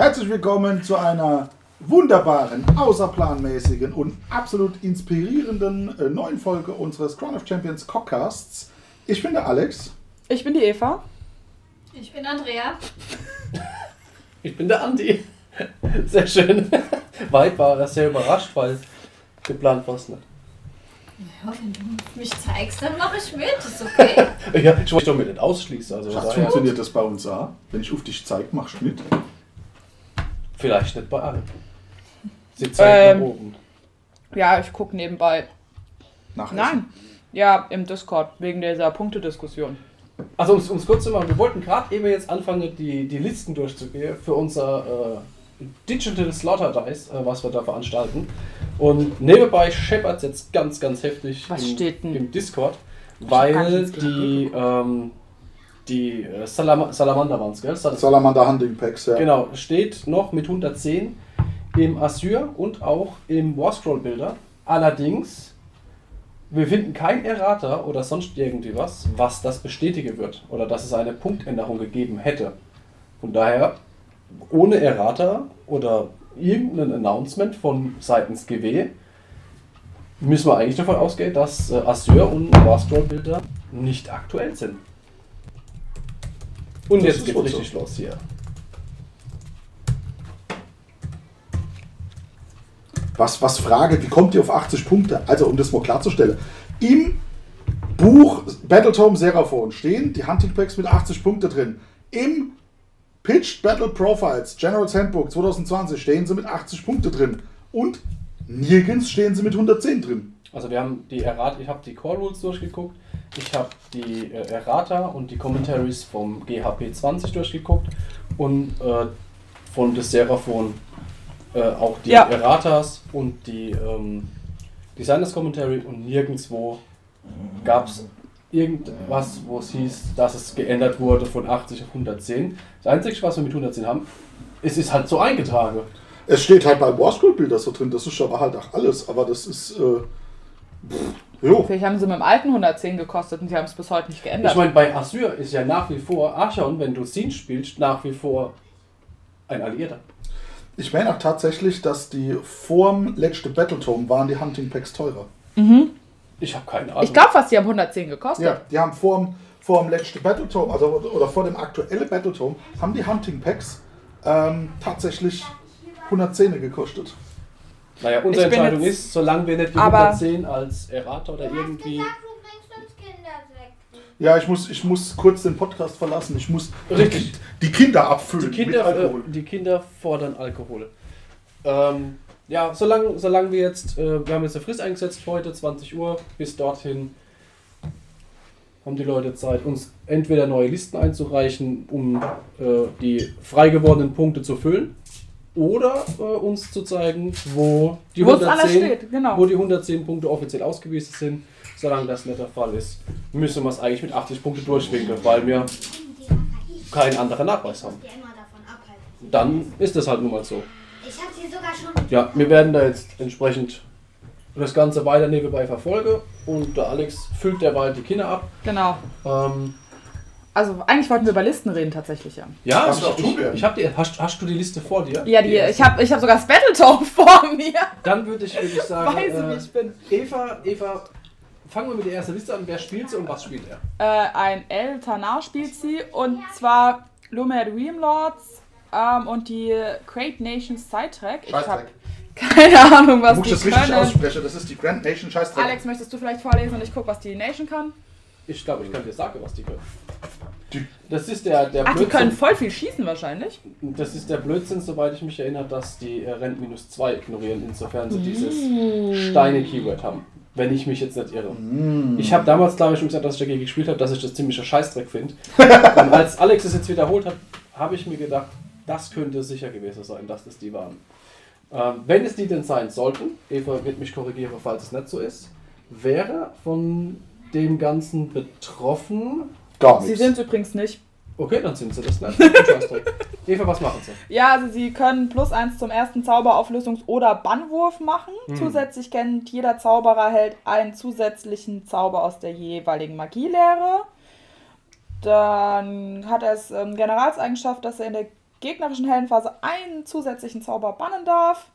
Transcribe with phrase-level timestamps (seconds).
[0.00, 1.50] Herzlich willkommen zu einer
[1.80, 8.70] wunderbaren, außerplanmäßigen und absolut inspirierenden äh, neuen Folge unseres Crown of Champions Cockcasts.
[9.06, 9.92] Ich bin der Alex.
[10.30, 11.04] Ich bin die Eva.
[11.92, 12.78] Ich bin Andrea.
[14.42, 15.22] Ich bin der Andi.
[16.06, 16.70] Sehr schön.
[17.30, 18.78] Weit war er sehr überrascht, weil
[19.42, 20.22] geplant war es nicht.
[21.44, 21.80] Ja, wenn du
[22.18, 23.58] mich zeigst, dann mache ich mit.
[23.58, 24.28] Ist okay.
[24.62, 25.94] Ja, ich wollte doch mit nicht ausschließen.
[25.94, 27.50] Also daher- funktioniert das bei uns auch.
[27.70, 29.02] Wenn ich auf dich zeige, machst du mit.
[30.60, 31.42] Vielleicht nicht bei allen.
[32.54, 33.54] Sie zeigt Ähm, nach oben.
[34.34, 35.44] Ja, ich gucke nebenbei.
[36.34, 36.86] Nach Nein.
[37.32, 39.76] Ja, im Discord, wegen dieser Punktediskussion.
[40.36, 43.54] Also um es kurz zu machen, wir wollten gerade eben jetzt anfangen, die, die Listen
[43.54, 44.84] durchzugehen für unser
[45.60, 48.26] äh, Digital Slaughter Dice, äh, was wir da veranstalten.
[48.78, 52.14] Und nebenbei scheppert jetzt ganz, ganz heftig Was im, steht denn?
[52.16, 52.76] im Discord,
[53.20, 55.10] weil die, ähm,
[55.90, 57.76] die äh, Salam Salamander waren es, gell?
[57.76, 59.16] Sal Salamander Hunting Packs, ja.
[59.16, 61.16] Genau, steht noch mit 110
[61.76, 64.36] im Azure und auch im Warscroll Builder.
[64.64, 65.54] Allerdings,
[66.50, 70.92] wir finden kein Errata oder sonst irgendwie was, was das bestätigen wird oder dass es
[70.94, 72.52] eine Punktänderung gegeben hätte.
[73.20, 73.74] Von daher,
[74.50, 78.86] ohne Errata oder irgendein Announcement von seitens GW,
[80.20, 84.76] müssen wir eigentlich davon ausgehen, dass äh, Azure und Warscroll Builder nicht aktuell sind.
[86.90, 87.78] Und Das jetzt ist geht wohl richtig so.
[87.78, 88.18] los hier.
[93.16, 95.22] Was, was Frage, wie kommt ihr auf 80 Punkte?
[95.28, 96.36] Also, um das mal klarzustellen.
[96.80, 97.20] Im
[97.96, 101.78] Buch Battletome Seraphon stehen die Hunting Packs mit 80 Punkte drin.
[102.10, 102.52] Im
[103.22, 107.42] Pitched Battle Profiles General's Handbook 2020 stehen sie mit 80 Punkte drin.
[107.72, 108.00] Und
[108.48, 110.34] nirgends stehen sie mit 110 drin.
[110.52, 112.96] Also wir haben die Errata, ich habe die Core Rules durchgeguckt,
[113.36, 117.88] ich habe die äh, Errata und die Commentaries vom GHP 20 durchgeguckt
[118.36, 119.06] und äh,
[119.72, 120.74] von des Seraphon
[121.54, 122.28] äh, auch die Ja.
[122.28, 124.28] Erratas und die ähm,
[124.98, 126.78] Designers Commentary und nirgendwo
[127.64, 128.06] gab es
[128.52, 132.58] irgendwas, wo es hieß, dass es geändert wurde von 80 auf 110.
[132.82, 134.06] Das Einzige, was wir mit 110 haben,
[134.62, 135.80] es ist halt so eingetragen.
[136.26, 139.24] Es steht halt bei Warscroll Bilder so drin, das ist aber halt auch alles, aber
[139.24, 139.78] das ist.
[139.78, 140.00] Äh,
[140.88, 141.62] pff, jo.
[141.64, 144.22] Vielleicht haben sie mit dem alten 110 gekostet und sie haben es bis heute nicht
[144.22, 144.52] geändert.
[144.52, 148.02] Ich meine, bei Azure ist ja nach wie vor Archon, wenn du Sin spielst, nach
[148.04, 148.54] wie vor
[149.48, 149.98] ein Alliierter.
[150.76, 155.26] Ich meine auch tatsächlich, dass die vorm letzten Battletome waren die Hunting Packs teurer.
[156.40, 157.04] Ich habe keine Ahnung.
[157.04, 158.46] ich glaube fast, die haben 110 gekostet.
[158.46, 162.56] Ja, die haben vor dem, vor dem letzten Battletome, also oder vor dem aktuellen Battletome,
[162.80, 163.82] haben die Hunting Packs
[164.24, 165.44] ähm, tatsächlich
[166.06, 167.14] 110 gekostet.
[168.02, 171.48] Naja, unsere Ich Entscheidung jetzt- ist, solange wir nicht die Aber- 110 als Errata oder
[171.48, 171.96] Du hast irgendwie.
[171.98, 173.98] gesagt, du bringst uns Kindersekten.
[174.18, 176.36] Ja, ich muss, ich muss kurz den Podcast verlassen.
[176.36, 177.32] Ich muss Richtig.
[177.62, 179.20] die Kinder abfüllen Die Kinder, mit Alkohol.
[179.20, 180.88] äh, die Kinder fordern Alkohol.
[181.64, 182.18] Ähm,
[182.48, 185.94] ja, solange, solange wir jetzt, äh, wir haben jetzt eine Frist eingesetzt für heute, 20
[185.96, 187.14] Uhr, bis dorthin
[188.86, 192.16] haben die Leute Zeit, uns entweder neue Listen einzureichen, um
[192.58, 194.96] äh, die frei gewordenen Punkte zu füllen,
[195.54, 199.36] oder äh, uns zu zeigen, wo die, Wo es alles 110, steht, genau.
[199.36, 201.42] wo die 110 Punkte offiziell ausgewiesen sind.
[201.76, 202.98] Solange das nicht der Fall ist,
[203.32, 205.64] müssen wir es eigentlich mit 80 Punkten durchwinkeln, weil wir
[206.90, 207.96] keinen anderen Nachweis haben.
[209.30, 210.62] Dann ist das halt nun mal so.
[211.06, 212.08] Ich habe sie sogar schon.
[212.10, 213.80] Ja, wir werden da jetzt entsprechend
[214.54, 218.48] das Ganze weiter nebenbei verfolgen und der Alex füllt derweil die Kinder ab.
[218.64, 218.98] Genau.
[219.24, 219.74] Ähm,
[220.52, 222.44] Also eigentlich wollten wir über Listen reden tatsächlich, ja.
[222.64, 223.54] ja, wir auch ich, tun werden.
[223.54, 225.22] ich hab die, hast, hast du die Liste vor dir?
[225.24, 227.72] Ja, die, ich habe ich hab sogar das Battletome vor mir.
[228.02, 229.94] Dann würde ich, würd ich sagen, Weise, wie ich bin.
[230.10, 231.04] äh, Eva, Eva,
[231.68, 232.62] fangen wir mit der ersten Liste an.
[232.66, 233.78] Wer spielt sie und was spielt er?
[234.04, 238.60] Äh, ein El Tanar spielt sie und zwar Lumed Realmlords
[238.92, 239.72] ähm, und die
[240.06, 241.42] Great Nations Sidetrack.
[241.46, 241.86] Ich habe
[242.34, 243.94] keine Ahnung, Du was musst die das richtig können.
[243.94, 244.42] aussprechen.
[244.42, 245.64] Das ist die Grand Nation Scheißdreck.
[245.64, 247.92] Alex, möchtest du vielleicht vorlesen und ich gucke, was die Nation kann?
[248.50, 249.78] Ich glaube, ich kann dir sagen, was die können.
[250.72, 252.30] Die- Das ist der, der Ach, die können Blödsinn.
[252.32, 253.60] voll viel schießen wahrscheinlich.
[253.80, 257.62] Das ist der Blödsinn, soweit ich mich erinnere, dass die äh, Rent minus 2 ignorieren,
[257.66, 258.22] insofern sie Mm.
[258.24, 258.54] dieses
[259.30, 260.24] Steine-Keyword haben.
[260.54, 261.52] Wenn ich mich jetzt nicht irre.
[261.52, 262.18] Mm.
[262.18, 264.34] Ich habe damals, glaube ich, schon gesagt, dass ich dagegen gespielt habe, dass ich das
[264.34, 265.34] ziemlicher Scheißdreck finde.
[265.58, 267.34] Und als Alex es jetzt wiederholt hat,
[267.74, 268.48] habe ich mir gedacht,
[268.86, 270.96] das könnte sicher gewesen sein, dass das die waren.
[271.72, 275.20] Ähm, wenn es die denn sein sollten, Eva wird mich korrigieren, falls es nicht so
[275.20, 275.48] ist,
[275.88, 277.16] wäre von
[277.54, 279.50] dem Ganzen betroffen.
[279.78, 280.24] Gar Sie nichts.
[280.24, 281.00] sind übrigens nicht.
[281.36, 282.38] Okay, dann sind sie das nicht.
[283.46, 284.12] Eva, was machen sie?
[284.34, 288.34] Ja, also sie können plus eins zum ersten Zauberauflösungs- oder Bannwurf machen.
[288.46, 288.56] Hm.
[288.56, 294.02] Zusätzlich kennt jeder Zauberer hält einen zusätzlichen Zauber aus der jeweiligen Magielehre.
[295.22, 298.26] Dann hat er es ähm, Generalseigenschaft, dass er in der
[298.60, 301.66] gegnerischen Heldenphase einen zusätzlichen Zauber bannen darf.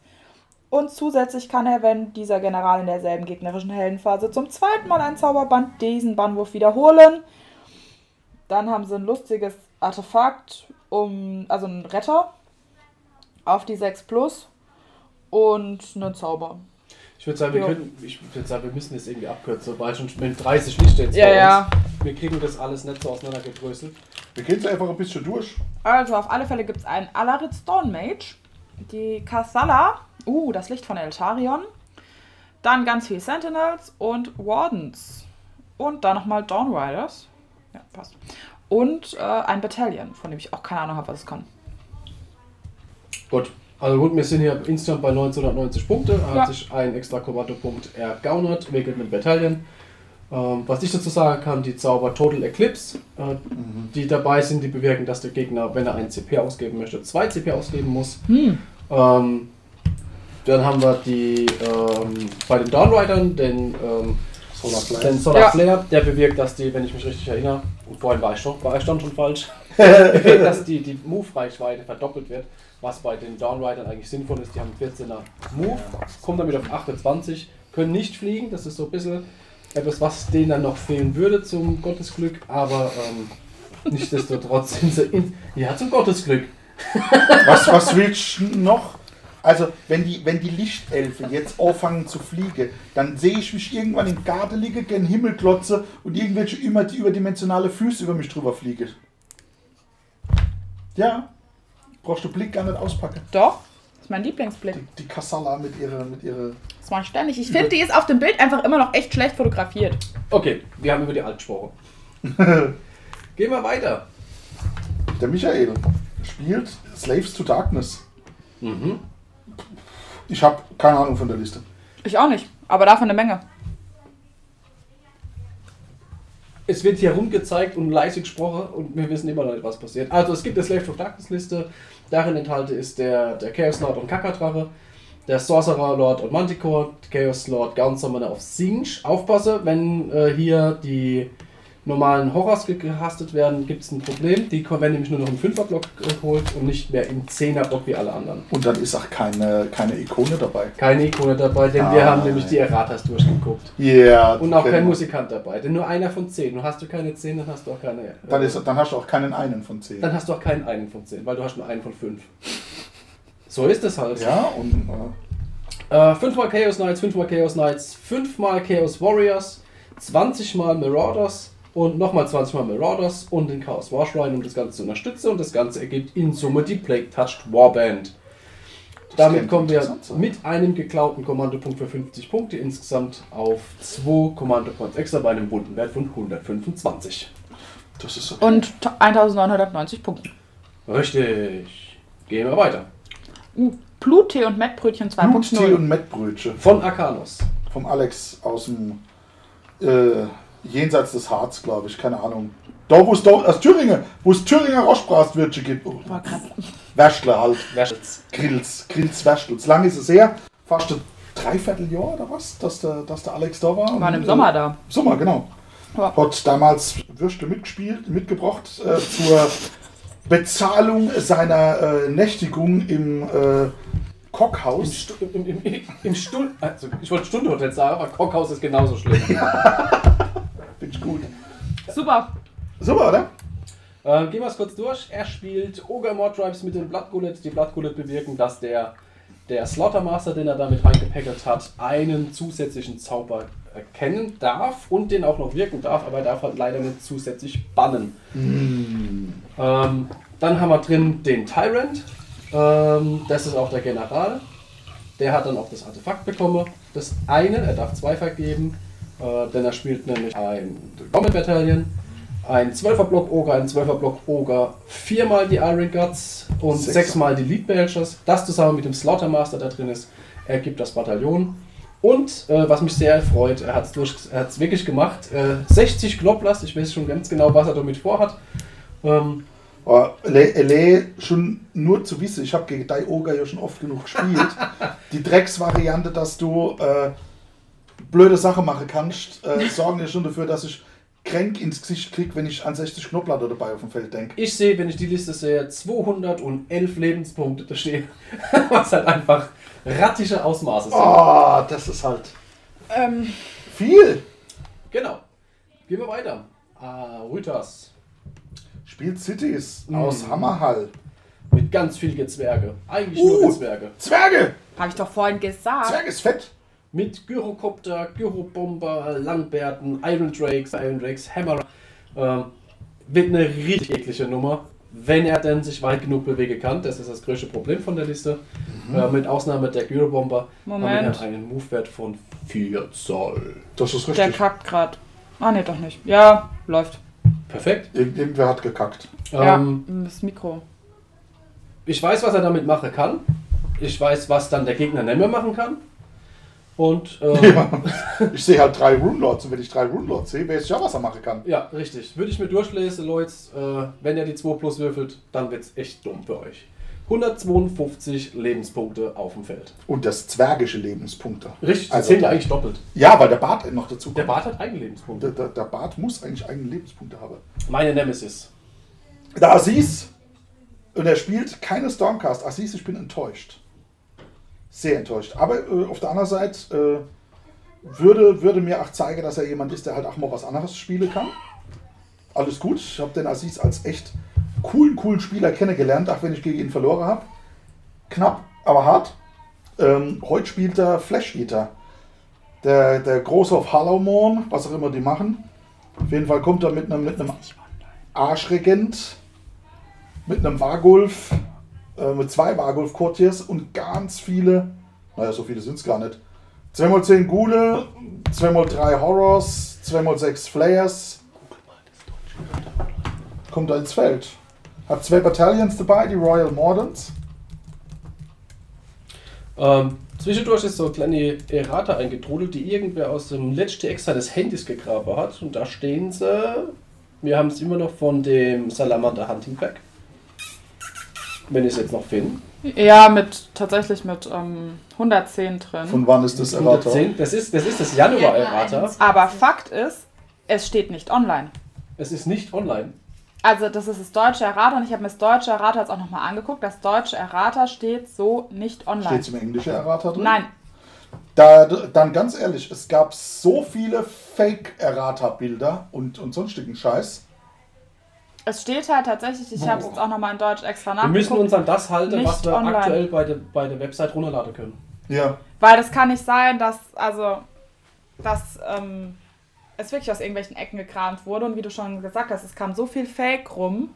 [0.76, 5.16] Und zusätzlich kann er, wenn dieser General in derselben gegnerischen Heldenphase zum zweiten Mal einen
[5.16, 7.24] Zauber bannt, diesen Bannwurf wiederholen.
[8.50, 12.34] Dann haben sie ein lustiges Artefakt, um, also einen Retter
[13.46, 14.50] auf die 6 Plus
[15.30, 16.60] und einen Zauber.
[17.20, 17.68] Ich würde sagen, wir Jo.
[17.68, 21.16] können, ich würde sagen, wir müssen das irgendwie abkürzen, weil schon mit 30 Lichter jetzt
[21.16, 21.40] Ja, bei uns.
[21.40, 21.70] ja.
[22.04, 23.96] Wir kriegen das alles nicht so auseinandergedröselt.
[24.34, 25.56] Wir gehen jetzt einfach ein bisschen durch.
[25.84, 28.36] Also auf alle Fälle gibt es einen Alarid Stone Mage,
[28.92, 31.62] die Kassala, uh, das Licht von Eltarion,
[32.62, 35.26] dann ganz viel Sentinels und Wardens
[35.78, 37.28] und dann nochmal Dawn Riders,
[37.74, 38.16] ja, passt,
[38.70, 41.46] und äh, ein Battalion, von dem ich auch keine Ahnung habe, was es kann.
[43.30, 43.52] Gut.
[43.78, 46.14] Also gut, wir sind hier instant bei 1990 Punkte.
[46.14, 46.46] Er hat Ja.
[46.48, 49.66] sich einen extra Kommandopunkt ergaunert, wegen einem Battalion.
[50.32, 53.36] Ähm, was ich dazu sagen kann, die Zauber Total Eclipse, äh,
[53.94, 57.28] die dabei sind, die bewirken, dass der Gegner, wenn er einen CP ausgeben möchte, zwei
[57.28, 58.20] CP ausgeben muss.
[58.26, 58.58] Hm.
[58.90, 59.50] Ähm,
[60.46, 64.18] dann haben wir die ähm, bei den Downridern den, ähm,
[64.54, 65.04] Solar Flare.
[65.04, 65.50] den Solar Ja.
[65.52, 68.56] Flare, der bewirkt, dass die, wenn ich mich richtig erinnere, und vorhin war ich schon,
[68.64, 72.46] war ich dann schon falsch, dass die, die Move-Reichweite verdoppelt wird,
[72.82, 74.56] was bei den Downridern eigentlich sinnvoll ist.
[74.56, 75.20] Die haben 14er
[75.56, 75.80] Move,
[76.22, 79.26] kommen damit auf 28, können nicht fliegen, das ist so ein bisschen
[79.76, 85.34] etwas, was denen dann noch fehlen würde zum Gottesglück, aber ähm, nichtsdestotrotz sind sie in,
[85.56, 86.46] ja, zum Gottesglück.
[87.46, 88.98] Was, was willst du noch?
[89.44, 94.08] Also, wenn die, wenn die Lichtelfe jetzt anfangen zu fliegen, dann sehe ich mich irgendwann
[94.08, 98.54] im Garten liegen, gen Himmel klotze und irgendwelche immer die überdimensionale Füße über mich drüber
[98.54, 98.90] fliegen.
[100.96, 101.30] Ja.
[102.02, 103.22] Brauchst du Blick gar nicht auspacken.
[103.32, 103.60] Doch,
[104.06, 104.76] ist mein Lieblingsblick.
[104.76, 106.52] Die, die Kassala mit ihrer, mit ihrer.
[106.80, 107.40] Das ich ständig.
[107.40, 109.98] Ich finde, die ist auf dem Bild einfach immer noch echt schlecht fotografiert.
[110.30, 111.72] Okay, wir haben über die Alt gesprochen.
[112.24, 114.06] Gehen wir weiter.
[115.20, 115.74] Der Michael
[116.24, 118.06] spielt Slaves to Darkness.
[118.62, 119.00] Mhm.
[120.28, 121.62] Ich habe keine Ahnung von der Liste.
[122.04, 123.40] Ich auch nicht, aber davon eine Menge.
[126.68, 130.12] Es wird hier rumgezeigt und leise gesprochen und wir wissen immer noch nicht, was passiert.
[130.12, 131.70] Also es gibt eine Slave of Darkness Liste.
[132.10, 134.68] Darin enthalten ist der, der Chaos Lord und Kakadrache,
[135.28, 138.88] der Sorcerer Lord und Manticore, Chaos Lord Summoner auf Singe.
[139.04, 141.30] Aufpasse, wenn äh, hier die
[141.88, 144.50] normalen Horrors ge- gehastet werden, gibt es ein Problem.
[144.50, 148.12] Die werden nämlich nur noch im 5er-Block geholt und nicht mehr im 10er-Block wie alle
[148.12, 148.44] anderen.
[148.50, 150.66] Und dann ist auch keine, keine Ikone dabei.
[150.78, 153.72] Keine Ikone dabei, denn wir Ah, haben nämlich die Erratas durchgeguckt.
[153.78, 153.94] Ja.
[153.94, 154.82] Yeah, Und auch kein wir.
[154.82, 156.58] Musikant dabei, denn nur einer von zehn.
[156.58, 158.16] Und hast du keine zehn, dann hast du auch keine.
[158.28, 160.02] Dann, äh, ist, dann hast du auch keinen einen von zehn.
[160.02, 162.22] dann hast du auch keinen einen von zehn, weil du hast nur einen von fünf.
[163.48, 164.20] So ist es halt.
[164.22, 169.62] Ja, und äh, Äh, fünfmal Chaos Knights, fünfmal Chaos Knights, fünfmal Chaos Warriors,
[170.00, 174.78] 20 mal Marauders und nochmal 20 mal Marauders und den Chaos Warshrine, um das Ganze
[174.78, 175.30] zu unterstützen.
[175.30, 178.16] Und das Ganze ergibt in Summe die Plague Touched Warband.
[179.18, 184.98] Damit könnte kommen wir mit einem geklauten Kommandopunkt für 50 Punkte insgesamt auf 2 Kommandopoints
[184.98, 187.30] extra bei einem bunten Wert von 125.
[188.02, 188.46] das ist okay.
[188.46, 190.30] Und t- 1990 Punkte.
[190.88, 191.98] Richtig.
[192.28, 192.86] Gehen wir weiter.
[193.56, 195.76] Uh, Bluttee und Mettbrötchen Bluttee 2.0.
[195.76, 197.38] und Mettbrötchen Von Arcanos.
[197.72, 199.00] vom Alex aus dem
[199.82, 200.26] äh,
[200.72, 202.52] jenseits des Harz, glaube ich, keine Ahnung.
[202.88, 205.88] Da, wo es da, aus Thüringen, wo es Thüringer Rostbratwürstchen gibt.
[205.88, 206.42] Oh, War krass.
[206.94, 207.58] Wäschle halt.
[207.76, 208.24] Wäschels.
[208.32, 209.66] Grills, Grills Wäschels.
[209.66, 210.36] Lang ist es her.
[210.68, 211.02] Fast ein
[211.34, 213.88] Dreivierteljahr oder was, dass der, dass der Alex da war.
[213.92, 214.78] Wir waren Und, im Sommer äh, da.
[214.90, 215.48] Sommer, genau.
[215.98, 216.16] Ja.
[216.16, 219.48] Hat damals Würste mitgespielt, mitgebracht äh, zur
[220.28, 223.72] Bezahlung seiner äh, Nächtigung im äh, Im,
[224.32, 224.94] Kockhaus.
[224.94, 228.98] Stu im, im, im, im Stuhl, also ich wollte Stundenhotel sagen, aber Kockhaus ist genauso
[228.98, 229.22] schlimm.
[230.96, 231.22] Ich gut.
[231.94, 232.30] Super.
[232.80, 233.30] Super, oder?
[234.06, 235.08] äh, gehen wir es kurz durch.
[235.10, 237.44] Er spielt Ogre Mordtribes mit den Blood Gullet.
[237.44, 238.94] Die Blood Gullet bewirken, dass der,
[239.50, 245.38] der Slaughtermaster, den er damit reingepackert hat, einen zusätzlichen Zauber erkennen darf und den auch
[245.38, 248.16] noch wirken darf, aber er darf halt leider nicht zusätzlich bannen.
[249.58, 250.08] Ähm,
[250.40, 252.04] dann haben wir drin den Tyrant.
[252.54, 254.40] Ähm, das ist auch der General.
[255.20, 256.66] Der hat dann auch das Artefakt bekommen.
[256.94, 258.78] Das eine, er darf zwei vergeben,
[259.20, 260.78] äh, denn er spielt nämlich ein
[261.12, 261.86] Combat Battalion,
[262.48, 266.94] ein 12er Block Ogre, ein 12er Block Ogre, viermal die Iron Guts und Sechser.
[266.94, 268.18] sechsmal die Lead Belchers.
[268.26, 270.10] Das zusammen mit dem Slaughtermaster da drin ist,
[270.48, 271.56] ergibt das Bataillon.
[272.02, 275.32] Und äh, was mich sehr freut, er hat es wirklich gemacht.
[275.32, 278.38] Äh, 60 Globlast, ich weiß schon ganz genau, was er damit vorhat.
[279.04, 279.44] Ähm,
[279.88, 284.04] Oh, Le, schon nur zu wissen, ich habe gegen Dai Oga ja schon oft genug
[284.04, 284.48] gespielt.
[285.12, 287.12] Die Drecksvariante, dass du äh,
[288.12, 290.84] blöde Sachen machen kannst, äh, sorgen ja schon dafür, dass ich
[291.24, 294.34] Kränk ins Gesicht kriege, wenn ich an 60 Knoblauch dabei auf dem Feld denke.
[294.36, 298.08] Ich sehe, wenn ich die Liste sehe, 211 Lebenspunkte da stehen.
[298.70, 299.50] Was halt einfach
[299.86, 300.98] rattische Ausmaße sind.
[301.00, 302.30] Oh, das ist halt
[302.90, 303.28] Ähm,
[303.76, 304.22] viel.
[304.92, 305.20] Genau.
[305.90, 306.46] Gehen wir weiter.
[306.80, 307.92] Ah, Rüters.
[308.86, 309.96] Spielt Cities Mhm.
[309.96, 310.90] aus Hammerhall.
[311.52, 312.76] Mit ganz viel Gezwerge.
[312.88, 313.42] Eigentlich Uh.
[313.42, 313.92] nur Gezwerge.
[313.98, 314.54] Zwerge!
[314.78, 315.88] Habe ich doch vorhin gesagt.
[315.88, 316.52] Zwerge ist fett.
[316.96, 321.60] Mit Gyrocopter, Gyrobomber, Langbärten, Iron Drakes, Iron Drakes, Hammer.
[322.16, 322.46] Ähm,
[323.08, 324.64] wird eine richtig eklige Nummer.
[324.94, 328.06] Wenn er denn sich weit genug bewegen kann, das ist das größte Problem von der
[328.06, 328.40] Liste.
[328.96, 331.20] Äh, mit Ausnahme der Gyrobomber Moment.
[331.20, 333.58] haben wir einen Move-Wert von 4 Zoll.
[333.76, 334.38] Das ist Der richtig.
[334.38, 334.98] kackt grad.
[335.42, 336.00] Ah, nee, doch nicht.
[336.06, 337.00] Ja, läuft.
[337.50, 337.90] Perfekt.
[337.94, 339.10] Irgend, irgendwer hat gekackt.
[339.34, 340.62] Ähm, ja, das Mikro.
[341.86, 343.20] Ich weiß, was er damit machen kann.
[343.82, 345.76] Ich weiß, was dann der Gegner nicht mehr machen kann.
[346.78, 347.70] Und äh, ja.
[348.20, 348.32] Ja.
[348.34, 350.94] Ich sehe halt drei Runelords und wenn ich drei Runelords sehe, weiß ich ja, was
[350.94, 351.42] er machen kann.
[351.74, 352.18] richtig.
[352.18, 355.72] Würde ich mir durchlesen, Leute, äh, wenn er die 2 plus würfelt, dann wird es
[355.78, 356.66] echt dumm für euch.
[357.08, 359.74] 152 Lebenspunkte auf dem Feld.
[359.88, 361.50] Und das zwergische Lebenspunkte.
[361.62, 362.80] Richtig, das Also- zählt ja eigentlich doppelt.
[362.96, 364.36] Ja, weil der Bart noch dazu Der kommt.
[364.44, 365.32] Bart hat eigene Lebenspunkte.
[365.32, 367.36] Der, der, der Bart muss eigentlich eigene Lebenspunkte haben.
[367.70, 368.50] Meine Nemesis.
[369.40, 370.08] Der Aziz,
[370.96, 372.46] und er spielt keine Stormcast.
[372.46, 373.60] Aziz, ich bin enttäuscht.
[374.76, 375.38] Sehr enttäuscht.
[375.38, 377.06] Aber äh, auf der anderen Seite
[377.82, 380.44] äh, würde, würde mir auch zeigen, dass er jemand ist, der halt auch mal was
[380.44, 381.28] anderes spielen kann.
[382.34, 382.76] Alles gut.
[382.76, 384.12] Ich habe den Aziz als echt
[384.62, 387.22] coolen, coolen Spieler kennengelernt, auch wenn ich gegen ihn verloren habe.
[388.10, 389.16] Knapp, aber hart.
[389.80, 391.70] Ähm, heute spielt er Flash Eater.
[392.66, 395.42] Der, der Große auf Hallowmorn, was auch immer die machen.
[396.04, 397.32] Auf jeden Fall kommt er mit einem, mit einem
[398.14, 399.16] Arschregent,
[400.28, 401.32] mit einem Wargulf,
[401.98, 404.72] äh, mit zwei Wargulf-Courtiers und ganz viele,
[405.16, 406.20] naja, so viele sind es gar nicht.
[406.76, 407.86] 2x10 Gule,
[408.34, 411.20] 2x3 Horrors, 2x6 Flayers.
[413.52, 414.28] Kommt da ins Feld.
[414.90, 417.14] Hat zwei Battalions dabei, die Royal Mordants.
[419.58, 424.36] Ähm, zwischendurch ist so eine kleine Errata eingetrudelt, die irgendwer aus dem letzten Ex seines
[424.36, 425.42] Handys gegraben hat.
[425.42, 426.68] Und da stehen sie.
[427.22, 429.80] Wir haben es immer noch von dem Salamander Hunting Pack.
[431.50, 432.40] Wenn ich es jetzt noch finde.
[432.64, 435.88] Ja, mit tatsächlich mit ähm, 110 drin.
[435.88, 436.90] Von wann ist das Errata?
[436.90, 437.18] 110.
[437.18, 438.84] Das ist das, ist das Januar-Errata.
[438.84, 440.06] Ja, Aber Fakt ist,
[440.48, 441.52] es steht nicht online.
[441.98, 442.94] Es ist nicht online.
[443.44, 446.00] Also das ist das deutsche Errata und ich habe mir das deutsche Errata jetzt auch
[446.00, 446.64] nochmal angeguckt.
[446.64, 449.08] Das deutsche Errata steht so nicht online.
[449.10, 450.24] Steht es im englischen Errata drin?
[450.24, 450.46] Nein,
[451.36, 454.04] Da, dann ganz ehrlich, es gab so viele
[454.36, 457.25] Fake-Errata-Bilder und, und sonstigen Scheiß.
[458.46, 461.34] Es steht halt tatsächlich, ich habe es jetzt auch nochmal in Deutsch extra Wir müssen
[461.34, 461.42] nachgeguckt.
[461.42, 462.78] uns an das halten, was wir online.
[462.78, 464.78] aktuell bei der, bei der Website runterladen können.
[465.08, 465.38] Ja.
[465.60, 467.38] Weil das kann nicht sein, dass, also,
[468.20, 469.18] dass ähm,
[469.78, 471.46] es wirklich aus irgendwelchen Ecken gekramt wurde.
[471.46, 473.90] Und wie du schon gesagt hast, es kam so viel Fake rum.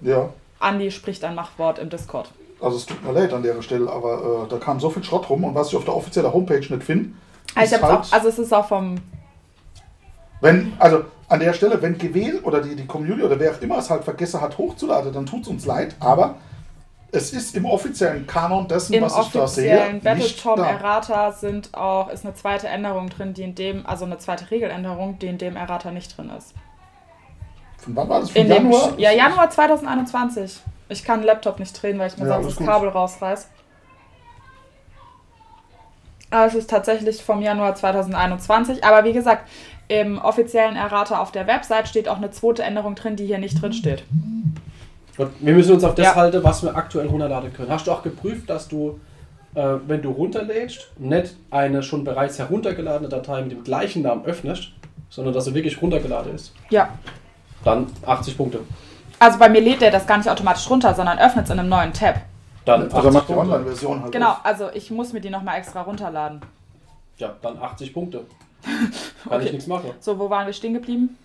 [0.00, 0.28] Ja.
[0.60, 2.30] Andi spricht ein Machtwort im Discord.
[2.60, 5.28] Also es tut mir leid an der Stelle, aber äh, da kam so viel Schrott
[5.28, 7.10] rum und was ich auf der offiziellen Homepage nicht finde.
[7.54, 8.96] Also, hab's halt- auch, also es ist auch vom.
[10.40, 13.78] Wenn, also an der Stelle, wenn GW oder die, die Community oder wer auch immer
[13.78, 16.36] es halt vergessen hat hochzuladen, dann tut es uns leid, aber
[17.12, 20.64] es ist im offiziellen Kanon dessen, Im was ich da sehe, offiziellen nicht Battletom.
[20.64, 25.18] Errata sind auch, ist eine zweite Änderung drin, die in dem, also eine zweite Regeländerung,
[25.18, 26.54] die in dem Errata nicht drin ist.
[27.78, 28.30] Von wann war das?
[28.30, 28.94] Von In dem, Januar?
[28.98, 30.60] ja, Januar 2021.
[30.88, 32.66] Ich kann den Laptop nicht drehen, weil ich mir Ja, sonst das gut.
[32.66, 33.48] Kabel rausreiß.
[36.30, 38.82] Aber es ist tatsächlich vom Januar 2021.
[38.84, 39.48] Aber wie gesagt,
[39.88, 43.60] im offiziellen Errata auf der Website steht auch eine zweite Änderung drin, die hier nicht
[43.60, 44.04] drin steht.
[45.16, 46.14] Gut, wir müssen uns auf das Ja.
[46.14, 47.70] halten, was wir aktuell runterladen können.
[47.70, 48.98] Hast du auch geprüft, dass du,
[49.54, 54.70] äh, wenn du runterlädst, nicht eine schon bereits heruntergeladene Datei mit dem gleichen Namen öffnest,
[55.10, 56.52] sondern dass sie wirklich runtergeladen ist?
[56.70, 56.88] Ja.
[57.62, 58.60] Dann 80 Punkte.
[59.20, 61.68] Also bei mir lädt der das gar nicht automatisch runter, sondern öffnet es in einem
[61.68, 62.16] neuen Tab.
[62.64, 63.52] Dann Also 80 macht die Punkte.
[63.54, 64.12] Online-Version halt.
[64.12, 64.40] Genau, auf.
[64.44, 66.40] also ich muss mir die nochmal extra runterladen.
[67.18, 68.24] Ja, dann 80 Punkte.
[69.28, 69.52] Kann ich Okay.
[69.52, 69.90] nichts machen.
[70.00, 71.16] So, wo waren wir stehen geblieben?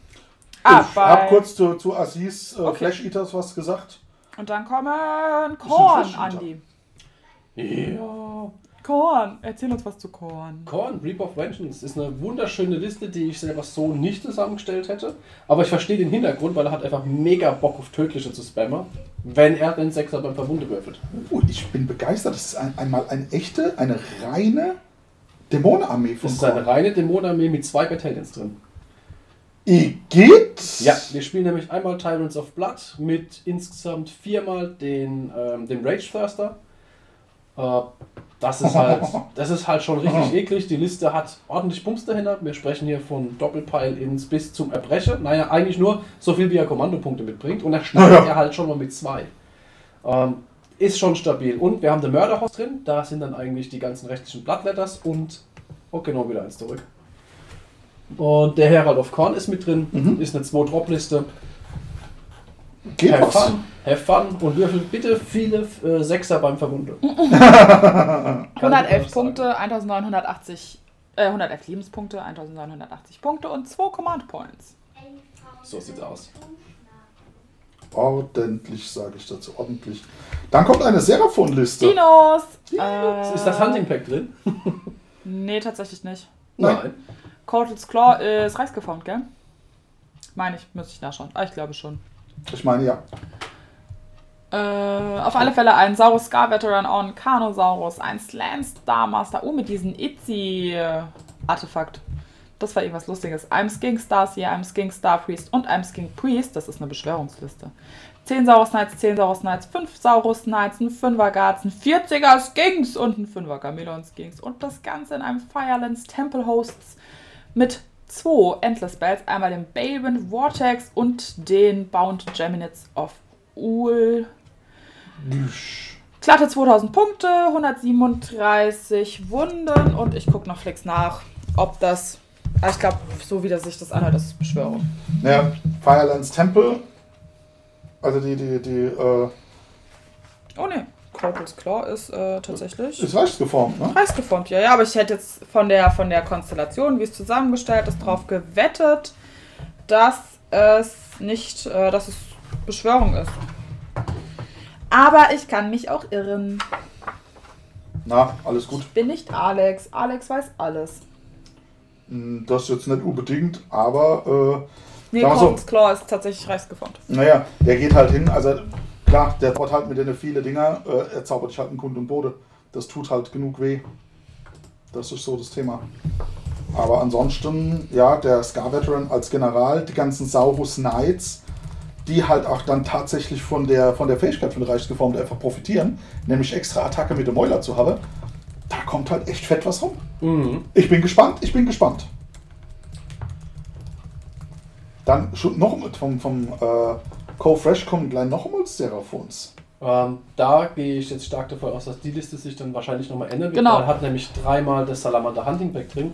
[0.63, 1.27] Ah, ich habe bei...
[1.27, 2.77] kurz zu, zu Aziz äh, Okay.
[2.77, 4.00] Flash Eaters was gesagt.
[4.38, 6.15] Und dann kommen Korn.
[6.15, 6.62] Andi.
[7.55, 8.51] Ja.
[8.84, 10.63] Korn, erzähl uns was zu Korn.
[10.65, 15.15] Korn, Reap of Vengeance ist eine wunderschöne Liste, die ich selber so nicht zusammengestellt hätte.
[15.48, 18.86] Aber ich verstehe den Hintergrund, weil er hat einfach mega Bock auf Tödliche zu spammen,
[19.24, 21.00] wenn er den Sechser beim Verwunde würfelt.
[21.29, 22.34] Uh, ich bin begeistert.
[22.34, 24.75] Das ist ein, einmal eine echte, eine reine
[25.51, 26.65] Dämonenarmee von Das ist eine Korn.
[26.65, 28.57] reine Dämonenarmee mit zwei Battalions drin.
[29.65, 30.79] Igitt!
[30.79, 36.09] Ja, wir spielen nämlich einmal Tyrants of Blood mit insgesamt viermal den, ähm, den Rage
[36.11, 36.55] Thirster.
[37.57, 37.81] Äh,
[38.39, 39.03] das ist halt,
[39.35, 40.67] das ist halt schon richtig eklig.
[40.67, 42.37] Die Liste hat ordentlich Bums dahinter.
[42.41, 45.21] Wir sprechen hier von Doppelpeil ins bis zum Erbrechen.
[45.23, 47.61] Naja, eigentlich nur so viel, wie er Kommandopunkte mitbringt.
[47.61, 49.25] Und er startet ja halt schon mal mit zwei.
[50.05, 50.35] Ähm,
[50.79, 51.57] ist schon stabil.
[51.57, 52.79] Und wir haben den Mörderhaus drin.
[52.86, 55.41] Da sind dann eigentlich die ganzen rechtlichen Bloodletters und.
[55.91, 56.81] Okay, noch wieder eins zurück.
[58.17, 59.88] Und der Herald of Korn ist mit drin.
[59.91, 60.21] Mhm.
[60.21, 61.25] Ist eine 2-Drop-Liste.
[62.98, 63.45] Geht Have was.
[63.45, 66.95] fun, have fun und würfel bitte viele äh, Sechser beim Verwunde.
[67.01, 70.79] 111 Punkte, 1980,
[71.17, 74.75] äh, 111 Lebenspunkte, 1980 Punkte und 2 Command Points.
[75.63, 76.31] So sieht's aus.
[77.93, 79.51] Ordentlich, sage ich dazu.
[79.58, 80.03] Ordentlich.
[80.51, 81.88] Dann kommt eine Seraphon-Liste.
[81.88, 82.43] Dinos!
[82.77, 84.34] Äh, Ist das Hunting Pack drin?
[85.25, 86.27] Nee, tatsächlich nicht.
[86.58, 86.93] Nein.
[87.46, 89.22] Cortals Claw ist reichsgeformt, gell?
[90.34, 91.29] Meine ich, müsste ich nachschauen.
[91.36, 92.00] Ah, ich glaube schon.
[92.51, 93.03] Ich meine, ja.
[94.51, 99.51] Äh, auf alle Fälle ein Saurus Scar Veteran on Carnosaurus, ein Slan Star Master, oh,
[99.51, 102.01] mit diesem Itzy-Artefakt.
[102.59, 103.49] Das war irgendwas Lustiges.
[103.51, 106.55] Einem Skink Starseer, einem Skink Star Priest und einem Skink Priest.
[106.55, 107.71] Das ist eine Beschwörungsliste.
[108.25, 112.95] 10 Saurus Knights, 10 Saurus Knights, 5 Saurus Knights, ein 5er Guards, ein 40er Skinks
[112.95, 114.39] und ein 5er Chameleon Skinks.
[114.39, 116.97] Und das Ganze in einem Firelands Temple Hosts
[117.55, 119.27] mit zwei Endless Spells.
[119.27, 123.13] Einmal den Baben Vortex und den Bound Geminids of
[123.55, 124.27] Ul.
[126.21, 131.21] Glatte 2000 Punkte, 137 Wunden und ich gucke noch flex nach,
[131.55, 132.19] ob das.
[132.61, 134.85] Ah, Ich glaube, so wie das sich das anhört, das ist Beschwörung.
[135.23, 135.51] Ja,
[135.81, 136.79] Firelands Temple.
[138.01, 139.29] Also die, die, die, äh,
[140.57, 143.01] Oh ne, Corpus Claw ist äh, tatsächlich.
[143.01, 143.89] ist leicht geformt, ne?
[143.93, 147.87] Preisgeformt, ja, ja, aber ich hätte jetzt von der, von der Konstellation, wie es zusammengestellt
[147.87, 149.13] ist, drauf gewettet,
[149.87, 150.17] dass
[150.51, 152.15] es nicht, äh, dass es
[152.65, 153.31] Beschwörung ist.
[154.89, 156.59] Aber ich kann mich auch irren.
[158.05, 158.91] Na, alles gut.
[158.93, 159.89] Bin nicht Alex.
[159.91, 161.01] Alex weiß alles.
[162.09, 164.67] Das jetzt nicht unbedingt, aber,
[165.11, 165.55] Nee, Sag mal so.
[165.65, 166.99] Claw ist tatsächlich reichsgeformt.
[167.09, 168.29] äh, naja, der geht halt hin.
[168.29, 168.55] Also,
[169.05, 170.81] klar, der baut halt mit denen viele Dinger.
[170.86, 172.36] Äh, er zaubert dich halt einen Kund und Bode.
[172.71, 173.79] Das tut halt genug weh.
[174.93, 175.81] Das ist so das Thema.
[176.75, 181.41] Aber ansonsten, ja, der Scar Veteran als General, die ganzen Saurus Knights,
[182.07, 186.55] die halt auch dann tatsächlich von der, von der Fähigkeit von Reichsgeformt einfach profitieren, nämlich
[186.55, 187.99] extra Attacke mit dem Mäuler zu haben,
[188.69, 189.91] da kommt halt echt fett was rum.
[190.21, 190.65] Mhm.
[190.73, 192.05] Ich bin gespannt, ich bin gespannt.
[195.05, 196.95] Dann schon noch mit vom, vom äh,
[197.38, 199.53] Co-Fresh kommen gleich noch einmal Seraphons.
[199.82, 203.29] Ähm, da gehe ich jetzt stark davon aus, dass die Liste sich dann wahrscheinlich nochmal
[203.29, 203.55] ändern wird.
[203.55, 203.79] Genau.
[203.79, 206.13] Er hat nämlich dreimal das Salamander Hunting Pack drin.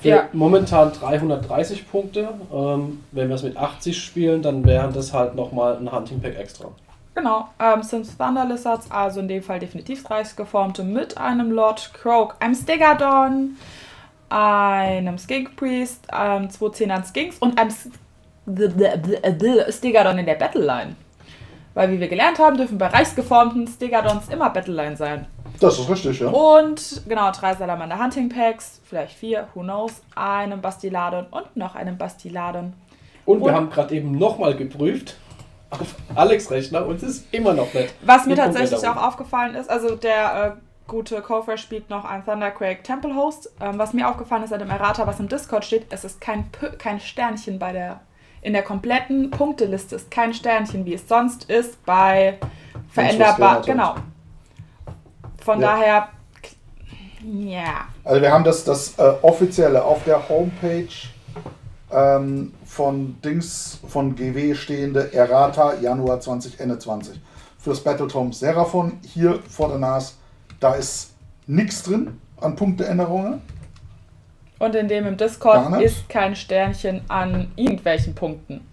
[0.00, 0.28] Für Ja.
[0.32, 2.30] momentan 330 Punkte.
[2.52, 6.36] Ähm, wenn wir es mit 80 spielen, dann wären das halt nochmal ein Hunting Pack
[6.38, 6.68] extra.
[7.14, 12.36] Genau, ähm, sind Thunder Lizards, also in dem Fall definitiv reichsgeformte, mit einem Lord Croak,
[12.40, 13.56] einem Stegadon,
[14.30, 17.90] einem Skink Priest, ähm, zwei Zehnern Skinks und einem S-
[19.76, 20.96] Stegadon in der Battleline.
[21.74, 25.26] Weil, wie wir gelernt haben, dürfen bei reichsgeformten Stegadons immer Battleline sein.
[25.60, 26.28] Das ist richtig, ja.
[26.28, 31.96] Und genau, drei Salamander Hunting Packs, vielleicht vier, who knows, einem Bastiladon und noch einem
[31.96, 32.72] Bastiladon.
[33.24, 35.16] Und wir Und- haben gerade eben nochmal geprüft
[35.72, 37.94] auf Alex Rechner und es ist immer noch nicht.
[38.04, 42.82] Was mir tatsächlich auch aufgefallen ist, also der äh, gute Kofresh spielt noch ein Thunderquake
[42.82, 43.50] Temple Host.
[43.60, 46.50] Ähm, was mir aufgefallen ist an dem Errata, was im Discord steht, es ist kein,
[46.50, 48.00] P kein Sternchen bei der.
[48.44, 52.38] In der kompletten Punkteliste ist kein Sternchen, wie es sonst ist bei
[52.90, 53.62] veränderbar.
[53.62, 53.94] Genau.
[55.44, 55.68] Von Ja.
[55.76, 56.08] daher.
[57.24, 57.86] Ja.
[58.02, 60.88] Also wir haben das, das äh, offizielle auf der Homepage
[61.92, 67.20] ähm, von Dings von GW stehende Errata Januar 2021.
[67.58, 70.14] Fürs Battletome Seraphon hier vor der Nase,
[70.58, 71.12] da ist
[71.46, 73.42] nichts drin an Punkteänderungen.
[74.58, 78.66] Und in dem im Discord ist kein Sternchen an irgendwelchen Punkten.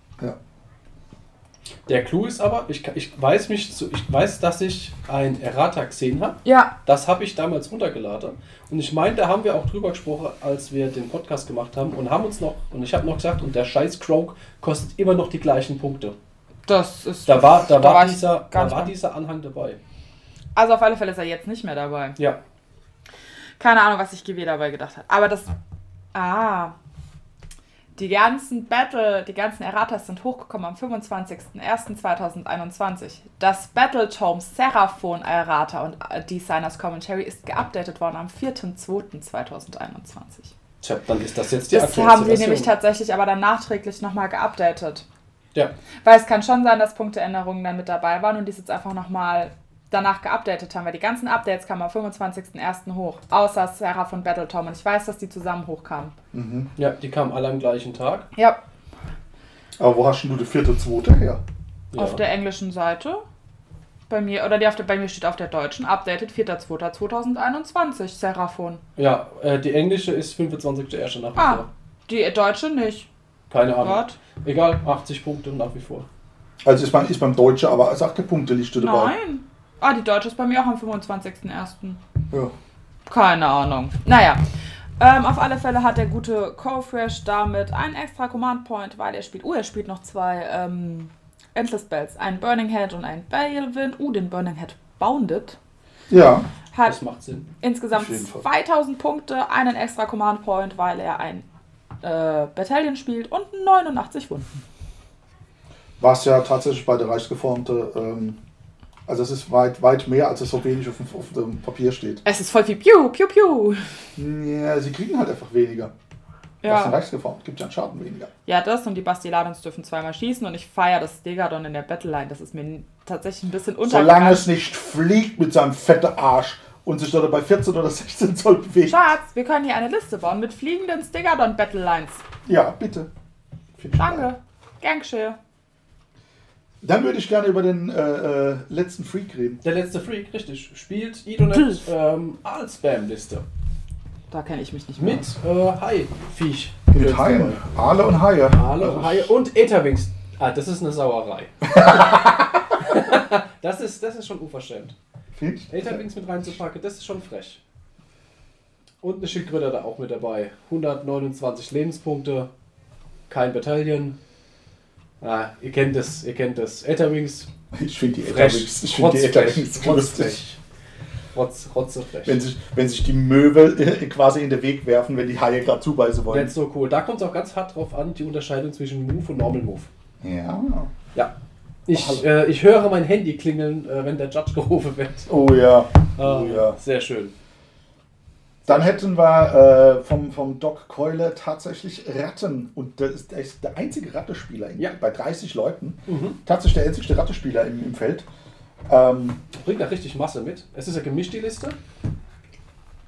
[1.87, 5.83] Der Clou ist aber, ich, ich weiß mich zu, ich weiß, dass ich ein Errata
[5.83, 6.35] gesehen habe.
[6.43, 8.31] Ja, Das habe ich damals runtergeladen.
[8.69, 11.91] Und ich meine, da haben wir auch drüber gesprochen, als wir den Podcast gemacht haben
[11.91, 15.13] und haben uns noch, und ich habe noch gesagt, und der scheiß Croak kostet immer
[15.13, 16.13] noch die gleichen Punkte.
[16.67, 17.27] das ist.
[17.27, 19.75] Da war, da war, ich dieser, da war dieser Anhang dabei.
[20.55, 22.13] Also auf alle Fälle ist er jetzt nicht mehr dabei.
[22.17, 22.39] Ja.
[23.57, 25.05] Keine Ahnung, was sich GW dabei gedacht hat.
[25.07, 25.45] Aber das.
[26.13, 26.71] Ah.
[27.99, 33.17] Die ganzen Battle, die ganzen Erratas sind hochgekommen am 25.01.2021.
[33.39, 40.53] Das Battletome Seraphon Errata und äh, Designers Commentary ist geupdatet worden am 4.02.2021.
[40.81, 44.29] Tja, dann ist das jetzt die Das haben sie nämlich tatsächlich aber dann nachträglich nochmal
[44.29, 45.05] geupdatet.
[45.53, 45.71] Ja.
[46.05, 48.71] Weil es kann schon sein, dass Punkteänderungen dann mit dabei waren und die es jetzt
[48.71, 49.51] einfach nochmal
[49.91, 52.93] danach geupdatet haben, weil die ganzen Updates kamen am 25.01.
[52.93, 53.17] hoch.
[53.29, 54.67] Außer Sarah von Battletom.
[54.67, 56.11] Und ich weiß, dass die zusammen hochkamen.
[56.77, 58.27] Ja, die kamen alle am gleichen Tag.
[58.35, 58.57] Ja,
[59.79, 61.39] Aber wo hast denn du die vierte, zweite her?
[61.93, 62.03] Ja.
[62.03, 63.15] auf der englischen Seite.
[64.09, 68.77] Bei mir, oder die auf der, bei mir steht auf der deutschen, updated 4.2.2021, Seraphon.
[68.97, 71.21] Ja, äh, die englische ist 25.1.
[71.21, 71.65] nach wie Ah, vor.
[72.09, 73.07] die deutsche nicht.
[73.49, 73.87] Keine Ahnung.
[73.93, 74.17] Gott.
[74.45, 76.05] Egal, 80 Punkte nach wie vor.
[76.65, 79.11] Also ist beim, ist beim Deutschen, aber es hat keine Punkteliste dabei.
[79.27, 79.39] Nein.
[79.81, 81.95] Ah, die deutsche ist bei mir auch am 25.01.
[82.31, 82.51] Ja.
[83.09, 83.89] Keine Ahnung.
[84.05, 84.35] Naja.
[85.01, 89.21] Ähm, auf alle Fälle hat der gute Cofresh damit einen extra Command Point, weil er
[89.21, 89.45] spielt.
[89.45, 91.09] Uh, er spielt noch zwei ähm,
[91.53, 92.17] Endless Spells.
[92.17, 93.99] Einen Burning Head und einen Balewind.
[93.99, 95.57] Uh, den Burning Head Bounded.
[96.09, 96.41] ja.
[96.77, 97.47] Hat Das macht Sinn.
[97.61, 98.41] insgesamt Auf jeden Fall.
[98.41, 101.43] 2000 Punkte, einen extra Command Point, weil er ein
[102.01, 104.63] äh, Battalion spielt und 89 Wunden.
[105.99, 108.37] Was ja tatsächlich bei der Reichsgeformte, ähm,
[109.09, 111.91] also es ist weit, weit mehr, als es so wenig auf dem, auf dem Papier
[111.91, 112.21] steht.
[112.23, 113.73] Es ist voll viel Piu, Piu, Piu.
[114.17, 115.91] Ja, sie kriegen halt einfach weniger.
[116.61, 116.83] Ja.
[116.83, 118.27] Den Ja, Reichsgeformt gibt ja einen Schaden weniger.
[118.45, 121.83] ja, das und die Bastiladons dürfen zweimal schießen und ich feiere das Stegadon in der
[121.83, 122.27] Battleline.
[122.27, 124.33] Das ist mir tatsächlich ein bisschen Solange untergegangen.
[124.33, 128.57] es nicht fliegt mit seinem fetten Arsch und sich dort bei 14 oder 16 Zoll
[128.57, 128.89] bewegt.
[128.89, 132.11] Schatz, wir können hier eine Liste bauen mit fliegenden Stegadon Battlelines.
[132.47, 133.09] Ja, bitte.
[133.77, 134.35] Ich geil.
[136.81, 139.59] Dann würde ich gerne über den äh, äh, letzten Freak reden.
[139.65, 143.41] Der letzte Freak, richtig, spielt Idonet ähm, Aalspam-Liste.
[144.31, 145.15] Da kenne ich mich nicht mehr.
[145.15, 146.71] Mit äh, Hai-Viech.
[146.93, 147.51] Mit Haien.
[147.75, 148.49] Aale und Haie.
[148.53, 150.09] Aale, Also, Haie und Etherwings.
[150.37, 151.47] Ah, das ist eine Sauerei.
[153.61, 154.95] das, ist, das ist schon unverschämt.
[155.71, 157.59] Etherwings mit reinzupacken, das ist schon frech.
[159.01, 160.51] Und eine Schildkröte da auch mit dabei.
[160.65, 162.49] 129 Lebenspunkte,
[163.29, 164.17] kein Bataillon.
[165.21, 166.83] Ah, ihr kennt das, ihr kennt das.
[166.83, 167.47] Etherwings,
[167.79, 168.27] Ich finde die.
[168.29, 170.57] Etherwings, ich finde die Etherwings lustig.
[171.35, 172.27] Rotz, rotzefrech.
[172.27, 175.61] Wenn sich, wenn sich die Möbel äh, quasi in den Weg werfen, wenn die Haie
[175.61, 176.43] gerade zubeißen wollen.
[176.43, 176.89] Nicht so cool.
[176.89, 179.81] Da kommt es auch ganz hart drauf an, die Unterscheidung zwischen Move und Normal Move.
[180.23, 180.61] Ja.
[181.15, 181.35] Ja.
[181.87, 185.09] Ich, äh, ich höre mein Handy klingeln, äh, wenn der Judge gerufen wird.
[185.29, 185.85] Oh ja.
[186.17, 186.75] Ah, Oh ja.
[186.77, 187.29] Sehr schön.
[188.69, 192.71] Dann hätten wir äh, vom, vom Doc Keule tatsächlich Ratten.
[192.75, 194.91] Und der ist, der ist der einzige Rattespieler Ja.
[194.99, 195.97] bei 30 Leuten.
[196.05, 196.37] Mhm.
[196.45, 198.23] Tatsächlich der einzige Rattespieler im, im Feld.
[198.91, 199.33] Ähm,
[199.65, 200.65] Bringt da richtig Masse mit.
[200.75, 201.69] Es ist eine gemischte Liste.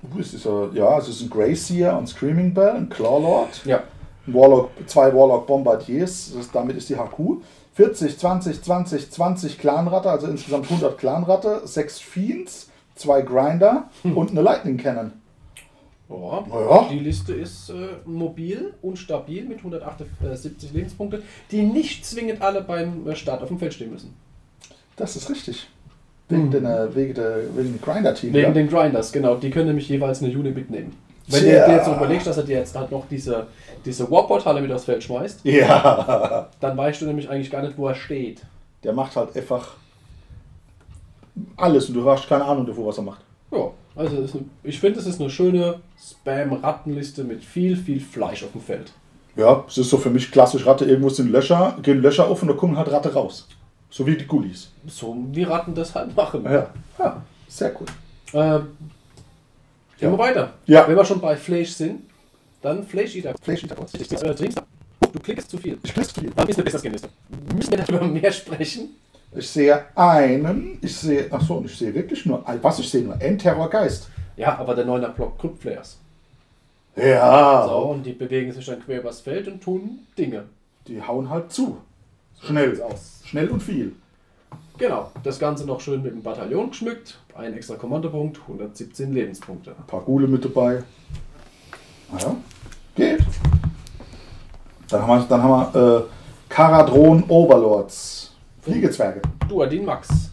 [0.03, 3.63] uh, es ist ja, ja, es ist ein Greyseer und Screaming Bell, ein Clawlord.
[3.65, 3.83] Ja.
[4.27, 7.43] Ein Warlock, zwei Warlock Bombardiers, das, damit ist die HQ.
[7.73, 14.41] 40, 20, 20, 20 Clanratte, also insgesamt 100 Clanratte, 6 Fiends, 2 Grinder und eine
[14.41, 15.13] Lightning Cannon.
[16.11, 16.45] Ja.
[16.51, 16.87] Ja.
[16.91, 17.73] Die Liste ist äh,
[18.05, 23.59] mobil und stabil mit 178 Lebenspunkte, die nicht zwingend alle beim äh, Start auf dem
[23.59, 24.13] Feld stehen müssen.
[24.97, 25.67] Das ist richtig.
[26.27, 28.33] Wegen, den, äh, wegen, der, wegen dem Grinder-Team.
[28.33, 28.51] Wegen ja.
[28.51, 29.35] den Grinders, genau.
[29.35, 30.95] Die können nämlich jeweils eine Unit mitnehmen.
[31.27, 31.65] Wenn Tja.
[31.65, 33.47] du dir jetzt so überlegst, dass er dir jetzt halt noch diese,
[33.85, 37.87] diese Warport-Halle mit aufs Feld schmeißt, ja, dann weißt du nämlich eigentlich gar nicht, wo
[37.87, 38.41] er steht.
[38.83, 39.75] der macht halt einfach
[41.57, 43.21] alles und du hast keine Ahnung davor, was er macht.
[43.51, 48.51] Ja, also ist ich finde, es ist eine schöne Spam-Rattenliste mit viel, viel Fleisch auf
[48.51, 48.91] dem Feld.
[49.35, 52.49] Ja, es ist so für mich klassisch Ratte, irgendwo sind Löcher, gehen Löcher auf und
[52.49, 53.47] da kommen halt Ratte raus.
[53.89, 54.71] So wie die Gullis.
[54.87, 56.43] So wie Ratten das halt machen.
[56.45, 57.21] Ja, Ja.
[57.47, 57.87] sehr cool.
[58.33, 58.61] Ähm, Ja.
[59.99, 60.53] Gehen wir weiter.
[60.65, 60.87] Ja.
[60.87, 62.01] Wenn wir schon bei Fleisch sind,
[62.61, 63.35] dann Fleisch Eater.
[63.41, 63.77] Fleisch Eater.
[63.81, 64.49] Äh,
[65.13, 65.77] du klickst zu viel.
[65.83, 66.31] Ich weiß viel.
[66.35, 67.09] Wann ist eine Business-Liste?
[67.55, 68.89] Müssen wir darüber mehr sprechen?
[69.33, 73.03] Ich sehe einen, ich sehe, ach so, und ich sehe wirklich nur, was ich sehe
[73.03, 74.09] nur, Endterror Geist.
[74.35, 75.97] Ja, aber der 9er Block Crypt Flares.
[76.95, 80.43] Ja, So, und die bewegen sich dann quer übers Feld und tun Dinge.
[80.87, 81.77] die hauen halt zu.
[82.41, 83.21] Schnell, Sieht's aus.
[83.23, 83.93] schnell und viel.
[84.77, 87.19] Genau, das Ganze noch schön mit dem Bataillon geschmückt.
[87.35, 89.71] Ein extra Kommandopunkt, 117 Lebenspunkte.
[89.77, 90.83] Ein paar Gule mit dabei.
[92.11, 92.35] Naja,
[92.95, 93.19] geht.
[94.89, 96.03] Dann haben wir, dann haben wir äh,
[96.49, 98.30] Karadron Overlords.
[98.61, 99.21] Fliegezwerge.
[99.49, 100.31] Duadin Max.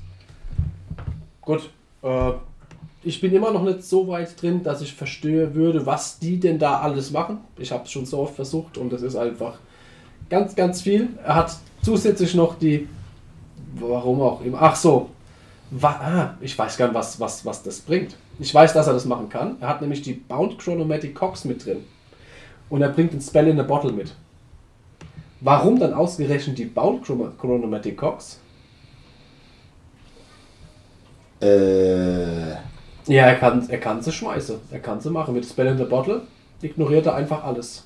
[1.40, 1.70] Gut,
[2.02, 2.32] äh,
[3.02, 6.58] ich bin immer noch nicht so weit drin, dass ich verstehe würde, was die denn
[6.58, 7.38] da alles machen.
[7.56, 9.58] Ich habe es schon so oft versucht und das ist einfach
[10.28, 11.08] ganz, ganz viel.
[11.24, 12.86] Er hat zusätzlich noch die,
[13.76, 15.08] warum auch immer, ach so,
[15.70, 18.16] wa, ah, ich weiß gar nicht, was, was, was das bringt.
[18.38, 19.56] Ich weiß, dass er das machen kann.
[19.60, 21.84] Er hat nämlich die Bound Chronomatic Cox mit drin.
[22.68, 24.14] Und er bringt den Spell in a Bottle mit.
[25.40, 28.40] Warum dann ausgerechnet die Bound Chrono- Chronomatic Cox?
[31.40, 32.50] Äh,
[33.06, 34.56] Ja, er kann, er kann sie schmeißen.
[34.70, 35.34] Er kann sie machen.
[35.34, 36.22] Mit Spell in the Bottle
[36.60, 37.84] ignoriert er einfach alles.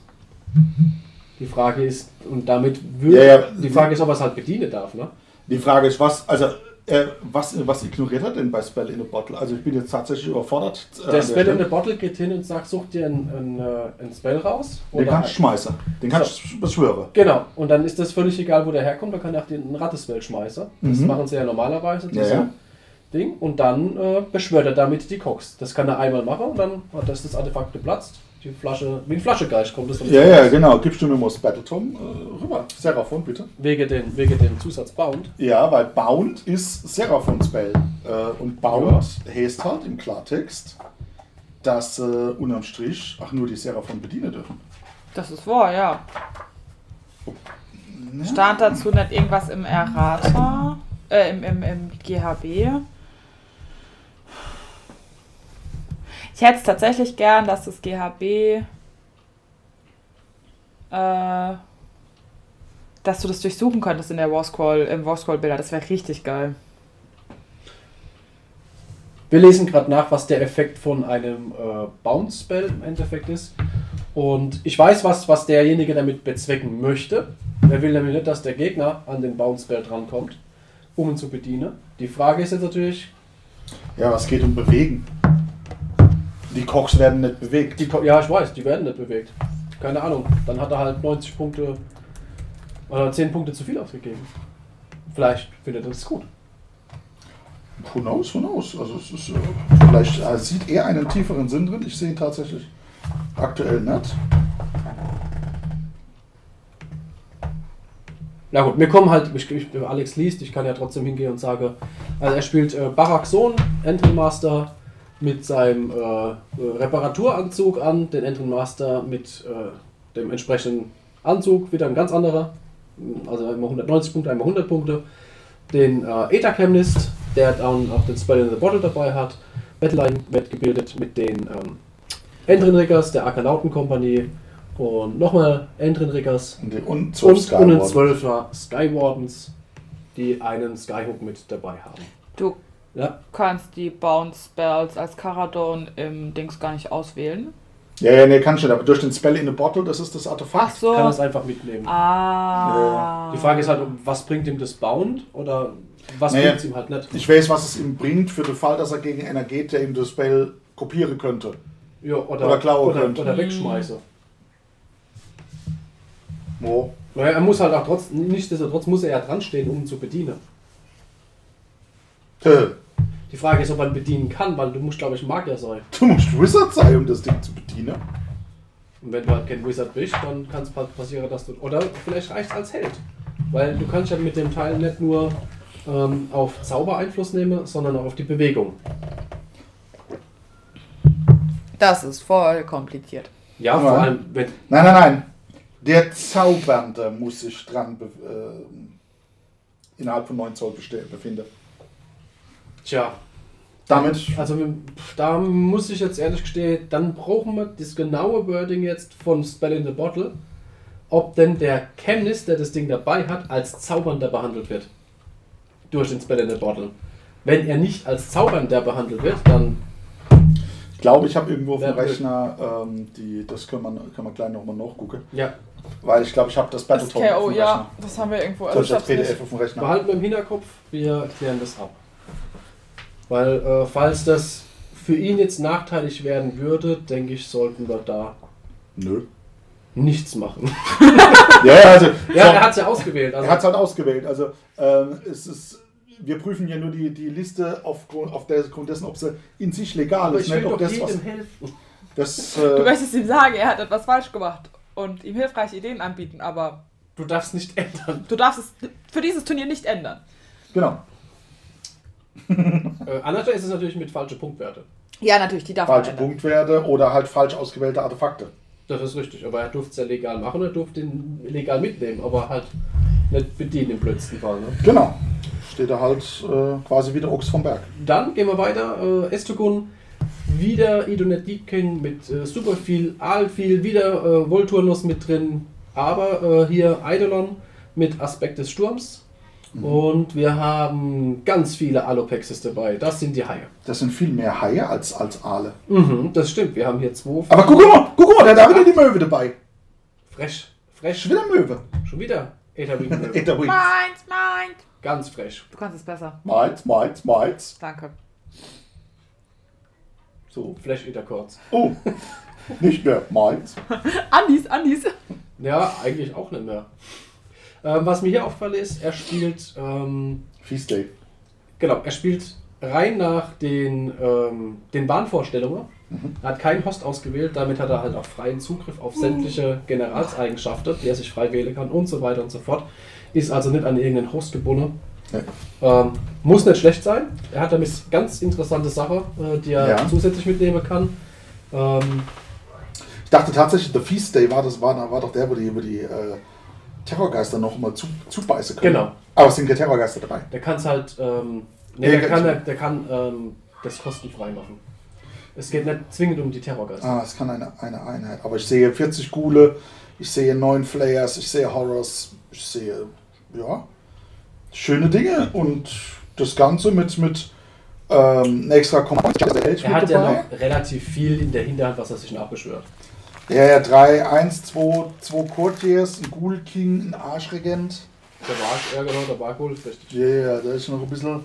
[1.38, 3.16] Die Frage ist, und damit würde.
[3.18, 3.42] Ja, ja.
[3.56, 5.08] Die Frage ist, ob er es halt bedienen darf, ne?
[5.46, 6.46] die Frage ist, was, also
[6.86, 9.38] Äh, was, was ignoriert er denn bei Spell in a Bottle?
[9.38, 10.84] Also ich bin jetzt tatsächlich überfordert.
[11.06, 11.64] äh, Der Spell in Stelle.
[11.64, 14.80] the Bottle geht hin und sagt, such dir einen, einen, äh, einen Spell raus.
[14.92, 15.74] Den kann ich ein- schmeißen.
[16.02, 17.06] Den kann ich beschwören.
[17.12, 19.12] Genau, und dann ist das völlig egal, wo der herkommt.
[19.12, 20.64] Man kann auch den Rattespell schmeißen.
[20.80, 21.06] Das Mhm.
[21.06, 22.48] machen sie ja normalerweise, Ja, ja.
[23.14, 23.34] Ding.
[23.38, 25.56] Und dann äh, beschwört er damit die Cox.
[25.58, 28.16] Das kann er einmal machen und dann hat das, das Artefakt geplatzt.
[28.44, 30.76] Die Flasche, wie ein Flaschegeist kommt das von Ja, ja, genau.
[30.78, 32.64] Gibst du mir mal das Battletom äh, rüber.
[32.76, 33.48] Seraphon, bitte.
[33.58, 35.30] Wegen dem, wegen dem Zusatz Bound.
[35.38, 37.72] Ja, weil Bound ist Seraphon Spell.
[38.04, 40.76] Äh, und Bound heißt halt im Klartext,
[41.62, 44.60] dass äh, unterm Strich auch nur die Seraphon bedienen dürfen.
[45.14, 46.00] Das ist wahr, ja.
[47.26, 48.24] Ja.
[48.24, 50.78] Stand dazu nicht irgendwas im Errata,
[51.08, 52.82] äh, im, im, im GHB?
[56.42, 58.64] Ich hätte es tatsächlich gern, dass das GHB, äh,
[63.04, 65.56] dass du das durchsuchen könntest in der Warscroll, im Warscroll-Bilder.
[65.56, 66.56] Das wäre richtig geil.
[69.30, 73.54] Wir lesen gerade nach, was der Effekt von einem äh, Bounce-Spell im Endeffekt ist.
[74.12, 77.28] Und ich weiß, was, was derjenige damit bezwecken möchte.
[77.70, 80.36] Er will nämlich nicht, dass der Gegner an den Bounce-Spell drankommt,
[80.96, 81.74] um ihn zu bedienen.
[82.00, 83.06] Die Frage ist jetzt natürlich,
[83.96, 85.06] ja, es geht um Bewegen.
[86.54, 87.80] Die Kochs werden nicht bewegt.
[87.80, 89.32] die, ja, ich weiß, die werden nicht bewegt.
[89.80, 90.26] Keine Ahnung.
[90.46, 91.76] Dann hat er halt 90 Punkte
[92.88, 94.20] oder 10 Punkte zu viel ausgegeben.
[95.14, 96.22] Vielleicht findet er das gut.
[97.92, 98.78] Who knows, who knows?
[98.78, 99.32] Also es ist, äh,
[99.86, 101.82] vielleicht äh, sieht er einen tieferen Sinn drin.
[101.86, 102.66] Ich sehe ihn tatsächlich
[103.36, 104.14] aktuell nicht.
[108.54, 111.38] Na gut, mir kommen halt, ich, ich, Alex liest, ich kann ja trotzdem hingehen und
[111.38, 111.74] sage,
[112.20, 114.74] also er spielt äh, Barak Sohn, Entry Master,
[115.22, 120.90] mit seinem äh, Reparaturanzug an, den Entry Master mit äh, dem entsprechenden
[121.22, 122.52] Anzug, wieder ein ganz anderer,
[123.26, 125.02] also einmal 190 Punkte, einmal 100 Punkte.
[125.72, 129.36] Den äh, Ether Chemist, der dann auch den Spell in the Bottle dabei hat.
[129.80, 131.78] Battleline wird gebildet mit den ähm,
[132.46, 134.28] Entrin Riggers der Arkanauten Company
[134.76, 137.88] und nochmal Entrin Riggers Und, und und, zwölf und einen Skyward.
[137.90, 139.50] Zwölfer Skywardens,
[140.16, 142.02] die einen Skyhook mit dabei haben.
[142.36, 142.56] Du
[142.94, 147.54] Ja, kannst die Bounce Spells als Karadon im Dings gar nicht auswählen.
[148.00, 150.26] Ja, ja, nee, kann schon, aber durch den Spell in a Bottle, das ist das
[150.26, 150.64] Artefakt.
[150.68, 150.92] Ach so.
[150.94, 151.86] kann es einfach mitnehmen.
[151.86, 153.30] Ah.
[153.32, 155.72] Die Frage ist halt, was bringt ihm das Bound oder
[156.18, 156.46] was Naja.
[156.48, 157.08] bringt es ihm halt nicht?
[157.14, 159.82] Ich weiß, was es ihm bringt für den Fall, dass er gegen einer geht, der
[159.84, 161.52] ihm das Spell kopieren könnte.
[162.02, 163.22] Ja, oder, Oder klauen oder, könnte.
[163.22, 163.96] oder wegschmeißen.
[166.60, 166.92] Wo?
[167.14, 169.98] Naja, er muss halt auch trotz, nichtsdestotrotz muss er ja dran stehen, um ihn zu
[169.98, 170.34] bedienen.
[172.44, 172.66] Äh,
[173.32, 175.80] Die Frage ist, ob man bedienen kann, weil du musst, glaube ich, ein Magier sein.
[175.98, 177.94] Du musst Wizard sein, um das Ding zu bedienen.
[179.00, 181.54] Und wenn du halt kein Wizard bist, dann kann es passieren, dass du.
[181.62, 182.92] Oder vielleicht reicht es als Held.
[183.50, 185.32] Weil du kannst ja mit dem Teil nicht nur
[185.88, 188.74] ähm, auf Zauber Einfluss nehmen, sondern auch auf die Bewegung.
[191.78, 193.30] Das ist voll kompliziert.
[193.58, 194.48] Ja, vor allem, wenn.
[194.68, 195.22] Nein, nein, nein.
[195.80, 200.74] Der Zaubernde muss sich dran be äh, innerhalb von 9 Zoll
[201.10, 201.44] befinden.
[202.84, 203.12] Tja,
[203.88, 204.56] Damit, also
[205.16, 209.72] da muss ich jetzt ehrlich gestehen, dann brauchen wir das genaue Wording jetzt von Spell
[209.72, 210.32] in the Bottle,
[211.10, 214.86] ob denn der Chemist, der das Ding dabei hat, als Zaubernder behandelt wird.
[215.90, 216.90] Durch den Spell in the Bottle.
[217.44, 219.76] Wenn er nicht als Zaubernder behandelt wird, dann
[220.94, 221.94] ich glaube, ich habe irgendwo auf dem Ja.
[221.96, 225.22] Rechner, ähm, die, das können wir, können wir gleich nochmal nachgucken.
[225.32, 225.52] ja,
[226.02, 227.90] Weil ich glaube, ich habe das Das Battletome auf KO, dem ja, Rechner.
[228.00, 228.66] das haben wir irgendwo.
[228.66, 229.04] Das Also ich das.
[229.06, 229.82] PDF auf dem Rechner.
[229.82, 231.90] behalten wir im Hinterkopf, wir klären das ab.
[233.32, 234.62] Weil, äh, falls das
[235.06, 238.36] für ihn jetzt nachteilig werden würde, denke ich, sollten wir da
[238.96, 239.22] Nö.
[239.94, 240.70] nichts machen.
[241.64, 242.06] Ja, also.
[242.34, 243.34] Ja, so, er hat es ja ausgewählt.
[243.34, 244.26] Also er hat es halt ausgewählt.
[244.26, 245.80] Also, ähm, es ist.
[246.18, 249.94] Wir prüfen ja nur die, die Liste aufgrund, auf der, dessen, ob sie in sich
[249.94, 250.46] legal aber ist.
[250.46, 251.72] ich will Nicht, ob doch das, was, jedem helfen.
[252.16, 256.00] das, Du äh, möchtest ihm sagen, er hat etwas falsch gemacht und ihm hilfreiche Ideen
[256.02, 256.84] anbieten, aber
[257.16, 258.24] Du darfst nicht ändern.
[258.28, 260.20] du darfst es für dieses Turnier nicht ändern.
[260.74, 260.98] genau.
[263.04, 264.84] Äh, anders ist es natürlich mit falschen Punktwerte.
[265.20, 266.28] Ja, natürlich, die darf man Falsche ändern.
[266.28, 268.46] Punktwerte oder halt falsch ausgewählte Artefakte.
[268.88, 269.44] Das ist richtig.
[269.46, 272.64] Aber er durfte es ja legal machen, er durfte ihn legal mitnehmen, aber halt
[273.30, 274.60] nicht bedienen im blödsten Fall.
[274.60, 274.66] Ne?
[274.84, 275.14] Genau.
[275.72, 277.80] Steht da halt äh, quasi wieder Ochs vom Berg.
[278.04, 278.96] Dann gehen wir weiter.
[279.30, 279.88] Äh, Estogun,
[280.46, 286.66] wieder Idonet Deepkin mit äh, super viel Aalfil, wieder äh, Volturnus mit drin, aber äh,
[286.66, 287.56] hier Eidolon
[287.94, 289.22] mit Aspekt des Sturms.
[289.74, 292.96] Und wir haben ganz viele Alopexes dabei.
[292.96, 293.66] Das sind die Haie.
[293.86, 295.72] Das sind viel mehr Haie als, als Aale.
[295.88, 296.74] Mhm, das stimmt.
[296.76, 297.44] Wir haben hier zwei.
[297.48, 299.54] Aber guck mal, guck mal, der hat da wieder die Möwe dabei.
[300.30, 300.68] Fresh.
[300.94, 301.22] Fresh.
[301.22, 301.80] Schon wieder Möwe.
[302.04, 302.52] Schon wieder.
[302.74, 303.34] Etherwing River.
[303.34, 303.66] Etherwings.
[303.66, 304.78] Meins, meins.
[305.02, 305.62] Ganz frech.
[305.70, 306.40] Du kannst es besser.
[306.44, 307.76] Meins, meins, meins.
[307.80, 308.10] Danke.
[310.48, 311.58] So, Flash kurz.
[311.70, 311.92] Oh,
[312.80, 313.74] nicht mehr meins.
[314.30, 315.04] Andis, Andis.
[315.58, 316.86] Ja, eigentlich auch nicht mehr.
[317.84, 321.06] Ähm, was mir hier auffällt ist, er spielt, ähm, Feast Day.
[321.78, 325.82] genau, er spielt rein nach den, ähm, den Bahnvorstellungen.
[326.42, 330.94] Er hat keinen Host ausgewählt, damit hat er halt auch freien Zugriff auf sämtliche Generalseigenschaften,
[331.02, 332.84] die er sich frei wählen kann und so weiter und so fort.
[333.32, 335.00] Ist also nicht an irgendeinen Host gebunden.
[335.80, 336.02] Ja.
[336.02, 337.28] Ähm, muss nicht schlecht sein.
[337.50, 340.06] Er hat damit ganz interessante Sachen, äh, die er Ja.
[340.08, 341.16] zusätzlich mitnehmen kann.
[341.72, 342.22] Ähm,
[343.24, 345.80] Ich dachte tatsächlich, der Feast Day war, das war, war doch der, wo die, wo
[345.80, 346.36] die äh,
[347.04, 348.94] Terrorgeister noch mal zu, zubeißen können.
[348.94, 349.12] Genau.
[349.34, 350.40] Aber es sind keine Terrorgeister dabei.
[350.52, 351.62] der kann es halt, ähm,
[351.96, 352.64] nee, der ganz kann, genau.
[352.64, 354.78] der kann ähm, das kostenfrei machen.
[355.54, 357.06] Es geht nicht zwingend um die Terrorgeister.
[357.06, 358.40] Ah, es kann eine, eine Einheit.
[358.42, 359.76] Aber ich sehe 40 Gule,
[360.18, 363.06] ich sehe 9 Flayers, ich sehe Horrors, ich sehe,
[363.54, 363.86] ja,
[364.72, 365.50] schöne Dinge.
[365.52, 365.90] Und
[366.36, 367.50] das Ganze mit, mit
[368.08, 369.40] ähm, extra Command.
[369.40, 372.84] Er hat ja noch relativ viel in der Hinterhand, was er sich noch abbeschwört.
[373.48, 378.02] Ja, ja, 3, 1, 2, 2 Courtiers, ein Ghoul King, ein Arschregent.
[378.48, 380.12] Der war, ja genau, der war cool, ist richtig.
[380.12, 381.44] Ja, ja, da ist noch ein bisschen,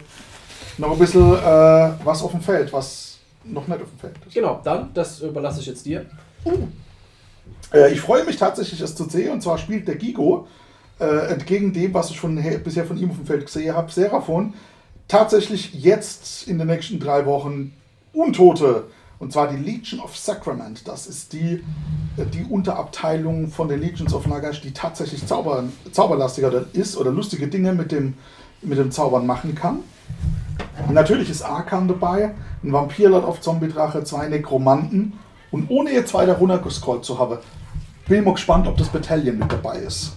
[0.77, 4.33] noch ein bisschen äh, was auf dem Feld, was noch nicht auf dem Feld ist.
[4.33, 6.05] Genau, dann, das überlasse ich jetzt dir.
[7.73, 9.31] Äh, ich freue mich tatsächlich, es zu sehen.
[9.31, 10.47] Und zwar spielt der Gigo
[10.99, 13.91] äh, entgegen dem, was ich von, he- bisher von ihm auf dem Feld gesehen habe,
[13.91, 14.53] Seraphon,
[15.07, 17.73] tatsächlich jetzt in den nächsten drei Wochen
[18.13, 18.85] Untote.
[19.19, 20.87] Und zwar die Legion of Sacrament.
[20.87, 21.63] Das ist die,
[22.17, 27.47] äh, die Unterabteilung von den Legions of Nagash, die tatsächlich Zauber, zauberlastiger ist oder lustige
[27.47, 28.15] Dinge mit dem,
[28.61, 29.79] mit dem Zaubern machen kann.
[30.91, 35.13] Natürlich ist Arkan dabei, ein Vampirlord auf Zombie-Drache, zwei Nekromanten.
[35.51, 37.39] Und ohne jetzt weiter runtergescrollt zu haben,
[38.07, 40.13] bin ich mal gespannt, ob das Battalion mit dabei ist.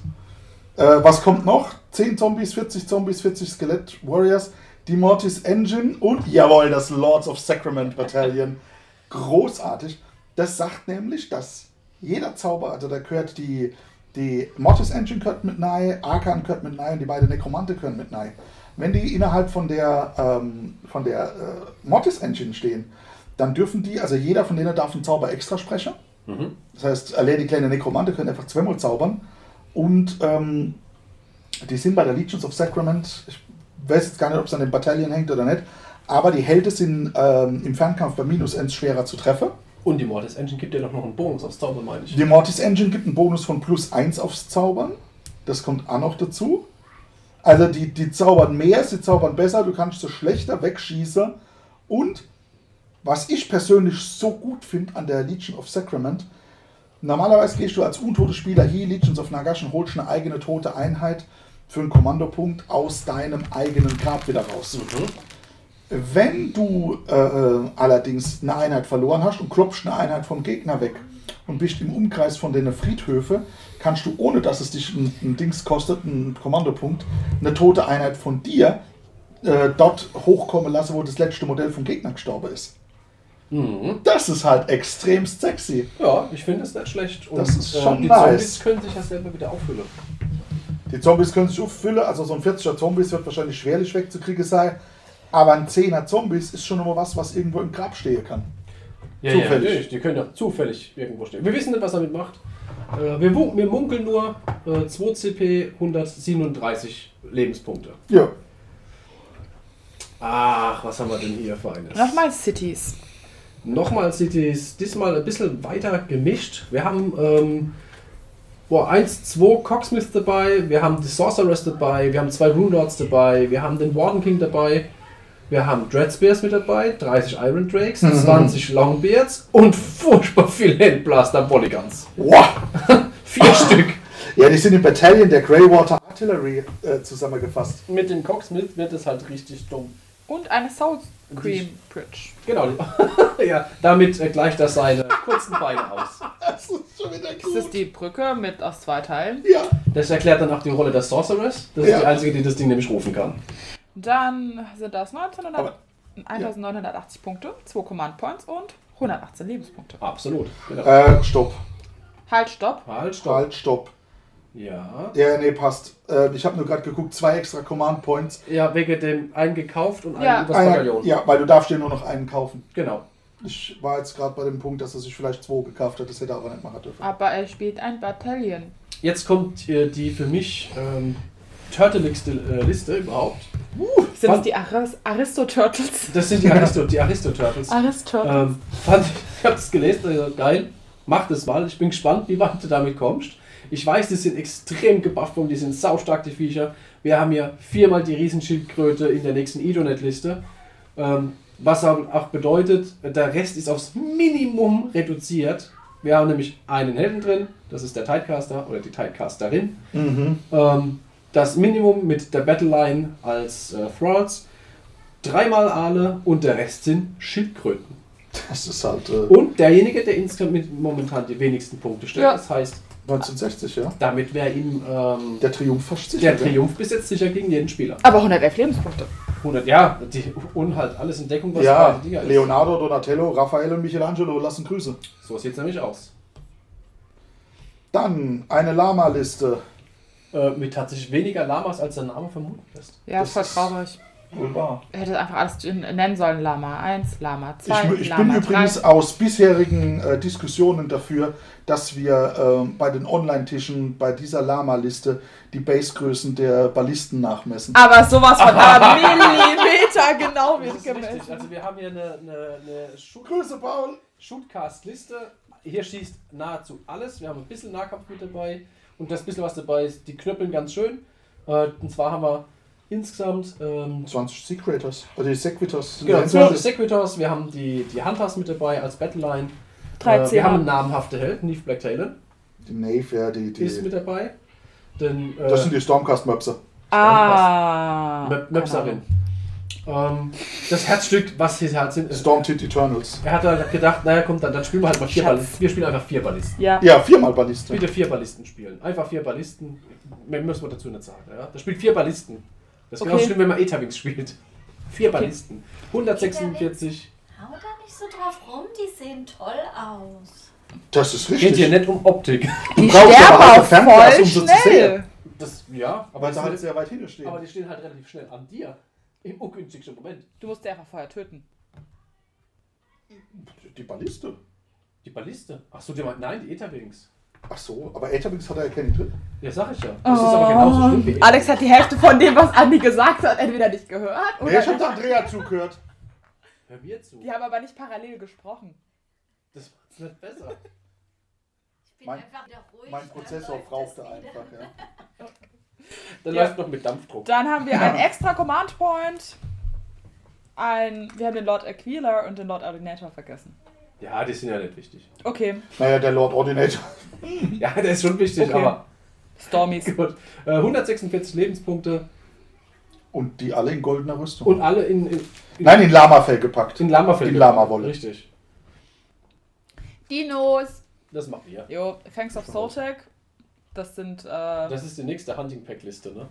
[0.77, 1.75] Äh, was kommt noch?
[1.93, 4.53] 10 Zombies, 40 Zombies, 40 Skelett Warriors,
[4.87, 8.57] die Mortis Engine und jawohl, das Lords of Sacrament Battalion.
[9.11, 10.03] Großartig.
[10.37, 11.67] Das sagt nämlich, dass
[12.01, 13.75] jeder Zauber, also da gehört die,
[14.17, 17.97] die Mortis Engine gehört mit nahe, Arkan gehört mit nahe und die beiden Nekromante gehören
[17.97, 18.33] mit nahe.
[18.77, 22.91] Wenn die innerhalb von der, ähm, von der äh, Mortis Engine stehen,
[23.37, 25.93] dann dürfen die, also jeder von denen darf einen Zauber extra sprechen.
[26.75, 29.21] Das heißt, alle die kleinen Nekromante können einfach zweimal zaubern.
[29.75, 30.75] Und ähm,
[31.69, 33.41] die sind bei der Legions of Sacrament, ich
[33.89, 35.63] weiß jetzt gar nicht, ob es an dem Bataillon hängt oder nicht,
[36.11, 39.49] aber die Helden sind ähm, im Fernkampf bei Minus 1 schwerer zu treffen.
[39.85, 42.17] Und die Mortis Engine gibt ja noch einen Bonus aufs Zauber, meine ich.
[42.17, 44.93] Die Mortis Engine gibt einen Bonus von plus 1 aufs Zaubern.
[45.47, 46.67] Das kommt auch noch dazu.
[47.43, 51.33] Also die, die zaubern mehr, sie zaubern besser, du kannst sie schlechter wegschießen.
[51.89, 52.25] Und
[53.03, 56.27] was ich persönlich so gut finde an der Legion of Sacrament,
[57.01, 60.77] normalerweise gehst du als untote Spieler hier, Legions of Nagash, und holst eine eigene tote
[60.77, 61.25] Einheit
[61.69, 64.77] für einen Kommandopunkt aus deinem eigenen Grab wieder raus.
[65.91, 70.95] Wenn du äh, allerdings eine Einheit verloren hast und klopfst eine Einheit vom Gegner weg
[71.49, 73.43] und bist im Umkreis von den Friedhöfe,
[73.81, 77.05] kannst du, ohne dass es dich ein, ein Dings kostet, einen Kommandopunkt,
[77.41, 78.79] eine tote Einheit von dir
[79.43, 82.77] äh, dort hochkommen lassen, wo das letzte Modell vom Gegner gestorben ist.
[83.51, 83.99] Mhm.
[84.05, 85.89] Das ist halt extremst sexy.
[85.99, 87.27] Ja, ich finde es nicht schlecht.
[87.29, 88.21] Und, Das ist schon die nice.
[88.21, 89.83] Zombies können sich ja selber wieder auffüllen.
[90.93, 94.77] Die Zombies können sich auffüllen, also so ein 40er Zombies wird wahrscheinlich schwerlich wegzukriegen sein.
[95.33, 98.43] Aber ein 10er Zombies ist schon immer was, was irgendwo im Grab stehen kann.
[99.23, 99.51] Ja, Zufällig.
[99.51, 99.89] Ja, natürlich.
[99.89, 101.45] Die können ja zufällig irgendwo stehen.
[101.45, 102.41] Wir wissen nicht, was er damit macht.
[102.99, 104.35] Äh, wir, wir munkeln nur
[104.67, 107.91] äh, 2 CP, 137 Lebenspunkte.
[108.09, 108.29] Ja.
[110.21, 111.97] Ach, was haben wir denn hier für eines?
[111.97, 112.97] Nochmal Cities.
[113.65, 116.65] Nochmal Cities, diesmal ein bisschen weiter gemischt.
[116.71, 117.75] Wir haben ähm,
[118.69, 122.97] boah, 1, 2 Cocksmith dabei, wir haben die Sorceress dabei, wir haben zwei Rune Lords
[122.97, 124.87] dabei, wir haben den Warden King dabei,
[125.51, 132.07] wir haben Dreadspears mit dabei, 30 Iron Drakes, 20 Longbeards und furchtbar viel Handblaster Polygons.
[132.17, 132.47] Wow.
[133.25, 133.87] Vier Stück.
[134.37, 137.89] Ja, die sind im Battalion der Greywater Artillery äh, zusammengefasst.
[137.89, 139.93] Mit den Cocksmith wird es halt richtig dumm.
[140.29, 140.99] Und eine Soul
[141.35, 142.31] Cream Bridge.
[142.47, 142.69] Genau,
[143.45, 146.21] ja, damit äh, gleicht das seine kurzen Beine aus.
[146.41, 146.71] Das ist
[147.01, 149.43] schon wieder Ist das die Brücke mit aus zwei Teilen?
[149.53, 149.63] Ja.
[149.93, 151.69] Das erklärt dann auch die Rolle der Sorceress.
[151.75, 152.01] Das ist Ja.
[152.01, 153.35] die einzige, die das Ding nämlich rufen kann.
[153.95, 155.75] Dann sind das 1900, Aber-
[156.27, 159.97] 1980 Punkte, 2 Command Points und 118 Lebenspunkte.
[160.01, 160.49] Absolut.
[160.69, 160.83] Genau.
[160.83, 161.55] Äh, stopp.
[162.31, 162.83] Halt, stopp.
[162.87, 163.35] halt, stopp.
[163.35, 163.91] Halt, stopp.
[164.53, 165.11] Ja.
[165.15, 165.97] Ja, nee, passt.
[166.09, 168.43] Äh, ich habe nur gerade geguckt, zwei extra Command Points.
[168.49, 170.43] Ja, wegen dem einen gekauft und einen Ja.
[170.43, 171.05] übers Einer, Bataillon.
[171.05, 172.65] ja, weil du darfst dir nur noch einen kaufen.
[172.75, 173.03] Genau.
[173.45, 176.21] Ich war jetzt gerade bei dem Punkt, dass er sich vielleicht zwei gekauft hat, das
[176.21, 177.03] hätte er aber nicht machen dürfen.
[177.03, 178.65] Aber er spielt ein Bataillon.
[179.03, 181.17] jetzt kommt äh, die für mich ähm,
[181.71, 183.43] turteligste äh, Liste überhaupt.
[184.19, 186.11] Sind Fand- es die Aris Aristo-Turtles?
[186.13, 187.69] Das sind die Aristo, die Aristo-Turtles.
[187.71, 188.35] Aristo-Turtles.
[188.51, 189.07] Ähm, fand,
[189.39, 190.67] ich habe es gelesen, also geil,
[191.07, 191.67] mach das mal.
[191.67, 193.31] Ich bin gespannt, wie weit du damit kommst.
[193.71, 196.75] Ich weiß, die sind extrem gebufft worden, die sind saustark, die Viecher.
[197.03, 200.43] Wir haben hier viermal die Riesenschildkröte in der nächsten Idonet-Liste.
[200.97, 205.71] Ähm, was auch bedeutet, der Rest ist aufs Minimum reduziert.
[206.03, 209.77] Wir haben nämlich einen Helden drin, das ist der Tidecaster oder die Tidecasterin.
[209.93, 210.39] Mhm.
[210.51, 210.99] Ähm,
[211.33, 214.47] das Minimum mit der Battleline als äh, Thralls,
[215.23, 218.01] dreimal Aale und der Rest sind Schildkröten.
[218.49, 222.33] Das ist halt äh, Und derjenige, der insgesamt mit momentan die wenigsten Punkte stellt, Ja.
[222.33, 222.75] das heißt,
[223.09, 223.93] 1960, ja.
[223.99, 226.33] damit wäre ihm ähm, Der Triumph fast sicher.
[226.33, 226.39] der?
[226.39, 227.97] Triumph bis jetzt sicher gegen jeden Spieler.
[228.03, 229.05] Aber 111 Lebenspunkte.
[229.39, 232.29] 100, ja, die, und halt alles in Deckung, was Ja, Dinger ist.
[232.29, 234.95] Leonardo, Donatello, Raphael und Michelangelo lassen Grüße.
[235.27, 236.13] So sieht es nämlich aus.
[237.93, 239.59] Dann eine Lama-Liste.
[240.33, 243.01] Äh, mit tatsächlich weniger Lamas, als der Name vermuten lässt.
[243.07, 243.99] Ja, Das voll traurig.
[244.93, 246.41] Er hätte einfach alles nennen sollen.
[246.41, 248.85] Lama 1, Lama 2, Ich, ich Lama bin übrigens 3.
[248.89, 251.35] aus bisherigen äh, Diskussionen dafür,
[251.67, 255.21] dass wir ähm, bei den Online-Tischen bei dieser Lama-Liste
[255.53, 257.75] die Basegrößen der Ballisten nachmessen.
[257.75, 260.95] Aber sowas von einer Millimeter genau wird ist richtig.
[261.11, 261.33] gemessen.
[261.33, 263.99] Also wir haben hier eine, eine, eine Shoot Grüße, Paul!
[264.17, 265.15] Shootcast-Liste.
[265.65, 267.21] Hier schießt nahezu alles.
[267.21, 268.63] Wir haben ein bisschen Nahkampf mit dabei.
[269.01, 270.99] Und das bisschen, was dabei ist, die knüppeln ganz schön.
[271.47, 272.45] Äh, und zwar haben wir
[272.91, 276.03] insgesamt ähm, 20 Secretors, also die Sequitors.
[276.05, 279.49] genau, Ja, 20 Sequitors, wir haben die, die Hunters mit dabei als Battleline.
[280.01, 280.59] Äh, wir haben einen Zehner.
[280.59, 282.17] namhaften Held, Neve Black Talon,
[282.69, 283.53] Die Nave, ja, die.
[283.53, 284.33] die ist mit dabei.
[285.01, 286.57] Den, äh, das sind die Stormcast-Möpse.
[286.91, 288.29] Ah.
[288.29, 289.03] Möp- Möpserin.
[289.87, 290.31] Ähm,
[290.69, 293.21] das Herzstück, was hier halt sind, ist, Stormtit Eternals.
[293.25, 295.33] er hat halt gedacht, naja, komm, dann, dann spielen wir halt mal vier Schatz.
[295.37, 295.61] Ballisten.
[295.61, 296.63] Wir spielen einfach vier Ballisten.
[296.63, 296.81] Ja.
[296.83, 297.73] Ja, viermal Balliste.
[297.73, 298.81] Bitte vier Ballisten spielen.
[298.83, 299.81] Einfach vier Ballisten.
[300.29, 301.19] Mehr müssen wir dazu nicht sagen.
[301.31, 301.49] Ja?
[301.53, 302.43] Das spielt vier Ballisten.
[302.91, 303.11] Das ist Okay.
[303.11, 304.35] genauso schlimm, wenn man Etawings spielt.
[304.91, 305.63] Vier Ballisten.
[305.93, 307.11] 146.
[307.41, 310.51] Hau da nicht so drauf rum, die sehen toll aus.
[310.91, 311.57] Das ist Geht richtig.
[311.57, 312.49] hier nicht um Optik.
[312.77, 314.63] Die brauchst sterben aber halt auch Fernglas, voll um sie zu schnell.
[314.91, 315.05] sehen.
[315.39, 317.27] Das, ja, aber, das halt sehr weit hinten stehen.
[317.27, 318.77] aber die stehen halt relativ schnell an dir.
[319.23, 320.27] Im ungünstigsten Moment.
[320.39, 321.47] Du musst die einfach vorher töten.
[323.77, 324.37] Die Balliste.
[325.05, 325.63] Die Balliste.
[325.71, 327.11] Achso, die meint, nein, die Etawings.
[327.49, 329.13] Ach so, aber Etherwings hat er ja keine drin.
[329.41, 329.97] Ja, sag ich ja.
[330.05, 331.21] Das ist aber genauso schlimm wie Oh.
[331.23, 334.59] Alex hat die Hälfte von dem, was Andi gesagt hat, entweder nicht gehört oder Nee,
[334.59, 335.79] ich hab Andrea zugehört.
[336.69, 337.19] Hör mir zu.
[337.19, 338.75] Die haben aber nicht parallel gesprochen.
[339.55, 340.57] Das macht's nicht besser.
[341.83, 342.91] Ich bin Mein- einfach wieder ruhig.
[342.91, 344.71] Mein Prozessor brauchte einfach, ja.
[346.25, 346.43] Dann Ja.
[346.45, 347.25] läuft noch mit Dampfdruck.
[347.25, 349.37] Dann haben wir einen extra Command Point.
[350.57, 353.55] Ein, wir haben den Lord Aquila und den Lord Ordinator vergessen.
[354.01, 355.09] Ja, die sind ja nicht wichtig.
[355.25, 356.81] Okay, Naja, der Lord Ordinator.
[357.59, 358.53] Ja, der ist schon wichtig, Okay.
[358.59, 358.85] aber
[359.39, 359.85] Stormies.
[359.97, 360.17] gut.
[360.47, 362.09] Äh, 146 Lebenspunkte
[363.13, 364.47] Und die alle in goldener Rüstung.
[364.47, 365.27] und alle in, in, in,
[365.59, 366.81] Nein, in Lamafell gepackt.
[366.81, 367.29] in Lamafell.
[367.29, 367.89] in Lamawolle.
[367.89, 368.31] Richtig.
[370.11, 370.83] Dinos.
[371.13, 371.67] Das machen wir.
[371.69, 372.99] Jo, Fangs of Soltec.
[373.75, 376.27] Das sind, äh, das, Das ist die nächste Hunting Pack Liste, ne?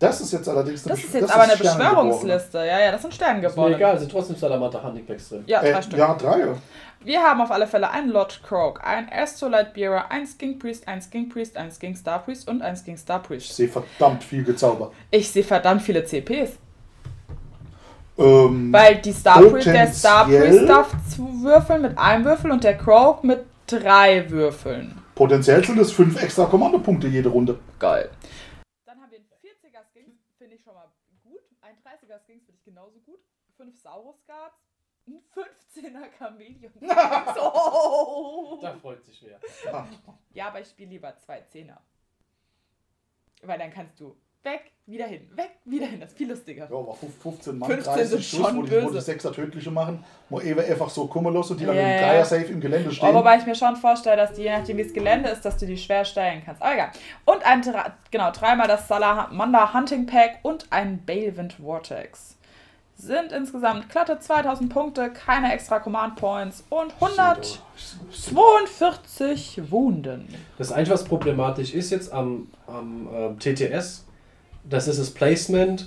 [0.00, 2.10] Das ist jetzt allerdings eine ist jetzt aber eine Sternengeborene.
[2.12, 2.58] Beschwörungsliste.
[2.58, 3.76] Ja, ja, das sind Ist mir Sternengeborene.
[3.76, 5.42] egal, sind trotzdem Salamander Hunting Packs drin.
[5.46, 5.98] Ja, drei Äh, Stück.
[5.98, 6.44] ja, drei.
[7.00, 11.00] Wir haben auf alle Fälle einen Lord Croak, einen Astrolite Bearer, einen Skink Priest, einen
[11.02, 13.56] Skink Priest, einen Skink Star Priest und einen Skink Star Ich Priest.
[13.56, 14.92] sehe verdammt viel gezaubert.
[15.10, 16.52] Ich sehe verdammt viele CPs.
[18.18, 22.62] Ähm, Weil die Star Priest, der Star Priest darf zu würfeln mit einem Würfel und
[22.64, 25.00] der Croak mit drei Würfeln.
[25.18, 27.58] Potenziell sind es fünf extra Kommandopunkte jede Runde.
[27.80, 28.08] Geil.
[28.86, 30.88] Dann haben wir einen 40er Skink, finde ich schon mal
[31.24, 31.42] gut.
[31.60, 33.18] Ein 30er Skink finde ich genauso gut.
[33.56, 34.56] Fünf Saurus Guards.
[35.08, 36.72] Ein 15er Chameleon.
[36.80, 38.58] so.
[38.62, 39.40] Da freut sich wer.
[40.30, 41.82] Ja, aber ich spiele lieber zwei Zehner.
[43.42, 46.00] Weil dann kannst du weg, wieder hin, weg, wieder hin.
[46.00, 46.68] Das ist viel lustiger.
[46.70, 49.00] Ja, aber 15 Mann, 15 30 sind Schuss, schon wo die, wo die.
[49.00, 51.98] Sechser tödliche machen, wo eben einfach so kummer los und die dann im ja.
[51.98, 53.14] Dreier safe im Gelände stehen.
[53.14, 55.66] wobei ich mir schon vorstelle, dass die, je nachdem wie das Gelände ist, dass du
[55.66, 56.62] die schwer steuern kannst.
[56.62, 56.90] Aber egal.
[57.24, 57.62] Und ein,
[58.10, 62.36] genau, dreimal das Salamander Hunting Pack und ein Balewind Vortex.
[63.00, 70.34] Sind insgesamt glatte 2000 Punkte, keine extra Command Points und 142 Wunden.
[70.56, 74.04] Das Einzige, was problematisch ist jetzt am, am ähm, TTS,
[74.68, 75.86] das ist das Placement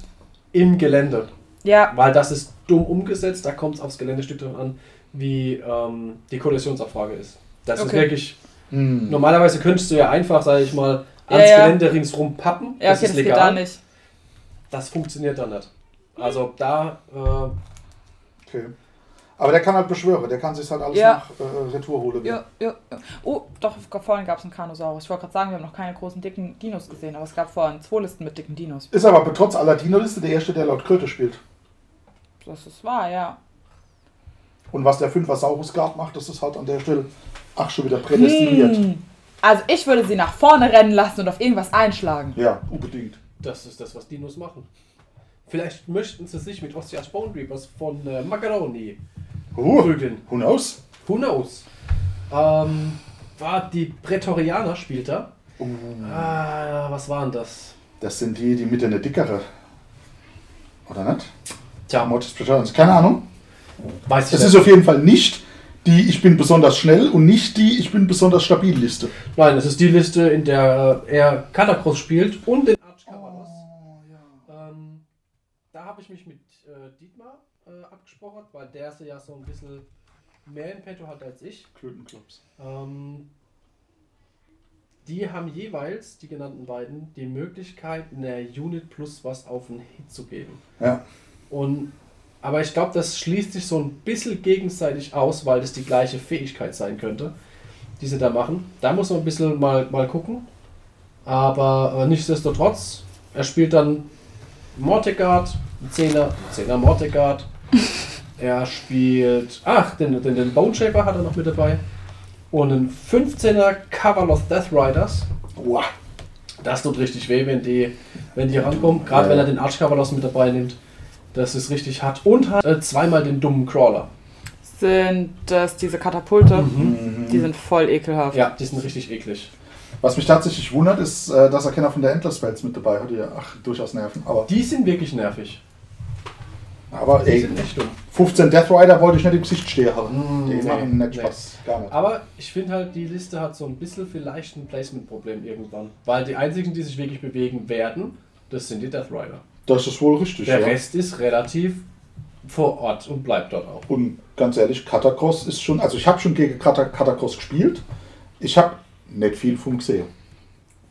[0.51, 1.27] im Gelände.
[1.63, 4.79] Ja, Weil das ist dumm umgesetzt, da kommt es aufs Geländestück drauf an,
[5.13, 7.37] wie ähm, die Kollisionsabfrage ist.
[7.65, 8.01] Das ist Okay.
[8.01, 8.35] wirklich.
[8.71, 9.09] Hm.
[9.09, 11.65] Normalerweise könntest du ja einfach, sage ich mal, Ja, ans ja.
[11.65, 12.75] Gelände ringsrum pappen.
[12.79, 13.53] ja das okay, ist das geht legal.
[13.53, 13.79] da nicht.
[14.71, 15.69] Das funktioniert dann nicht.
[16.15, 17.49] Also da, äh,
[18.47, 18.65] Okay.
[19.41, 21.13] Aber der kann halt beschwören, der kann sich halt alles Ja.
[21.13, 22.23] nach äh, Retour holen.
[22.23, 22.97] Ja, ja, ja.
[23.23, 25.05] Oh, doch, vorhin gab es einen Kanosaurus.
[25.05, 27.49] Ich wollte gerade sagen, wir haben noch keine großen dicken Dinos gesehen, aber es gab
[27.49, 28.87] vorhin zwei Listen mit dicken Dinos.
[28.91, 31.39] Ist aber trotz aller Dino-Liste der erste, der laut Kröte spielt.
[32.45, 33.37] Das ist wahr, ja.
[34.71, 37.05] Und was der Fünfer-Saurus Guard macht, das ist halt an der Stelle,
[37.55, 38.77] ach, schon wieder prädestiniert.
[38.77, 39.01] Hm.
[39.41, 42.33] Also ich würde sie nach vorne rennen lassen und auf irgendwas einschlagen.
[42.35, 43.17] Ja, unbedingt.
[43.39, 44.67] Das ist das, was Dinos machen.
[45.47, 48.99] Vielleicht möchten sie sich mit Ostias Bone Reapers von äh, Macaroni
[49.57, 50.17] Uh, prügeln.
[50.29, 50.81] who knows?
[51.07, 51.63] Who knows?
[52.31, 52.93] Ähm,
[53.39, 55.31] war die Prätorianer spielt da.
[55.59, 55.65] Uh,
[56.11, 57.73] Ah, was waren das?
[57.99, 59.41] das sind die, die mit eine dickere.
[60.89, 61.25] Oder nicht?
[61.87, 62.73] Tja, Mortis Praetorians.
[62.73, 63.27] Keine Ahnung.
[64.07, 65.43] weiß ich Es ist auf jeden Fall nicht
[65.85, 69.09] die Ich bin besonders schnell und nicht die Ich bin besonders stabil Liste.
[69.37, 73.49] Nein, es ist die Liste, in der äh, er Katakros spielt und den Arch Cavalos.
[74.49, 75.01] Ähm,
[75.71, 76.39] da habe ich mich mit
[78.21, 79.81] äh, abgesprochen, weil der sie ja so ein bisschen
[80.45, 81.65] mehr in petto hat als ich.
[81.73, 82.41] Klötenclubs.
[82.59, 83.29] Ähm,
[85.07, 89.79] die haben jeweils, die genannten beiden, die Möglichkeit, in der Unit plus was auf einen
[89.79, 90.61] Hit zu geben.
[90.79, 91.05] Ja.
[91.49, 91.91] Und,
[92.41, 96.19] aber ich glaube, das schließt sich so ein bisschen gegenseitig aus, weil das die gleiche
[96.19, 97.33] Fähigkeit sein könnte,
[97.99, 98.71] die sie da machen.
[98.79, 100.47] Da muss man ein bisschen mal, mal gucken.
[101.25, 103.03] Aber äh, nichtsdestotrotz,
[103.33, 104.09] er spielt dann
[104.77, 107.47] Mortegard, ein 10er, ein 10er Mortegard.
[108.41, 111.77] er spielt, ach, den, den, den Bone Shaper hat er noch mit dabei.
[112.51, 115.25] Und ein 15er Cavaloth Death Riders.
[115.55, 115.85] Wow.
[116.63, 117.95] Das tut richtig weh, wenn die,
[118.35, 119.05] wenn die rankommen.
[119.05, 119.29] Gerade Ja.
[119.31, 120.75] wenn er den Archcavalos mit dabei nimmt.
[121.33, 122.21] Das ist richtig hart.
[122.25, 124.09] Und hat äh, zweimal den dummen Crawler.
[124.79, 126.57] Sind das diese Katapulte?
[126.61, 127.27] Mhm.
[127.31, 128.35] Die sind voll ekelhaft.
[128.35, 129.49] Ja, die sind richtig eklig.
[130.01, 132.99] Was mich tatsächlich wundert, ist, äh, dass er keiner von der Endless Spells mit dabei
[132.99, 134.23] hat, die ja ach, durchaus nerven.
[134.25, 135.61] Aber, Die sind wirklich nervig.
[136.91, 137.87] Aber ey, sind echt dumm.
[138.11, 140.45] 15 Death Rider wollte ich nicht im Gesicht stehen haben.
[140.45, 141.19] Mm, die nee, machen nicht nee.
[141.21, 141.57] Spaß.
[141.65, 141.93] Gar nicht.
[141.93, 145.91] Aber ich finde halt, die Liste hat so ein bisschen vielleicht ein Placement-Problem irgendwann.
[146.05, 148.17] Weil die einzigen, die sich wirklich bewegen werden,
[148.49, 149.39] das sind die Death Rider.
[149.65, 150.45] Das ist wohl richtig.
[150.45, 150.65] Der ja.
[150.65, 151.75] Rest ist relativ
[152.47, 153.81] vor Ort und bleibt dort auch.
[153.87, 157.81] Und ganz ehrlich, Katakros ist schon, also ich habe schon gegen Kata- Katakros gespielt.
[158.39, 158.75] Ich habe
[159.09, 160.05] nicht viel vom gesehen.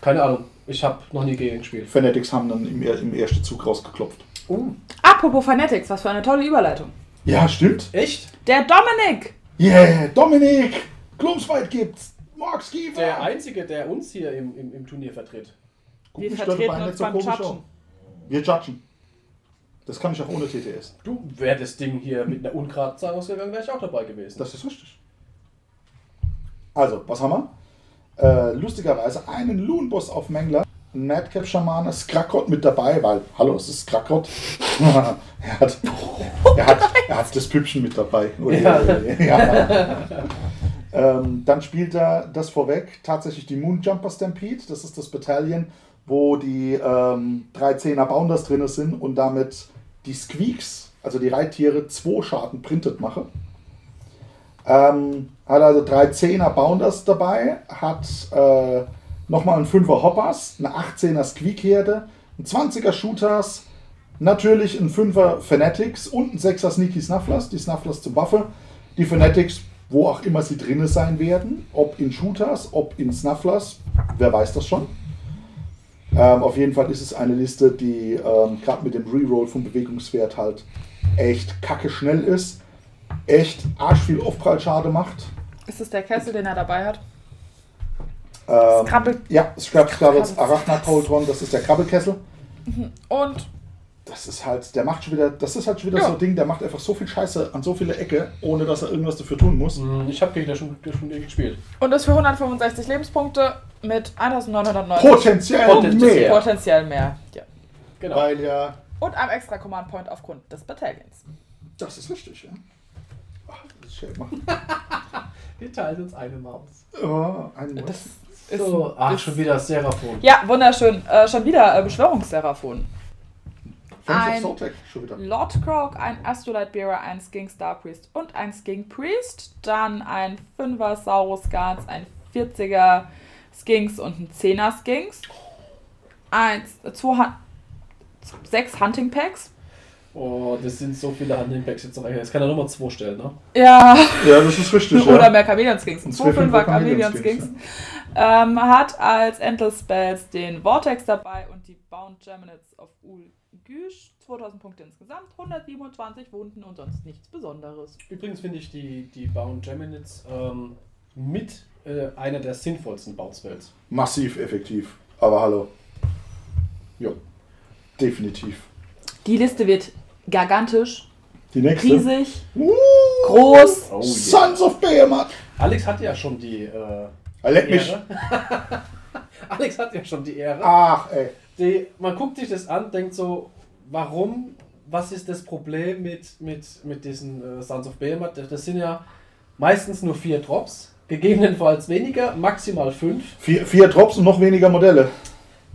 [0.00, 1.88] Keine Ahnung, ich habe noch nie gegen ihn gespielt.
[1.88, 4.24] Fanatics haben dann im, im ersten Zug rausgeklopft.
[4.50, 6.90] Oh, Apropos Fanatics, was für eine tolle Überleitung.
[7.24, 7.88] Ja, stimmt.
[7.92, 8.32] echt?
[8.48, 9.34] Der Dominik!
[9.60, 10.82] Yeah, Dominik!
[11.18, 12.14] Gloomsfight gibt's!
[12.36, 13.00] Mark Schiefer!
[13.00, 15.54] Der Einzige, der uns hier im, im, im Turnier vertritt.
[16.12, 17.62] Guck Wir vertreten uns beim komisch Judgen.
[18.28, 18.82] Wir judgen.
[19.86, 20.96] Das kann ich auch ohne TTS.
[21.04, 24.36] Du, wäre das Ding hier mit einer Ungrad-Zahl ausgegangen, wäre ich auch dabei gewesen.
[24.36, 24.98] Das ist richtig.
[26.74, 27.48] Also, was haben
[28.16, 28.50] wir?
[28.50, 30.64] Äh, lustigerweise einen Loon-Boss auf Mengler,
[30.94, 34.28] ein Madcap-Schamane, Skrakot mit dabei, weil, hallo, es ist Skrakot.
[34.80, 35.78] er, hat,
[36.56, 36.78] er, hat,
[37.08, 38.30] er hat das Püppchen mit dabei.
[38.40, 38.80] Ui, Ja.
[38.80, 39.24] ui.
[39.26, 40.06] Ja.
[40.92, 44.62] ähm, dann spielt er das vorweg tatsächlich die Moonjumper Stampede.
[44.68, 45.66] Das ist das Bataillon,
[46.06, 49.66] wo die ähm, drei Zehner Bounders drin sind und damit
[50.06, 53.26] die Squeaks, also die Reittiere, zwei Schaden printet mache.
[54.66, 58.82] Ähm, hat also drei 10er Bounders dabei, hat äh,
[59.30, 62.08] nochmal einen 5er Hoppers, eine 18er Squeak-Herde,
[62.38, 63.62] ein 20er Shooters,
[64.18, 68.46] natürlich ein 5er Fanatics und ein 6er Sneaky Snufflers, die Snufflers zum Waffe.
[68.98, 73.78] Die Fanatics, wo auch immer sie drinne sein werden, ob in Shooters, ob in Snufflers,
[74.18, 74.88] wer weiß das schon.
[76.12, 79.62] Ähm, auf jeden Fall ist es eine Liste, die ähm, gerade mit dem Reroll vom
[79.62, 80.64] Bewegungswert halt
[81.16, 82.62] echt kacke schnell ist,
[83.28, 85.26] echt arsch viel Aufprallschade macht.
[85.68, 87.00] Ist es der Kessel, den er dabei hat?
[88.48, 92.16] Ähm, Krabbel- Ja, Scrap Scrabbles Arachnatoltron, das ist der Krabbelkessel.
[93.08, 93.48] Und
[94.06, 96.06] Das ist halt, der macht schon wieder, das ist halt schon wieder Ja.
[96.08, 98.82] so ein Ding, der macht einfach so viel Scheiße an so viele Ecke, ohne dass
[98.82, 99.76] er irgendwas dafür tun muss.
[99.76, 101.58] Hm, Ich habe gegen den schon, schon gespielt.
[101.78, 106.20] Und ist für 165 Lebenspunkte mit 1990 Potenziell, Potenziell.
[106.22, 106.30] mehr.
[106.30, 107.16] potenziell mehr.
[107.34, 107.42] Ja.
[108.00, 108.16] Genau.
[108.16, 111.24] Weil ja, Und einem extra Command Point aufgrund des Bataillons.
[111.78, 112.50] das ist richtig, ja.
[113.46, 114.32] Ach, das ist schön gemacht.
[115.60, 116.68] Wir teilen uns eine Maus.
[117.00, 117.88] Oh, ein Wort.
[117.88, 118.00] Das
[118.58, 120.18] So, ach, ist- schon wieder Seraphon.
[120.22, 121.02] Ja, wunderschön.
[121.08, 122.84] Äh, schon wieder äh, Beschwörungsseraphon.
[124.06, 125.16] Ein- wieder.
[125.18, 129.52] Lord Croak, ein Astrolite Bearer, ein Skink Star Priest und ein Skink Priest.
[129.62, 133.04] Dann ein 5er Saurus Guards, ein 40er
[133.56, 135.22] Skinks und ein 10er Skinks.
[136.32, 137.34] Eins, zwei, Han-
[138.50, 139.50] sechs Hunting Packs.
[140.12, 142.08] Oh, das sind so viele Hunting Packs jetzt noch.
[142.08, 143.30] Jetzt kann er Nummer 2 stellen, ne?
[143.54, 143.96] Ja,
[144.26, 145.30] Ja, das ist richtig, oder ja.
[145.30, 146.02] mehr Chameleon Skinks.
[146.02, 147.62] Zwei zwei Fünfer Fünfer Chameleon Chameleon-Skinks, Skinks.
[148.14, 153.30] Ähm, hat als Endless Spells den Vortex dabei und die Bound Geminids of Ul
[153.64, 157.96] Güsch, 2000 Punkte insgesamt, 127 Wunden und sonst nichts Besonderes.
[158.08, 160.76] Übrigens finde ich die, die Bauen Geminids ähm,
[161.14, 163.72] mit äh, einer der sinnvollsten Bauspells.
[163.90, 164.96] Massiv effektiv.
[165.20, 165.68] Aber hallo.
[166.98, 167.16] Jo.
[168.00, 168.62] Definitiv.
[169.26, 169.92] Die Liste wird
[170.26, 171.08] gigantisch,
[171.54, 171.88] Die nächste.
[171.88, 172.72] riesig, Uh,
[173.26, 173.90] groß.
[173.92, 175.28] Oh, Sons of Behemoth.
[175.58, 177.08] Alex hat ja schon die äh,
[177.42, 177.96] Leck mich.
[179.48, 180.60] Alex hat ja schon die Ehre.
[180.62, 181.30] Ach, ey.
[181.58, 183.50] Die, man guckt sich das an, denkt so,
[183.90, 184.54] warum,
[184.86, 188.32] was ist das Problem mit, mit, mit diesen äh, Sons of Behemoth?
[188.50, 189.04] Das sind ja
[189.58, 193.24] meistens nur vier Drops, gegebenenfalls weniger, maximal fünf.
[193.38, 195.10] Vier, vier Drops und noch weniger Modelle.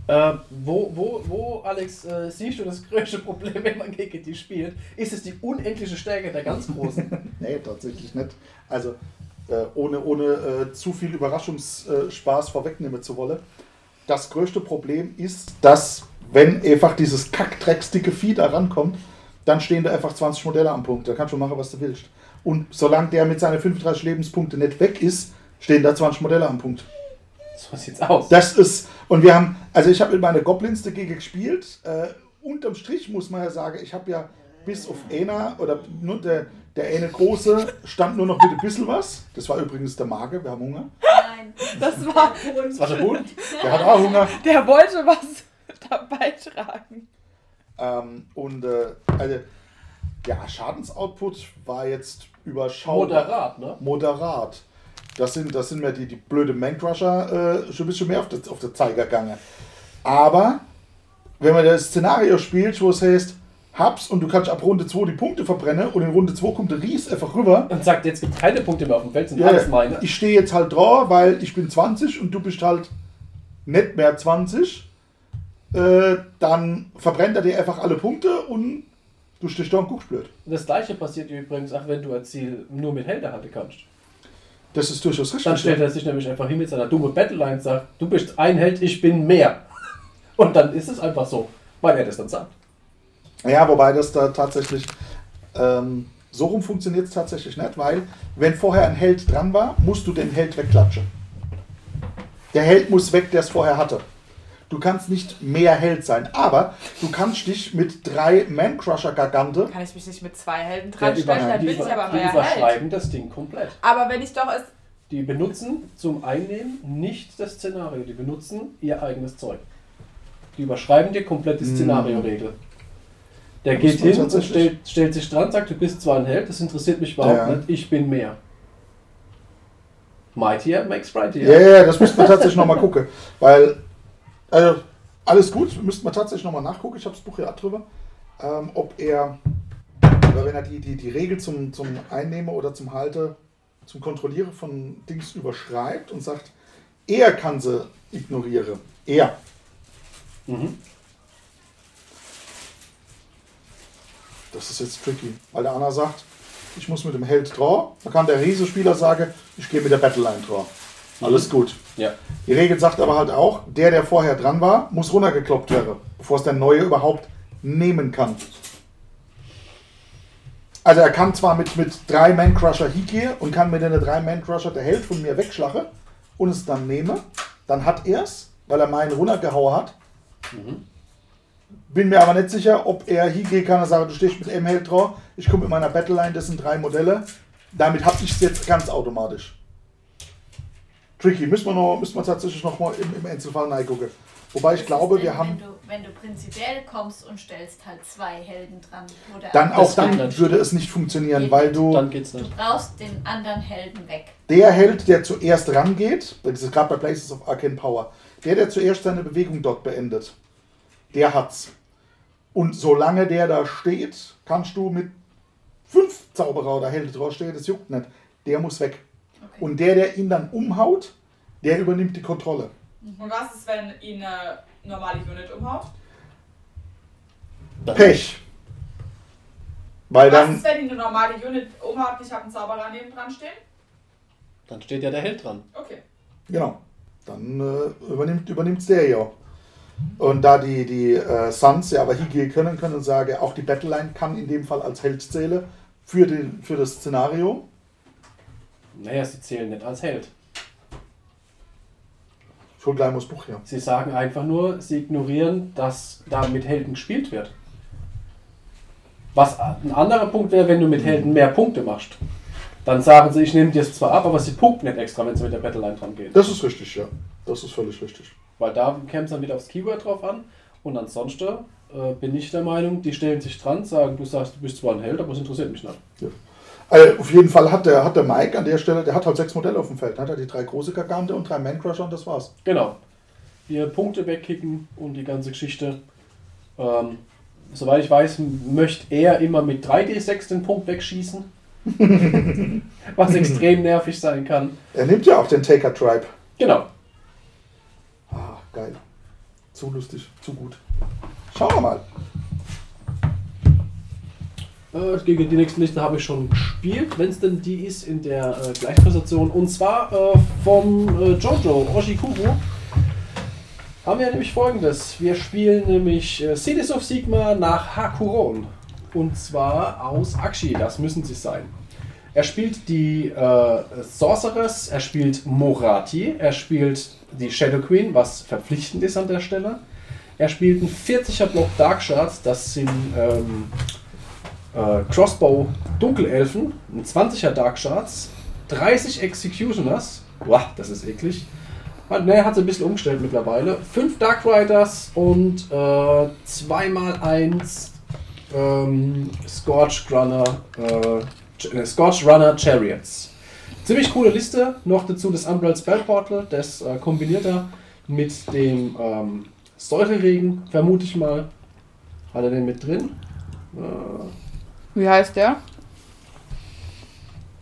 [0.08, 4.34] Äh, wo, wo, wo, Alex, äh, siehst du das größte Problem, wenn man gegen die
[4.34, 4.74] spielt?
[4.96, 7.10] Ist es die unendliche Stärke der ganz Großen?
[7.40, 8.30] Nee, tatsächlich nicht.
[8.68, 8.94] Also,
[9.48, 13.38] äh, ohne, ohne äh, zu viel Überraschungsspaß vorwegnehmen zu wollen.
[14.06, 18.96] Das größte Problem ist, dass, wenn einfach dieses kackdrecksdicke Vieh da rankommt,
[19.44, 21.08] dann stehen da einfach 20 Modelle am Punkt.
[21.08, 22.04] Da kannst du machen, was du willst.
[22.44, 26.58] Und solange der mit seinen 35 Lebenspunkte nicht weg ist, stehen da 20 Modelle am
[26.58, 26.84] Punkt.
[27.56, 28.28] so sieht's aus.
[28.28, 31.78] Das ist, und wir haben, also ich habe mit meiner Goblins dagegen gespielt.
[31.84, 32.08] Äh,
[32.42, 34.28] unterm Strich muss man ja sagen, ich habe ja
[34.64, 36.46] bis auf einer oder nur der,
[36.76, 39.24] der eine große stand nur noch mit ein bisschen was.
[39.34, 40.84] Das war übrigens der Mage, wir haben Hunger.
[41.02, 41.54] Nein.
[41.80, 43.26] Das war, Das war der Hund.
[43.62, 44.28] Der hat auch Hunger.
[44.44, 45.44] der wollte was
[45.90, 47.08] dabei tragen.
[47.78, 49.38] Ähm, und äh, also,
[50.26, 53.06] ja, Schadensoutput war jetzt überschaubar.
[53.06, 53.76] Moderat, ne?
[53.80, 54.62] Moderat.
[55.16, 58.28] Das sind, das sind mir die, die blöde Mancrusher äh, schon ein bisschen mehr auf
[58.28, 59.38] der, auf der Zeiger gegangen.
[60.02, 60.60] Aber
[61.38, 63.34] wenn man das Szenario spielt, wo es heißt,
[63.78, 66.70] hab's und du kannst ab Runde 2 die Punkte verbrennen und in Runde 2 kommt
[66.70, 67.66] der Ries einfach rüber.
[67.70, 69.98] Und sagt, jetzt gibt keine Punkte mehr auf dem Feld, sind Ja, alles meine.
[70.00, 72.88] ich stehe jetzt halt da, weil ich bin 20 und du bist halt
[73.66, 74.88] nicht mehr 20.
[75.74, 78.84] Äh, dann verbrennt er dir einfach alle Punkte und
[79.40, 80.26] du stehst da und guckst blöd.
[80.46, 83.78] Und das gleiche passiert übrigens auch, wenn du ein Ziel nur mit Helden halten kannst.
[84.72, 85.44] Das ist durchaus richtig.
[85.44, 88.38] Dann stellt er sich nämlich einfach hin mit seiner dummen Battleline und sagt, du bist
[88.38, 89.62] ein Held, ich bin mehr.
[90.36, 91.48] Und dann ist es einfach so,
[91.80, 92.52] weil er das dann sagt.
[93.48, 94.86] Ja, wobei das da tatsächlich
[95.54, 98.02] ähm, so rum funktioniert es tatsächlich nicht, weil
[98.36, 101.06] wenn vorher ein Held dran war, musst du den Held wegklatschen.
[102.54, 104.00] Der Held muss weg, der es vorher hatte.
[104.68, 109.94] Du kannst nicht mehr Held sein, aber du kannst dich mit drei Man-Crusher-Gargante Kann ich
[109.94, 112.32] mich nicht mit zwei Helden Ja, dran stellen, dann die, bin ich aber die mehr
[112.32, 112.34] Held.
[112.34, 113.68] überschreiben das Ding komplett.
[113.80, 114.62] Aber wenn ich doch es.
[115.12, 119.60] Die benutzen zum Einnehmen nicht das Szenario, die benutzen ihr eigenes Zeug.
[120.58, 121.76] Die überschreiben dir komplett die Hm.
[121.76, 122.54] Szenario-Regel.
[123.66, 126.60] Der geht hin und stellt, stellt sich dran, sagt, du bist zwar ein Held, das
[126.60, 127.56] interessiert mich überhaupt Ja.
[127.56, 128.36] nicht, ich bin mehr.
[130.36, 131.60] Mightier makes Ja, rightier.
[131.60, 133.08] ja, das müsste man tatsächlich nochmal gucken.
[133.40, 133.78] Weil,
[134.52, 134.82] also,
[135.24, 136.96] alles gut, müsste man tatsächlich nochmal nachgucken.
[136.96, 137.82] Ich habe das Buch ja auch drüber.
[138.40, 139.36] Ähm, ob er,
[140.00, 143.34] oder wenn er die, die, die Regel zum, zum Einnehmen oder zum Halte,
[143.84, 146.52] zum Kontrollieren von Dings überschreibt und sagt,
[147.08, 148.78] er kann sie ignorieren.
[149.06, 149.36] Er.
[150.46, 150.78] Mhm.
[154.56, 155.34] Das ist jetzt tricky.
[155.52, 156.24] Weil der Anna sagt,
[156.76, 157.92] ich muss mit dem Held draw.
[158.02, 160.64] Dann kann der Riese-Spieler sagen, ich gehe mit der Battleline draw.
[161.20, 161.74] Alles gut.
[161.96, 162.12] Ja.
[162.46, 166.38] Die Regel sagt aber halt auch, der, der vorher dran war, muss runtergekloppt werden, bevor
[166.38, 167.28] es der Neue überhaupt
[167.62, 168.36] nehmen kann.
[170.84, 174.70] Also er kann zwar mit, mit drei Man-Crusher hingehen und kann mit den drei Man-Crusher
[174.70, 175.86] der Held von mir wegschlagen
[176.38, 177.20] und es dann nehme,
[177.66, 179.94] dann hat er es, weil er meinen runtergehauen hat.
[181.88, 184.66] Bin mir aber nicht sicher, ob er hingehen kann und sagen, du stehst mit M
[184.66, 187.24] Held drauf, ich komme mit meiner Battleline, das sind drei Modelle.
[187.72, 189.58] Damit habe ich es jetzt ganz automatisch.
[191.18, 194.08] Tricky, müssen wir, noch, müssen wir tatsächlich noch mal im, im Einzelfall reingucken.
[194.52, 198.04] Wobei ich Was glaube, wir haben Wenn du, wenn du prinzipiell kommst und stellst halt
[198.04, 199.04] zwei Helden dran.
[199.36, 202.56] Oder dann auch dann geht würde es nicht funktionieren, weil du Dann geht's du nicht.
[202.56, 204.26] brauchst den anderen Helden weg.
[204.48, 208.12] der Held, der zuerst rangeht, das ist gerade bei Places of Arcane Power,
[208.44, 210.32] der, der zuerst seine Bewegung dort beendet,
[211.14, 211.72] der hat's.
[212.52, 215.10] Und solange der da steht, kannst du mit
[215.84, 218.06] fünf Zauberer oder Helden draufstehen, das juckt nicht.
[218.46, 218.98] Der muss weg.
[219.36, 219.64] Okay.
[219.64, 221.12] Und der, der ihn dann umhaut,
[221.62, 222.70] der übernimmt die Kontrolle.
[223.02, 225.86] Und was ist, wenn ihn eine normale Unit umhaut?
[227.94, 228.40] Pech.
[230.08, 232.16] Weil Was dann ist, wenn ihn eine normale Unit umhaut?
[232.20, 233.48] Ich habe einen Zauberer neben dran stehen?
[234.66, 235.62] Dann steht ja der Held dran.
[235.72, 236.02] Okay.
[236.48, 236.80] Genau.
[237.24, 239.30] Dann äh, übernimmt übernimmt's der ja.
[240.18, 243.62] Und da die, die äh, Suns ja aber hier gehen können, können sagen, auch die
[243.62, 245.64] Battleline kann in dem Fall als Held zählen
[246.04, 247.68] für, den, für das Szenario.
[249.02, 250.28] Naja, sie zählen nicht als Held.
[252.78, 253.60] Ich hol gleich mal das Buch hier.
[253.64, 257.52] Sie sagen einfach nur, sie ignorieren, dass da mit Helden gespielt wird.
[259.34, 262.16] Was ein anderer Punkt wäre, wenn du mit Helden mehr Punkte machst.
[262.86, 265.36] Dann sagen sie, ich nehme dir es zwar ab, aber sie punkten nicht extra, wenn
[265.36, 266.32] sie mit der Battleline dran gehen.
[266.32, 267.04] Das ist richtig, ja.
[267.46, 268.32] Das ist völlig richtig.
[268.58, 270.44] Weil da käme es dann wieder aufs Keyword drauf an.
[270.82, 271.48] Und ansonsten
[271.92, 274.94] äh, bin ich der Meinung, die stellen sich dran, sagen, du sagst, du bist zwar
[274.94, 275.98] ein Held, aber es interessiert mich nicht.
[276.88, 279.36] Also auf jeden Fall hat der, hat der Mike an der Stelle, der hat halt
[279.36, 280.18] sechs Modelle auf dem Feld.
[280.18, 282.54] Hat er die drei große Gigante und drei Man-Crusher und das war's.
[282.64, 282.96] Genau.
[283.68, 285.98] Hier Punkte wegkicken und die ganze Geschichte.
[286.78, 287.18] Ähm,
[287.72, 288.38] soweit ich weiß,
[288.68, 291.44] möchte er immer mit 3D6 den Punkt wegschießen.
[293.16, 294.76] Was extrem nervig sein kann.
[294.94, 296.26] Er nimmt ja auch den Taker Tribe.
[296.58, 296.86] Genau.
[298.76, 298.94] Geil.
[299.72, 300.76] Zu lustig, zu gut.
[301.56, 302.00] Schauen wir mal.
[304.92, 308.20] Äh, gegen die nächste Liste habe ich schon gespielt, wenn es denn die ist in
[308.20, 309.50] der äh, Gleichpräsentation.
[309.50, 312.54] Und zwar äh, vom äh, Jojo Oshikuru.
[314.04, 315.18] Haben wir nämlich folgendes.
[315.22, 318.66] Wir spielen nämlich äh, Cities of Sigma nach Hakuron.
[319.14, 321.62] Und zwar aus Akshi, das müssen sie sein.
[322.36, 329.02] Er spielt die äh, Sorceress, er spielt Morati, er spielt die Shadow Queen, was verpflichtend
[329.04, 329.78] ist an der Stelle.
[330.36, 333.68] Er spielt einen 40er Block Dark Shards, das sind ähm,
[334.74, 335.66] äh, Crossbow
[335.98, 338.28] Dunkelelfen, ein 20er Dark Shards,
[338.68, 341.46] 30 Executioners, boah, das ist eklig.
[342.10, 343.78] Hat, ne, hat sie ein bisschen umgestellt mittlerweile.
[343.94, 347.88] 5 Dark Riders und äh, 2x1
[348.54, 350.44] ähm, Scorch Runner,
[350.76, 351.24] Ch- äh,
[351.84, 353.30] Scorch Runner Chariots.
[353.84, 354.76] Ziemlich coole Liste.
[354.84, 357.68] Noch dazu das Umbral Spell Portal, das äh, kombiniert er
[358.08, 359.46] mit dem ähm,
[359.76, 361.48] Säureregen, vermute ich mal.
[362.34, 363.10] Hat er den mit drin?
[363.76, 365.56] Äh, Wie heißt der?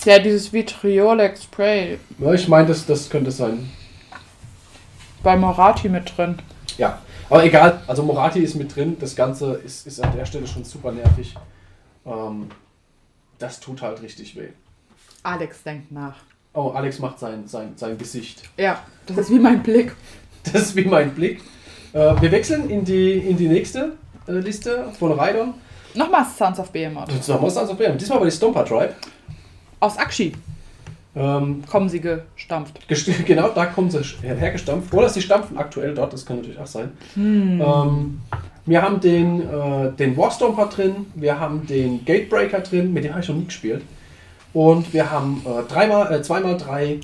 [0.04, 3.70] Der hat dieses Vitriolic Spray ja, ich meine, das, das könnte sein.
[5.22, 6.36] bei Morati mit drin.
[6.76, 6.98] Ja,
[7.30, 7.80] aber egal.
[7.86, 8.96] Also Morati ist mit drin.
[9.00, 11.34] Das Ganze ist, ist an der Stelle schon super nervig.
[12.04, 12.48] Ähm,
[13.38, 14.48] das tut halt richtig weh.
[15.22, 16.16] Alex denkt nach.
[16.52, 18.42] Oh, Alex macht sein, sein, sein Gesicht.
[18.56, 19.92] Ja, das ist wie mein Blick.
[20.52, 21.40] Das ist wie mein Blick.
[21.94, 23.92] Äh, wir wechseln in die, in die nächste
[24.28, 25.54] äh, Liste von Raidon.
[25.94, 27.08] Nochmal Sons of Behemoth.
[27.08, 27.96] Das ist noch Monster of Bam.
[27.96, 28.92] Diesmal war die Stomper Tribe.
[29.80, 30.34] Aus Akshi
[31.16, 32.78] Ähm, kommen sie gestampft.
[32.90, 34.92] gest- genau, da kommen sie her- hergestampft.
[34.92, 36.92] Oder sie stampfen aktuell dort, das kann natürlich auch sein.
[37.16, 38.20] Ähm,
[38.66, 43.22] wir haben den, äh, den Warstomper drin, wir haben den Gatebreaker drin, mit dem habe
[43.22, 43.82] ich noch nie gespielt.
[44.52, 47.00] Und wir haben äh, dreimal, äh, zweimal drei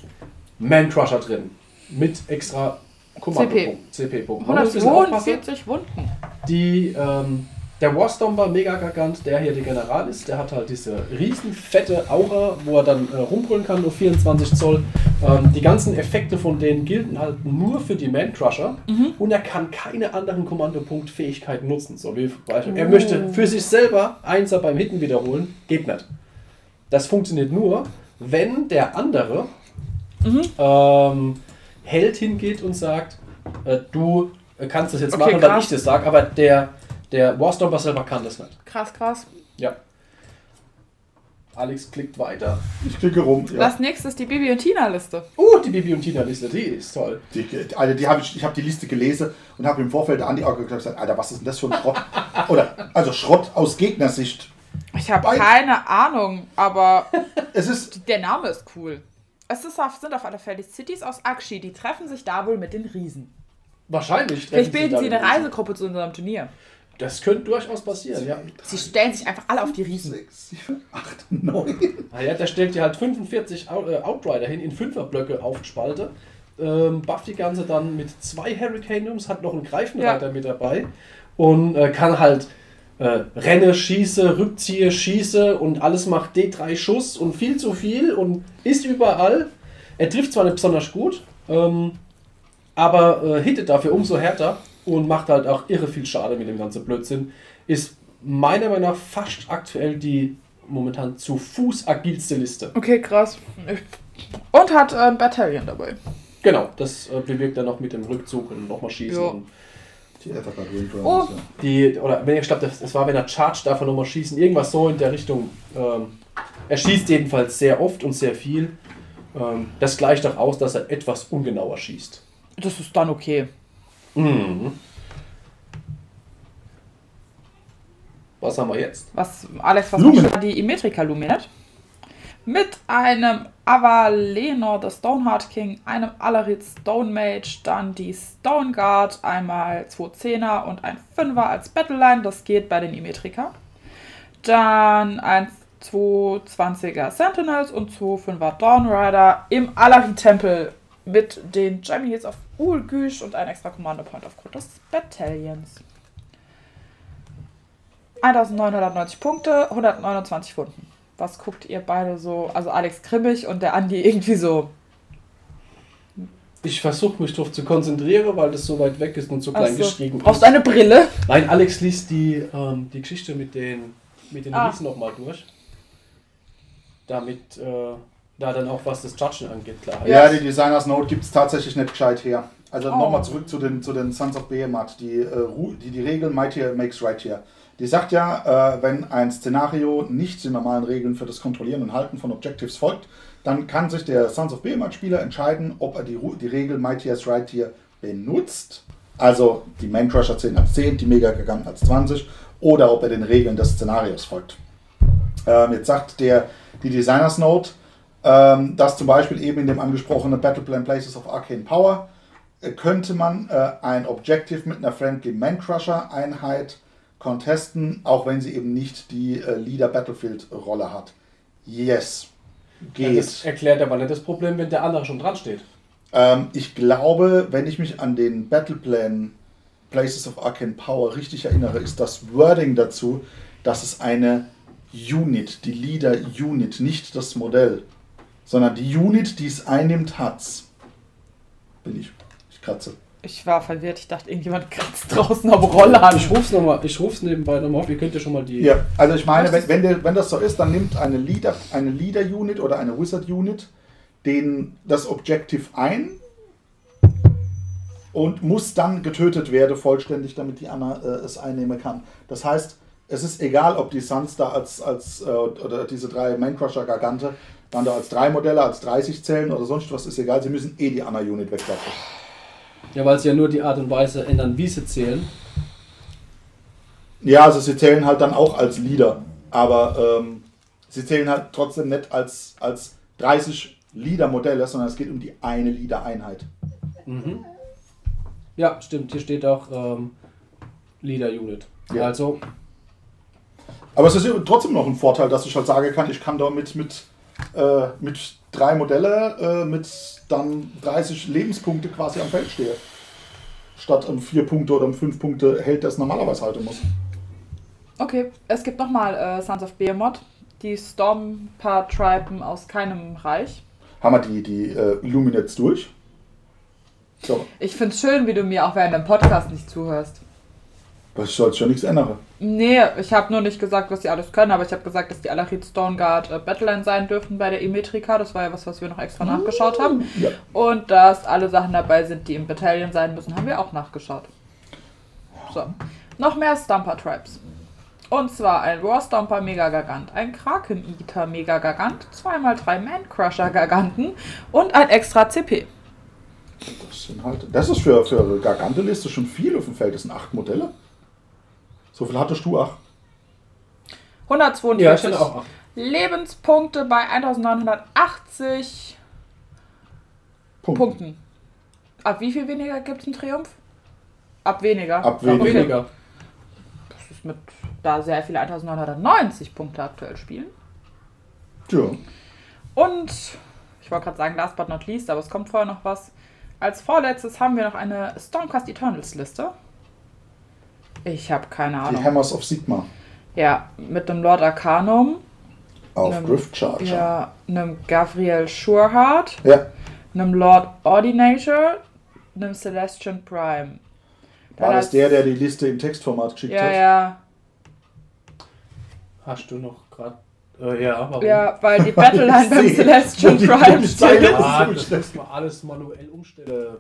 [0.59, 1.51] Man-Crusher drin.
[1.91, 2.79] Mit extra
[3.21, 4.47] Kommandopunkt, CP-Punkt.
[4.47, 5.31] Man muss ein bisschen aufpassen.
[5.31, 6.11] 142 Wunden.
[6.49, 7.49] Die, ähm,
[7.81, 12.11] der Warstomper, mega gargant, der hier der General ist, der hat halt diese riesen fette
[12.11, 14.83] Aura, wo er dann äh, rumbrüllen kann, nur 24 Zoll.
[15.27, 18.77] Ähm, die ganzen Effekte von denen gelten halt nur für die Man-Crusher
[19.19, 21.97] und er kann keine anderen Kommandopunkt-Fähigkeiten nutzen.
[21.97, 26.07] So wie Beispiel, er möchte für sich selber Einser beim Hitten wiederholen, geht nicht.
[26.91, 27.85] Das funktioniert nur,
[28.19, 29.47] wenn der andere
[30.59, 31.37] ähm,
[31.85, 33.19] Held hingeht und sagt,
[33.65, 35.65] äh, du äh, kannst das jetzt Okay, machen, weil krass.
[35.65, 36.69] ich das sage, aber der,
[37.13, 38.67] der Warstomper selber kann das nicht.
[38.67, 39.27] Krass, krass.
[39.57, 39.77] Ja.
[41.57, 42.59] Alex klickt weiter.
[42.87, 43.45] Ich klicke rum.
[43.53, 43.59] Ja.
[43.59, 45.25] Das nächste ist die Bibi und Tina Liste.
[45.37, 47.21] Uh, die Bibi und Tina Liste, die ist toll.
[47.35, 50.37] Die, also die hab ich ich habe die Liste gelesen und habe im Vorfeld an
[50.37, 51.97] die Augen gesagt, Alter, was ist denn das für ein Schrott?
[52.49, 54.49] Oder, also Schrott aus Gegnersicht.
[54.97, 57.07] Ich habe keine Ahnung, aber
[57.53, 59.03] Es ist, der Name ist cool.
[59.49, 62.47] Es ist auf, sind auf alle Fälle die Cities aus Akshi, die treffen sich da
[62.47, 63.35] wohl mit den Riesen.
[63.89, 64.47] Wahrscheinlich.
[64.47, 65.29] Vielleicht bilden sie da eine.
[65.29, 66.49] Reisegruppe zu unserem Turnier.
[67.01, 68.39] Das könnte durchaus passieren, ja.
[68.63, 70.13] Sie stellen sich einfach alle auf die Riesen.
[70.13, 71.77] 6, 7, 8, 9.
[72.13, 76.11] Ah ja, der stellt dir halt 45 Out- äh, Outrider hin, in Fünferblöcke aufgespaltet.
[76.59, 80.87] Ähm, buff die ganze dann mit zwei Hurricanums, hat noch einen Greifenreiter mit dabei
[81.39, 82.49] und äh, kann halt
[82.99, 88.45] äh, Renne, Schieße, Rückziehe, Schieße und alles macht D3 Schuss und viel zu viel und
[88.63, 89.47] ist überall.
[89.97, 91.93] Er trifft zwar nicht besonders gut, ähm,
[92.75, 96.59] aber äh, hittet dafür umso härter und macht halt auch irre viel Schade mit dem
[96.59, 97.33] ganzen Blödsinn.
[97.67, 100.37] Ist meiner Meinung nach fast aktuell die
[100.69, 102.71] momentan zu Fuß agilste Liste.
[102.75, 103.39] Okay, krass.
[104.53, 105.95] Und hat äh, ein Battalion dabei.
[106.43, 109.23] Genau, das äh, bewirkt er noch mit dem Rückzug und nochmal schießen.
[109.23, 109.29] Ja.
[109.31, 109.47] Und
[110.25, 110.67] Die Etherpad
[111.03, 111.29] Oh.
[111.29, 111.29] ja.
[111.63, 114.39] die, oder wenn ich glaube, das, das war, wenn er charged, darf er nochmal schießen.
[114.39, 115.51] Irgendwas so in der Richtung.
[115.77, 116.19] Ähm,
[116.69, 118.71] er schießt jedenfalls sehr oft und sehr viel.
[119.35, 122.23] Ähm, das gleicht auch aus, dass er etwas ungenauer schießt.
[122.57, 123.49] Das ist dann okay.
[124.15, 124.73] Mhm.
[128.41, 129.11] Was haben wir jetzt?
[129.13, 130.23] Was Alex, was Lumen.
[130.23, 131.49] macht die Immetrika Luminet?
[132.47, 139.87] Mit einem Avalenor, the Stoneheart King, einem Alarit Stone Mage, dann die Stone Guard, einmal
[139.89, 142.23] zwei Zehner und ein Fünfer als Battleline.
[142.23, 143.53] Das geht bei den Immetrika.
[144.43, 145.49] Dann ein
[145.83, 150.73] 220er Sentinels und 2,5er Dawn Rider im Alari-Tempel
[151.05, 155.77] mit den Jamies auf Ulgüsch und ein extra Commando Point aufgrund des Battalions.
[158.23, 160.87] 1990 Punkte, 129 Wunden.
[161.17, 162.51] Was guckt ihr beide so?
[162.55, 164.71] Also Alex Krimmig und der Andi irgendwie so.
[166.63, 169.73] Ich versuche mich darauf zu konzentrieren, weil das so weit weg ist und so klein
[169.73, 169.79] so.
[169.79, 171.09] geschrieben Brauchst du eine Brille?
[171.27, 173.95] Nein, Alex liest die, ähm, die Geschichte mit den,
[174.31, 174.69] mit den Ah.
[174.69, 175.47] Riesen nochmal durch.
[177.07, 177.95] Damit äh,
[178.41, 179.99] da dann auch was das Judgen angeht, klar.
[180.07, 182.45] Ja, die Designers Note gibt es tatsächlich nicht gescheit her.
[182.73, 182.97] Also Oh.
[182.97, 185.47] nochmal zurück zu den, zu den Sons of Behemoth, die, äh,
[185.83, 187.41] die die Regel Mightier makes right here.
[187.79, 191.93] Die sagt ja, äh, wenn ein Szenario nicht den normalen Regeln für das Kontrollieren und
[191.93, 193.09] Halten von Objectives folgt,
[193.45, 197.13] dann kann sich der Sons of Behemoth-Spieler entscheiden, ob er die, Ru- die Regel Mightier
[197.15, 198.85] is right here benutzt.
[199.19, 202.29] Also die Man Crusher 10 als 10, die Mega Gigant als 20
[202.61, 204.57] oder ob er den Regeln des Szenarios folgt.
[205.47, 206.47] Ähm, jetzt sagt der,
[206.83, 207.71] die Designers Note,
[208.23, 212.09] ähm, dass zum Beispiel eben in dem angesprochenen Battleplan Places of Arcane Power
[212.61, 216.79] äh, könnte man äh, ein Objective mit einer Friendly Man-Crusher Einheit
[217.19, 221.13] contesten, auch wenn sie eben nicht die äh, Leader Battlefield Rolle hat.
[221.65, 222.29] Yes.
[222.97, 223.19] Ja, Geht.
[223.19, 225.61] das erklärt aber nicht das Problem, wenn der andere schon dran steht.
[226.13, 229.33] Ähm, ich glaube, wenn ich mich an den Battleplan
[229.91, 233.25] Places of Arcane Power richtig erinnere, ist das Wording dazu,
[233.63, 234.47] dass es eine
[234.93, 237.85] Unit, die Leader Unit, nicht das Modell,
[238.51, 240.65] sondern die Unit, die es einnimmt, hat's.
[241.85, 242.11] Bin ich.
[242.51, 242.95] Ich kratze.
[243.23, 244.01] Ich war verwirrt.
[244.01, 246.13] Ich dachte, irgendjemand kratzt draußen am Roller.
[246.17, 248.63] Ich ruf's nochmal, ich ruf's nebenbei nochmal auf, ihr könnt ja schon mal die.
[248.63, 251.55] Ja, also ich meine, wenn, wenn, der, wenn das so ist, dann nimmt eine Leader,
[251.73, 253.69] eine Leader Unit oder eine Wizard Unit
[254.27, 256.11] den, das Objective ein
[258.13, 262.03] und muss dann getötet werden vollständig, damit die Anna äh, es einnehmen kann.
[262.27, 266.37] Das heißt, es ist egal, ob die Suns da als, als äh, oder diese drei
[266.37, 267.35] Man Crusher Gargante
[267.71, 270.75] dann da als drei Modelle, als 30 zählen oder sonst was, ist egal, sie müssen
[270.79, 271.93] eh die Anna Unit weglassen.
[272.95, 275.29] Ja, weil sie ja nur die Art und Weise ändern, wie sie zählen.
[277.23, 280.43] Ja, also sie zählen halt dann auch als Leader, aber ähm,
[280.89, 285.71] sie zählen halt trotzdem nicht als, als 30 Leader-Modelle, sondern es geht um die eine
[285.71, 286.45] Leader-Einheit.
[287.07, 287.45] Mhm.
[288.57, 289.13] Ja, stimmt.
[289.13, 290.13] Hier steht auch ähm,
[291.03, 291.67] Leader Unit.
[291.93, 292.05] Ja.
[292.05, 292.39] Also,
[293.95, 296.51] Aber es ist trotzdem noch ein Vorteil, dass ich halt sagen kann, ich kann da
[296.51, 297.05] mit, mit,
[297.55, 298.19] äh, mit
[298.53, 299.89] drei Modelle äh, mit
[300.29, 302.75] dann 30 Lebenspunkte quasi am Feld stehe.
[303.79, 306.79] Statt um vier Punkte oder um fünf Punkte hält, das normalerweise halten muss.
[307.99, 310.21] Okay, es gibt nochmal äh, Sons of Behemoth.
[310.63, 313.63] Die Stormper-Triben aus keinem Reich.
[314.03, 315.89] Haben wir die, die äh, Illuminates durch?
[317.23, 320.21] So, Ich find's schön, wie du mir auch während dem Podcast nicht zuhörst.
[321.15, 322.19] aber ich soll schon nichts ändern.
[322.43, 325.21] Nee, ich habe nur nicht gesagt, was die alles können, aber ich habe gesagt, dass
[325.21, 328.17] die Alarit Stoneguard äh, Battleline sein dürften bei der Emetrika.
[328.17, 330.09] Das war ja was, was wir noch extra nachgeschaut haben.
[330.19, 330.31] Ja.
[330.55, 334.23] Und dass alle Sachen dabei sind, die im Battalion sein müssen, haben wir auch nachgeschaut.
[335.53, 335.67] So.
[336.17, 337.41] Noch mehr Stomper Tribes.
[338.09, 343.51] Und zwar ein War Stomper Mega Gargant, ein Kraken Eater Mega Gargant, 2x3 Man Crusher
[343.51, 344.13] Garganten
[344.51, 345.67] und ein extra CP.
[346.89, 349.95] Das, sind halt, das ist für, für Gargante-Liste schon viel auf dem Feld.
[349.95, 350.71] Das sind acht Modelle.
[352.01, 352.79] So viel hattest du, ach.
[354.25, 355.47] 142 ja, ich hätte auch acht.
[355.75, 358.97] Lebenspunkte bei 1980
[360.63, 360.79] Punkt.
[360.79, 361.19] Punkten.
[362.03, 363.51] Ab wie viel weniger gibt es einen Triumph?
[364.45, 365.05] Ab weniger.
[365.05, 365.45] Ab Okay.
[365.45, 365.91] Weniger.
[366.89, 367.37] Das ist mit,
[367.83, 370.47] da sehr viele 1990 Punkte aktuell spielen.
[371.69, 371.91] Tja.
[372.77, 373.13] Und
[373.83, 376.13] ich wollte gerade sagen, last but not least, aber es kommt vorher noch was.
[376.61, 379.51] Als vorletztes haben wir noch eine Stormcast Eternals Liste.
[381.05, 382.05] Ich habe keine Die Ahnung.
[382.05, 382.85] Hammers of Sigma
[383.35, 385.17] Ja, mit dem Lord Arcanum,
[385.95, 386.85] auf Ähm, Grift Charger.
[386.85, 389.67] ja, einem Gabriel Schurhardt, ja.
[390.15, 391.79] einem Lord Ordinator,
[392.37, 393.79] einem Celestian Prime.
[394.57, 396.73] War Dann das als- der, der die Liste im Textformat geschickt Ja, hat?
[396.75, 397.17] ja.
[399.25, 400.19] Hast du noch gerade.
[400.61, 401.25] Äh, ja, warum?
[401.25, 404.35] Ja, weil die Battleline beim Celestian die- Prime die steht.
[404.35, 406.77] Ah, Das das muss man alles manuell umstellen.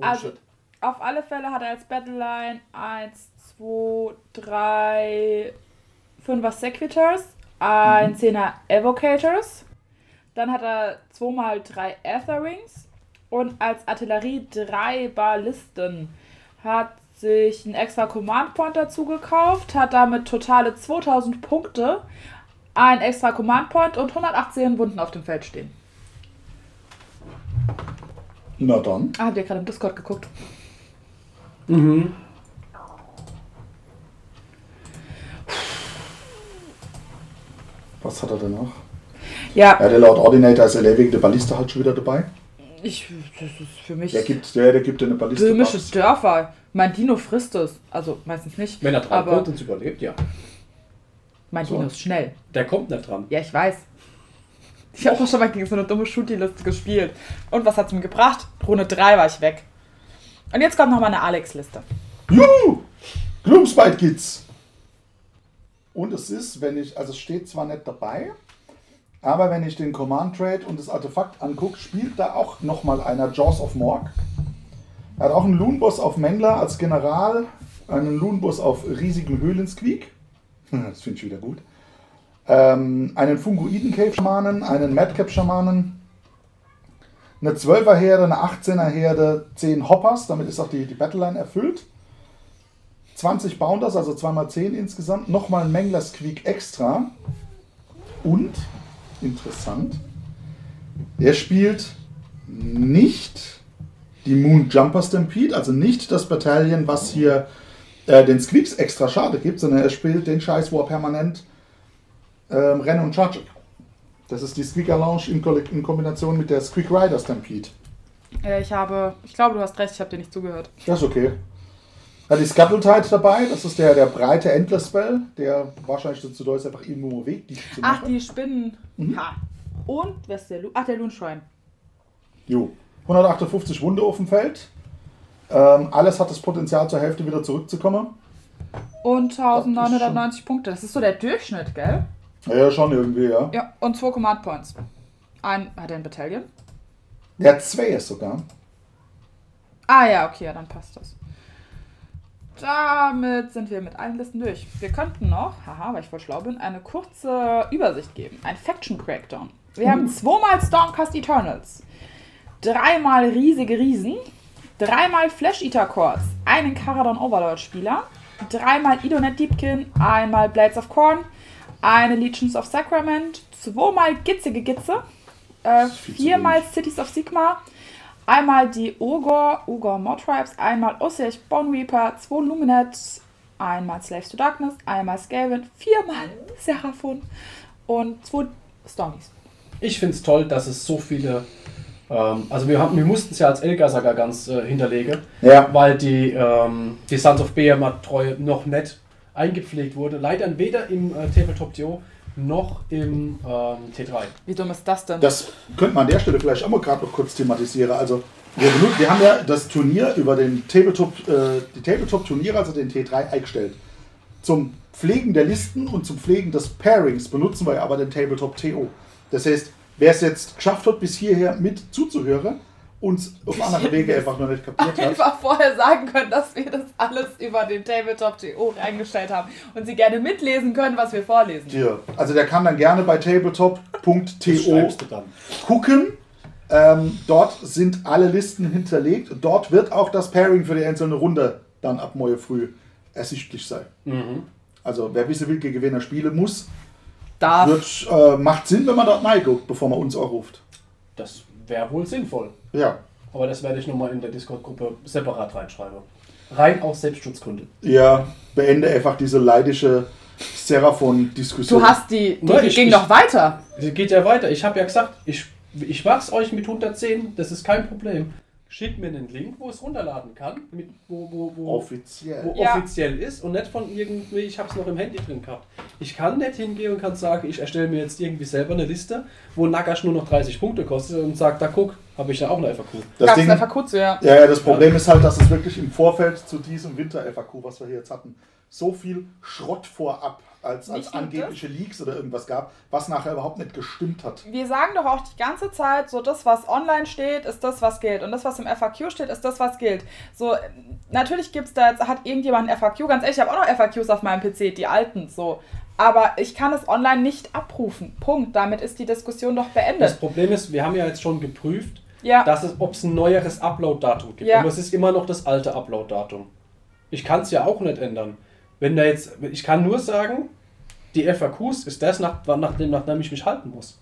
[0.00, 0.40] Also, Bullshit.
[0.86, 5.52] Auf alle Fälle hat er als Battleline 1, 2, 3,
[6.26, 7.24] 5er Sequitors,
[7.58, 9.64] ein 10er Evocators,
[10.34, 12.88] dann hat er 2 mal 3 Aetherwings
[13.30, 16.08] und als Artillerie 3 Ballisten.
[16.62, 22.02] Hat sich einen extra Command Point dazu gekauft, hat damit totale 2000 Punkte,
[22.74, 25.72] ein extra Command Point und 118 Wunden auf dem Feld stehen.
[28.58, 29.12] Na dann.
[29.18, 30.26] Ah, habt ihr gerade im Discord geguckt?
[31.68, 32.12] Mhm.
[38.02, 38.72] Was hat er denn noch?
[39.54, 42.24] Ja, Ja, der Lord Ordinator ist ja wegen der Balliste halt schon wieder dabei.
[42.82, 43.08] ich,
[43.40, 45.46] das ist für mich Der gibt, der, der gibt dir eine Balliste.
[45.46, 45.78] böhmische.
[45.92, 46.52] Dörfer.
[46.72, 47.78] Mein Dino frisst es.
[47.90, 48.82] Also meistens nicht.
[48.84, 50.14] Wenn er dran aber kommt und es überlebt, ja.
[51.50, 51.76] mein So.
[51.76, 52.32] Dino ist schnell.
[52.54, 53.24] Der kommt nicht dran.
[53.30, 53.76] Ja, ich weiß.
[54.92, 57.12] Ich habe auch schon mal gegen so eine dumme Shooty-Liste gespielt.
[57.50, 58.46] Und was hat's mir gebracht?
[58.66, 59.62] Runde 3 war ich weg.
[60.52, 61.82] Und jetzt kommt noch mal eine Alex-Liste.
[62.30, 62.82] Juhu!
[63.42, 64.44] Gloomspite Kids.
[65.94, 68.32] Und es ist, wenn ich, also es steht zwar nicht dabei,
[69.22, 73.32] aber wenn ich den Command Trade und das Artefakt angucke, spielt da auch nochmal einer
[73.32, 74.10] Jaws of Morg.
[75.18, 77.46] Er hat auch einen Loonboss auf Mengler als General,
[77.88, 80.12] einen Loonboss auf riesigen Höhlensqueak.
[80.70, 81.58] Das finde ich wieder gut.
[82.48, 85.95] Ähm, einen Fungoiden Cave Schamanen, einen Madcap Schamanen,
[87.46, 91.84] eine 12er Herde, eine 18er Herde, 10 Hoppers, damit ist auch die, die Battleline erfüllt.
[93.14, 97.10] 20 Bounders, also 2x10 insgesamt, nochmal ein Mengler Squeak extra.
[98.24, 98.52] Und,
[99.22, 99.94] interessant,
[101.18, 101.86] er spielt
[102.46, 103.60] nicht
[104.26, 107.46] die Moon Jumper Stampede, also nicht das Bataillon, was hier
[108.06, 111.44] äh, den Squeaks extra schade gibt, sondern er spielt den Scheiß, wo er permanent
[112.50, 113.40] ähm, Rennen und Charge.
[114.28, 117.68] Das ist die Squeaker Lounge in, in Kombination mit der Squeak Rider Stampede.
[118.44, 120.70] Äh, ich habe, ich glaube, du hast recht, ich habe dir nicht zugehört.
[120.84, 121.32] Das ist okay.
[122.28, 126.42] Hat die Scuttle Tide dabei, das ist der, der breite Endless Spell, der wahrscheinlich dazu
[126.42, 128.76] da ist, einfach irgendwo Weg, die Ach, die Spinnen.
[129.16, 129.36] Ha.
[129.86, 131.42] Und, wer ist der Lu Ach, der Loonschwein.
[132.46, 132.72] Jo.
[133.02, 134.68] 158 Wunde auf dem Feld.
[135.48, 138.08] Ähm, alles hat das Potenzial, zur Hälfte wieder zurückzukommen.
[139.04, 140.70] Und 1990 Punkte.
[140.70, 142.04] Das ist so der Durchschnitt, gell?
[142.46, 143.50] Ja, schon irgendwie, ja.
[143.52, 144.74] Ja, und zwei Command Points.
[145.42, 146.44] Ein, hat er ein Bataillon?
[147.38, 148.42] Der hat zwei ist sogar.
[149.86, 151.14] Ah ja, okay, ja, dann passt das.
[152.60, 154.66] Damit sind wir mit allen Listen durch.
[154.80, 158.38] Wir könnten noch, haha, weil ich voll schlau bin, eine kurze Übersicht geben.
[158.44, 159.50] Ein Faction Crackdown.
[159.74, 161.82] Wir haben zweimal Stormcast Eternals,
[162.62, 164.16] dreimal riesige Riesen,
[164.78, 168.04] dreimal Flash Eater Cores, einen Caradon Overlord Spieler,
[168.48, 171.18] dreimal Idonet Deepkin, einmal Blades of Corn,
[171.80, 175.02] eine Legions of Sacrament, zweimal Gitzige Gitze,
[175.62, 177.60] äh, viermal Cities of Sigma,
[178.26, 183.20] einmal die Ogre, Ogre Mod Tribes, einmal Osage Bone Reaper, zwei Luminets,
[183.58, 187.22] einmal Slaves to Darkness, einmal Skaven, viermal Seraphon
[187.86, 188.46] und zwei
[188.88, 189.30] Stormies.
[189.80, 191.44] Ich finde es toll, dass es so viele.
[192.08, 195.68] Ähm, also, wir, haben, wir mussten es ja als Elga-Saga ganz äh, hinterlegen, Ja.
[195.72, 198.98] weil die, ähm, die Sons of Behemoth-Treue noch nicht
[199.36, 200.18] eingepflegt wurde.
[200.18, 202.02] Leider weder im äh, Tabletop TO
[202.36, 204.24] noch im ähm, T3.
[204.44, 205.20] Wie dumm ist das denn?
[205.20, 207.90] Das könnte man an der Stelle vielleicht auch mal gerade noch kurz thematisieren.
[207.90, 208.22] Also,
[208.56, 213.30] wir, wir haben ja das Turnier über den Tabletop, äh, die Tabletop-Turniere, also den T3,
[213.30, 213.74] eingestellt.
[214.42, 218.88] Zum Pflegen der Listen und zum Pflegen des Pairings benutzen wir aber den Tabletop TO.
[219.30, 222.60] Das heißt, wer es jetzt geschafft hat, bis hierher mit zuzuhören,
[223.00, 224.98] uns auf andere Wege einfach noch nicht kapiert hat.
[224.98, 229.94] einfach vorher sagen können, dass wir das alles über den Tabletop.to eingestellt haben und sie
[229.94, 231.68] gerne mitlesen können, was wir vorlesen.
[231.68, 232.00] Hier.
[232.16, 234.88] Also der kann dann gerne bei tabletop.to
[235.66, 236.12] gucken.
[236.68, 239.30] Ähm, dort sind alle Listen hinterlegt.
[239.40, 242.70] Dort wird auch das Pairing für die einzelne Runde dann ab morgen früh
[243.14, 243.86] ersichtlich sein.
[244.04, 244.44] Mhm.
[244.82, 246.68] Also wer wissen will, gegen wen er spielen muss,
[247.38, 247.68] Darf.
[247.68, 250.60] wird, äh, macht Sinn, wenn man dort reinguckt, bevor man uns auch ruft.
[251.14, 252.50] Das wäre wohl sinnvoll.
[252.76, 252.98] Ja.
[253.32, 255.98] Aber das werde ich nochmal in der Discord-Gruppe separat reinschreiben.
[256.52, 257.64] Rein aus Selbstschutzgründe.
[257.82, 260.06] Ja, beende einfach diese leidische
[260.38, 261.80] Seraphon-Diskussion.
[261.80, 263.62] Du hast die, die, Nein, die ich- ging ich- noch weiter.
[263.78, 264.50] Es geht ja weiter.
[264.50, 265.44] Ich habe ja gesagt, ich,
[265.80, 268.32] ich mach's euch mit 110, das ist kein Problem.
[268.68, 272.42] Schickt mir einen Link, wo es runterladen kann, mit, wo, wo, wo, offiziell.
[272.44, 272.72] wo Ja.
[272.76, 275.66] offiziell ist und nicht von irgendwie, ich habe es noch im Handy drin gehabt.
[276.00, 279.24] Ich kann nicht hingehen und kann sagen, ich erstelle mir jetzt irgendwie selber eine Liste,
[279.54, 282.58] wo Nagash nur noch 30 Punkte kostet und sage, da guck, habe ich ja auch
[282.58, 282.86] eine FAQ.
[283.18, 284.18] Das Gab's Ding, einfach kurz, ja.
[284.22, 287.80] Ja, ja, das Problem ist halt, dass es wirklich im Vorfeld zu diesem Winter-FAQ, was
[287.80, 288.34] wir hier jetzt hatten,
[288.68, 293.72] so viel Schrott vorab als, als angebliche Leaks oder irgendwas gab, was nachher überhaupt nicht
[293.72, 294.44] gestimmt hat.
[294.50, 298.00] Wir sagen doch auch die ganze Zeit, so das, was online steht, ist das, was
[298.00, 298.22] gilt.
[298.22, 300.04] Und das, was im FAQ steht, ist das, was gilt.
[300.34, 300.56] So,
[301.10, 304.10] natürlich gibt's da jetzt, hat irgendjemand ein FAQ, ganz ehrlich, ich habe auch noch FAQs
[304.10, 305.60] auf meinem PC, die alten, so.
[305.98, 308.14] Aber ich kann es online nicht abrufen.
[308.20, 308.54] Punkt.
[308.54, 310.20] Damit ist die Diskussion doch Das beendet.
[310.20, 312.44] Problem ist, wir haben ja jetzt schon geprüft, Ja.
[312.44, 314.48] dass es, ob es ein neueres Upload-Datum gibt.
[314.48, 314.60] Ja.
[314.60, 316.46] Aber es ist immer noch das alte Upload-Datum.
[317.10, 318.36] Ich kann es ja auch nicht ändern.
[318.80, 320.50] Wenn da jetzt, ich kann nur sagen,
[321.14, 323.98] die FAQs ist das, nach, nachdem, nachdem ich mich halten muss.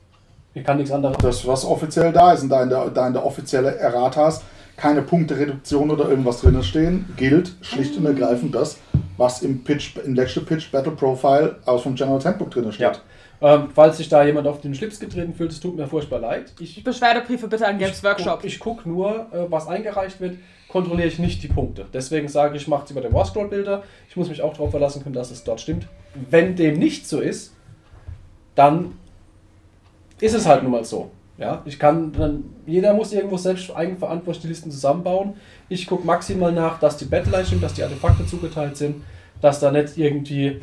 [0.54, 1.16] Ich kann nichts anderes.
[1.18, 4.42] Das, was offiziell da ist und da in der, da in der offizielle Erratas
[4.76, 8.78] keine Punktereduktion oder irgendwas drin stehen, gilt schlicht und ergreifend das
[9.16, 13.00] was im Pitch, im letzten Pitch Battle Profile aus dem General Handbook drin steht.
[13.44, 16.54] Ähm, falls sich da jemand auf den Schlips getreten fühlt, es tut mir furchtbar leid.
[16.60, 18.36] Ich, Beschwerdebriefe bitte an Games Workshop.
[18.40, 21.84] Guck, ich gucke nur, äh, was eingereicht wird, kontrolliere ich nicht die Punkte.
[21.92, 23.82] Deswegen sage ich, ich mache es über den Warscroll-Bilder.
[24.08, 25.86] Ich muss mich auch darauf verlassen können, dass es dort stimmt.
[26.30, 27.54] Wenn dem nicht so ist,
[28.54, 28.96] dann
[30.20, 31.10] ist es halt nun mal so.
[31.36, 35.34] Ja, ich kann dann, jeder muss irgendwo selbst eigenverantwortlich die Listen zusammenbauen.
[35.68, 39.02] Ich gucke maximal nach, dass die Battleline stimmt, dass die Artefakte zugeteilt sind,
[39.42, 40.62] dass da nicht irgendwie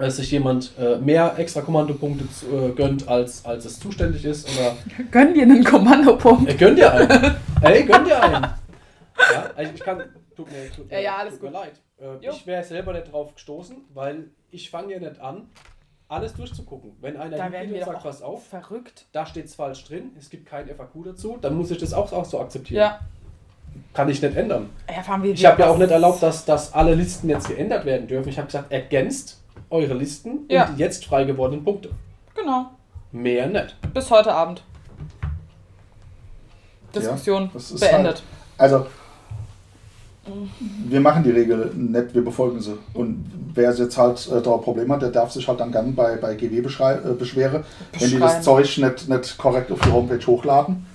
[0.00, 4.48] äh, sich jemand äh, mehr extra Kommandopunkte äh, gönnt, als, als es zuständig ist.
[4.58, 4.76] Oder
[5.10, 6.48] Gönn dir einen Kommandopunkt.
[6.50, 7.36] Ey, gönn dir einen.
[7.62, 8.42] Ey, gönn dir einen.
[8.42, 10.02] Ja, also ich kann.
[10.36, 11.58] Tut mir, tut mir, Ja, ja, alles tut mir gut.
[11.60, 12.20] leid.
[12.22, 15.48] Äh, ich wäre selber nicht drauf gestoßen, weil ich fange ja nicht an,
[16.08, 16.92] alles durchzugucken.
[17.00, 19.06] Wenn einer Da hingeht und sagt, pass auf, verrückt.
[19.12, 22.24] da steht's falsch drin, es gibt kein FAQ dazu, dann muss ich das auch, auch
[22.24, 22.80] so akzeptieren.
[22.80, 23.00] Ja.
[23.94, 24.70] Kann ich nicht ändern.
[24.88, 28.28] Ja, Ich habe ja auch nicht erlaubt, dass, dass alle Listen jetzt geändert werden dürfen.
[28.28, 29.39] Ich habe gesagt, ergänzt
[29.70, 30.66] eure Listen Ja.
[30.66, 31.90] und die jetzt frei gewordenen Punkte.
[32.34, 32.66] Genau.
[33.12, 33.76] Mehr nicht.
[33.92, 34.62] Bis heute Abend.
[36.94, 38.22] Diskussion das ist beendet.
[38.58, 38.86] Also,
[40.86, 42.76] wir machen die Regel nicht, wir befolgen sie.
[42.94, 45.92] Und wer jetzt halt äh, da ein Problem hat, der darf sich halt dann gerne
[45.92, 46.60] bei, bei GW äh,
[47.14, 47.64] beschweren,
[47.98, 48.42] wenn die das.
[48.42, 50.86] Zeug nicht, nicht korrekt auf die Homepage hochladen.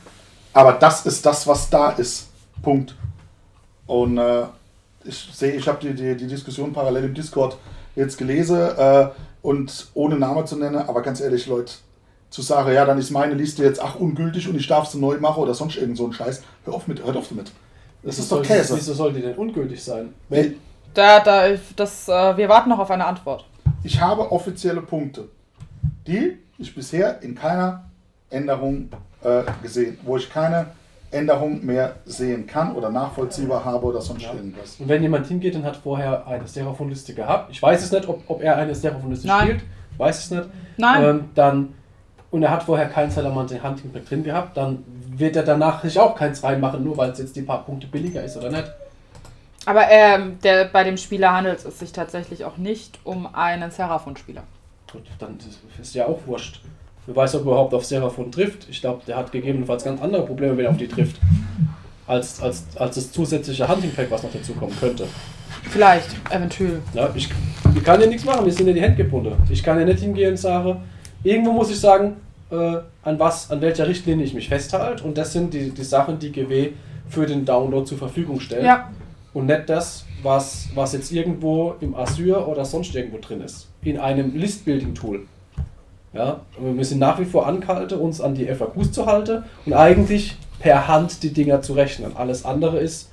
[0.53, 2.27] Aber das ist das, was da ist.
[2.61, 2.95] Punkt.
[3.87, 4.43] Und äh,
[5.03, 7.57] ich sehe, ich habe die, die, die Diskussion parallel im Discord
[7.95, 9.07] jetzt gelesen äh,
[9.41, 11.73] und ohne Name zu nennen, aber ganz ehrlich, Leute,
[12.29, 15.17] zu sagen, ja, dann ist meine Liste jetzt ach ungültig und ich darf sie neu
[15.19, 17.51] machen oder sonst irgend so ein Scheiß, hör auf mit, hört auf damit.
[18.03, 18.75] Das ist doch Käse.
[18.75, 20.13] Wieso soll die denn ungültig sein?
[20.29, 20.55] Wenn,
[20.93, 23.45] Da, da, das, äh, wir warten noch auf eine Antwort.
[23.83, 25.29] ich habe offizielle Punkte,
[26.07, 27.85] die ich bisher in keiner
[28.29, 28.89] Änderung
[29.23, 30.67] äh, gesehen, wo ich keine
[31.15, 34.75] Änderung mehr sehen kann oder nachvollziehbar habe oder sonst irgendwas.
[34.79, 38.21] Und wenn jemand hingeht und hat vorher eine Seraphon-Liste gehabt, ich weiß es nicht, ob,
[38.27, 39.41] ob er eine Seraphon-Liste Nein.
[39.47, 39.63] spielt,
[39.97, 40.43] weiß es nicht,
[40.77, 41.03] Nein.
[41.03, 41.73] ähm, dann,
[42.31, 44.83] und er hat vorher keinen Salamandra Hunting Pack drin gehabt, dann
[45.17, 48.23] wird er danach sich auch keins reinmachen, nur weil es jetzt die paar Punkte billiger
[48.23, 48.69] ist oder nicht.
[49.65, 54.43] Aber ähm, der, bei dem Spieler handelt es sich tatsächlich auch nicht um einen Seraphon-Spieler.
[54.91, 56.61] Gut, dann ist- ist ja auch wurscht.
[57.05, 58.67] Wer weiß, ob er überhaupt auf Seraphon trifft.
[58.69, 61.17] Ich glaube, der hat gegebenenfalls ganz andere Probleme, wenn er auf die trifft.
[62.07, 65.07] Als, als, als das zusätzliche Hunting Pack, was noch dazukommen könnte.
[65.69, 66.81] Vielleicht, eventuell.
[66.93, 67.29] Ja, ich,
[67.75, 69.33] ich kann ja nichts machen, wir sind ja die Hände gebunden.
[69.49, 70.77] Ich kann ja nicht hingehen und sagen,
[71.23, 72.17] irgendwo muss ich sagen,
[72.51, 72.55] äh,
[73.03, 75.03] an was, an welcher Richtlinie ich mich festhalte.
[75.03, 76.71] Und das sind die, die Sachen, die GW
[77.09, 78.63] für den Download zur Verfügung stellt.
[78.63, 78.91] Ja,
[79.33, 83.67] Und nicht das, was, was jetzt irgendwo im Azure oder sonst irgendwo drin ist.
[83.83, 85.27] In einem List-Building-Tool.
[86.15, 90.37] Ja, wir sind nach wie vor angehalten, uns an die FAQs zu halten und eigentlich
[90.59, 92.15] per Hand die Dinger zu rechnen.
[92.15, 93.09] Alles andere ist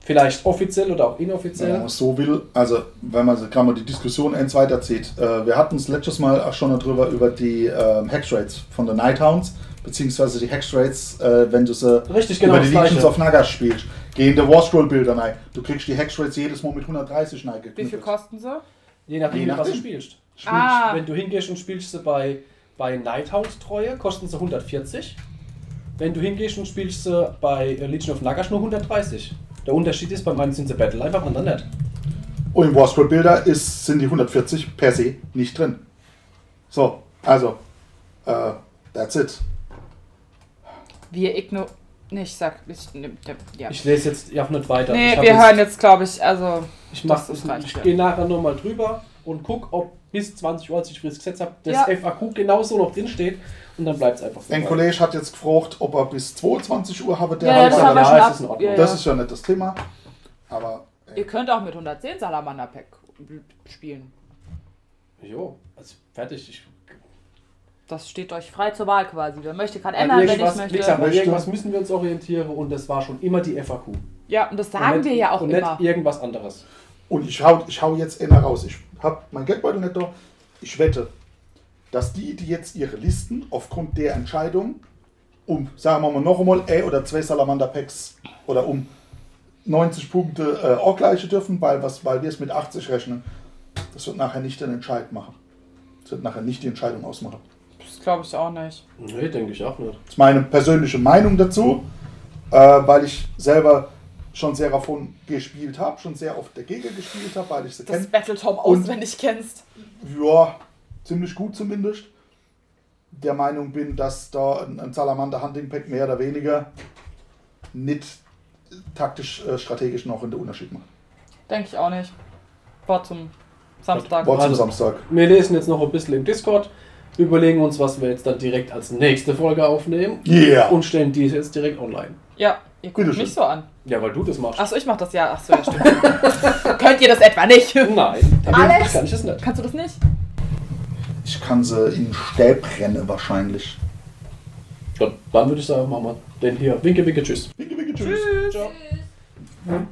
[0.00, 1.72] vielleicht offiziell oder auch Wenn inoffiziell.
[1.72, 5.56] man es so will, also wenn man gerade mal die Diskussion eins weiterzieht, äh, wir
[5.56, 10.38] hatten es letztes Mal auch schon darüber über die ähm, Hexrates von den Nighthounds, beziehungsweise
[10.38, 13.04] die Hexrates, äh, wenn du sie Richtig, genau über die Gleiche.
[13.06, 13.86] of Nagas spielst.
[14.14, 15.34] Geh in der Warscroll-Bilder rein.
[15.52, 18.60] Du kriegst die Hexrates jedes Mal mit 130 rein wie viel kosten sie?
[19.08, 19.74] Je nachdem, Je was du nachdem.
[19.74, 20.16] spielst.
[20.36, 20.94] Spielst Ah.
[20.94, 22.38] Wenn du hingehst und spielst sie bei,
[22.76, 25.16] bei Nighthound-Treue, kosten sie 140.
[25.98, 29.34] Wenn du hingehst und spielst sie bei Legion of Nagash nur 130.
[29.66, 31.64] Der Unterschied ist, beim einen sind sie Battle Life, beim anderen nicht.
[32.52, 35.78] Und im Warscroll-Bilder ist- sind die 140 per se nicht drin.
[36.68, 37.56] So, also,
[38.26, 38.52] äh,
[38.92, 39.38] that's it.
[41.10, 41.66] Wir igno...
[42.10, 42.60] Nee, ich sag...
[42.68, 43.10] Ich, ne,
[43.58, 43.70] ja.
[43.70, 44.92] Ich lese jetzt auch nicht weiter.
[44.92, 46.62] nee, wir hören jetzt, glaube ich, also...
[46.92, 47.82] Ich, mach, das ich, ich ja.
[47.82, 51.52] gehe nachher nochmal drüber und guck, ob bis 20 Uhr, als ich frisches Gesetz habe,
[51.62, 51.84] das Ja.
[51.94, 53.38] FAQ genauso noch drin steht
[53.76, 54.54] und dann bleibt es einfach so.
[54.54, 57.36] Ein Kollege hat jetzt gefragt, ob er bis 22 Uhr habe.
[57.36, 58.30] Der Ja, hat ja, das gesagt, haben wir ja, schon es ab...
[58.32, 58.70] ist in Ordnung.
[58.70, 59.74] Ja, das ist ja nicht das Thema.
[60.48, 62.86] Aber äh, Ihr könnt auch mit 110 Salamander-Pack
[63.68, 64.10] spielen.
[65.22, 66.48] Jo, also fertig.
[66.48, 66.62] Ich,
[67.88, 69.40] Das steht euch frei zur Wahl quasi.
[69.42, 70.98] Wer möchte, kann an ändern, wenn ich möchte.
[70.98, 71.16] Möchte.
[71.18, 73.88] irgendwas müssen wir uns orientieren und das war schon immer die FAQ.
[74.28, 75.72] Ja, und das und sagen nicht, wir ja auch und immer.
[75.72, 76.64] nicht irgendwas anderes.
[77.08, 78.64] Und ich hau, ich hau jetzt einer raus.
[78.64, 80.12] Ich habe mein Geldbeutel nicht da.
[80.60, 81.08] Ich wette,
[81.90, 84.76] dass die, die jetzt ihre Listen aufgrund der Entscheidung
[85.46, 88.16] um, sagen wir mal, noch einmal ein oder zwei Salamander-Packs
[88.46, 88.86] oder um
[89.64, 93.22] 90 Punkte äh, auch gleiche dürfen, weil, was, weil wir es mit 80 rechnen,
[93.94, 95.34] das wird nachher nicht den Entscheid machen.
[96.02, 97.38] Das wird nachher nicht die Entscheidung ausmachen.
[97.78, 98.86] Das glaube ich auch nicht.
[98.98, 99.94] Nee, denke ich auch nicht.
[100.04, 101.84] Das ist meine persönliche Meinung dazu,
[102.50, 103.88] äh, weil ich selber
[104.36, 107.96] schon sehr davon gespielt habe, schon sehr oft dagegen gespielt habe, weil ich sie Das
[107.96, 108.08] kenne.
[108.08, 109.64] Battletop Und- auswendig kennst.
[110.22, 110.56] Ja,
[111.04, 112.04] ziemlich gut zumindest.
[113.10, 116.70] Der Meinung bin, dass da ein, ein Salamander Hunting Pack mehr oder weniger
[117.72, 118.04] nicht
[118.94, 120.84] taktisch, äh, strategisch noch einen Unterschied macht.
[121.48, 122.12] Denke ich auch nicht.
[122.86, 123.30] War zum
[123.80, 124.26] Samstag.
[124.26, 124.96] War zum Also- Samstag.
[125.08, 126.68] Wir lesen jetzt noch ein bisschen im Discord,
[127.16, 130.68] überlegen uns, was wir jetzt dann direkt als nächste Folge aufnehmen Yeah.
[130.68, 132.14] und stellen diese jetzt direkt online.
[132.36, 133.64] Ja, ihr guckt mich so an.
[133.84, 134.60] Ja, weil du das machst.
[134.60, 135.32] Achso, ich mach das ja.
[135.32, 135.82] Achso, ja, stimmt.
[136.78, 137.74] Könnt ihr das etwa nicht?
[137.74, 138.20] Nein,
[138.52, 138.92] Alex?
[138.92, 139.42] kann ich das nicht.
[139.42, 139.94] Kannst du das nicht?
[141.24, 143.76] Ich kann sie in Stäbrennen wahrscheinlich.
[144.98, 146.82] Gut, dann würde ich sagen, machen wir den hier.
[146.82, 147.50] Winke, winke, tschüss.
[147.56, 148.18] Winke, winke, tschüss.
[148.18, 148.52] Tschüss.
[148.52, 148.70] Ciao.
[149.66, 149.86] Tschüss.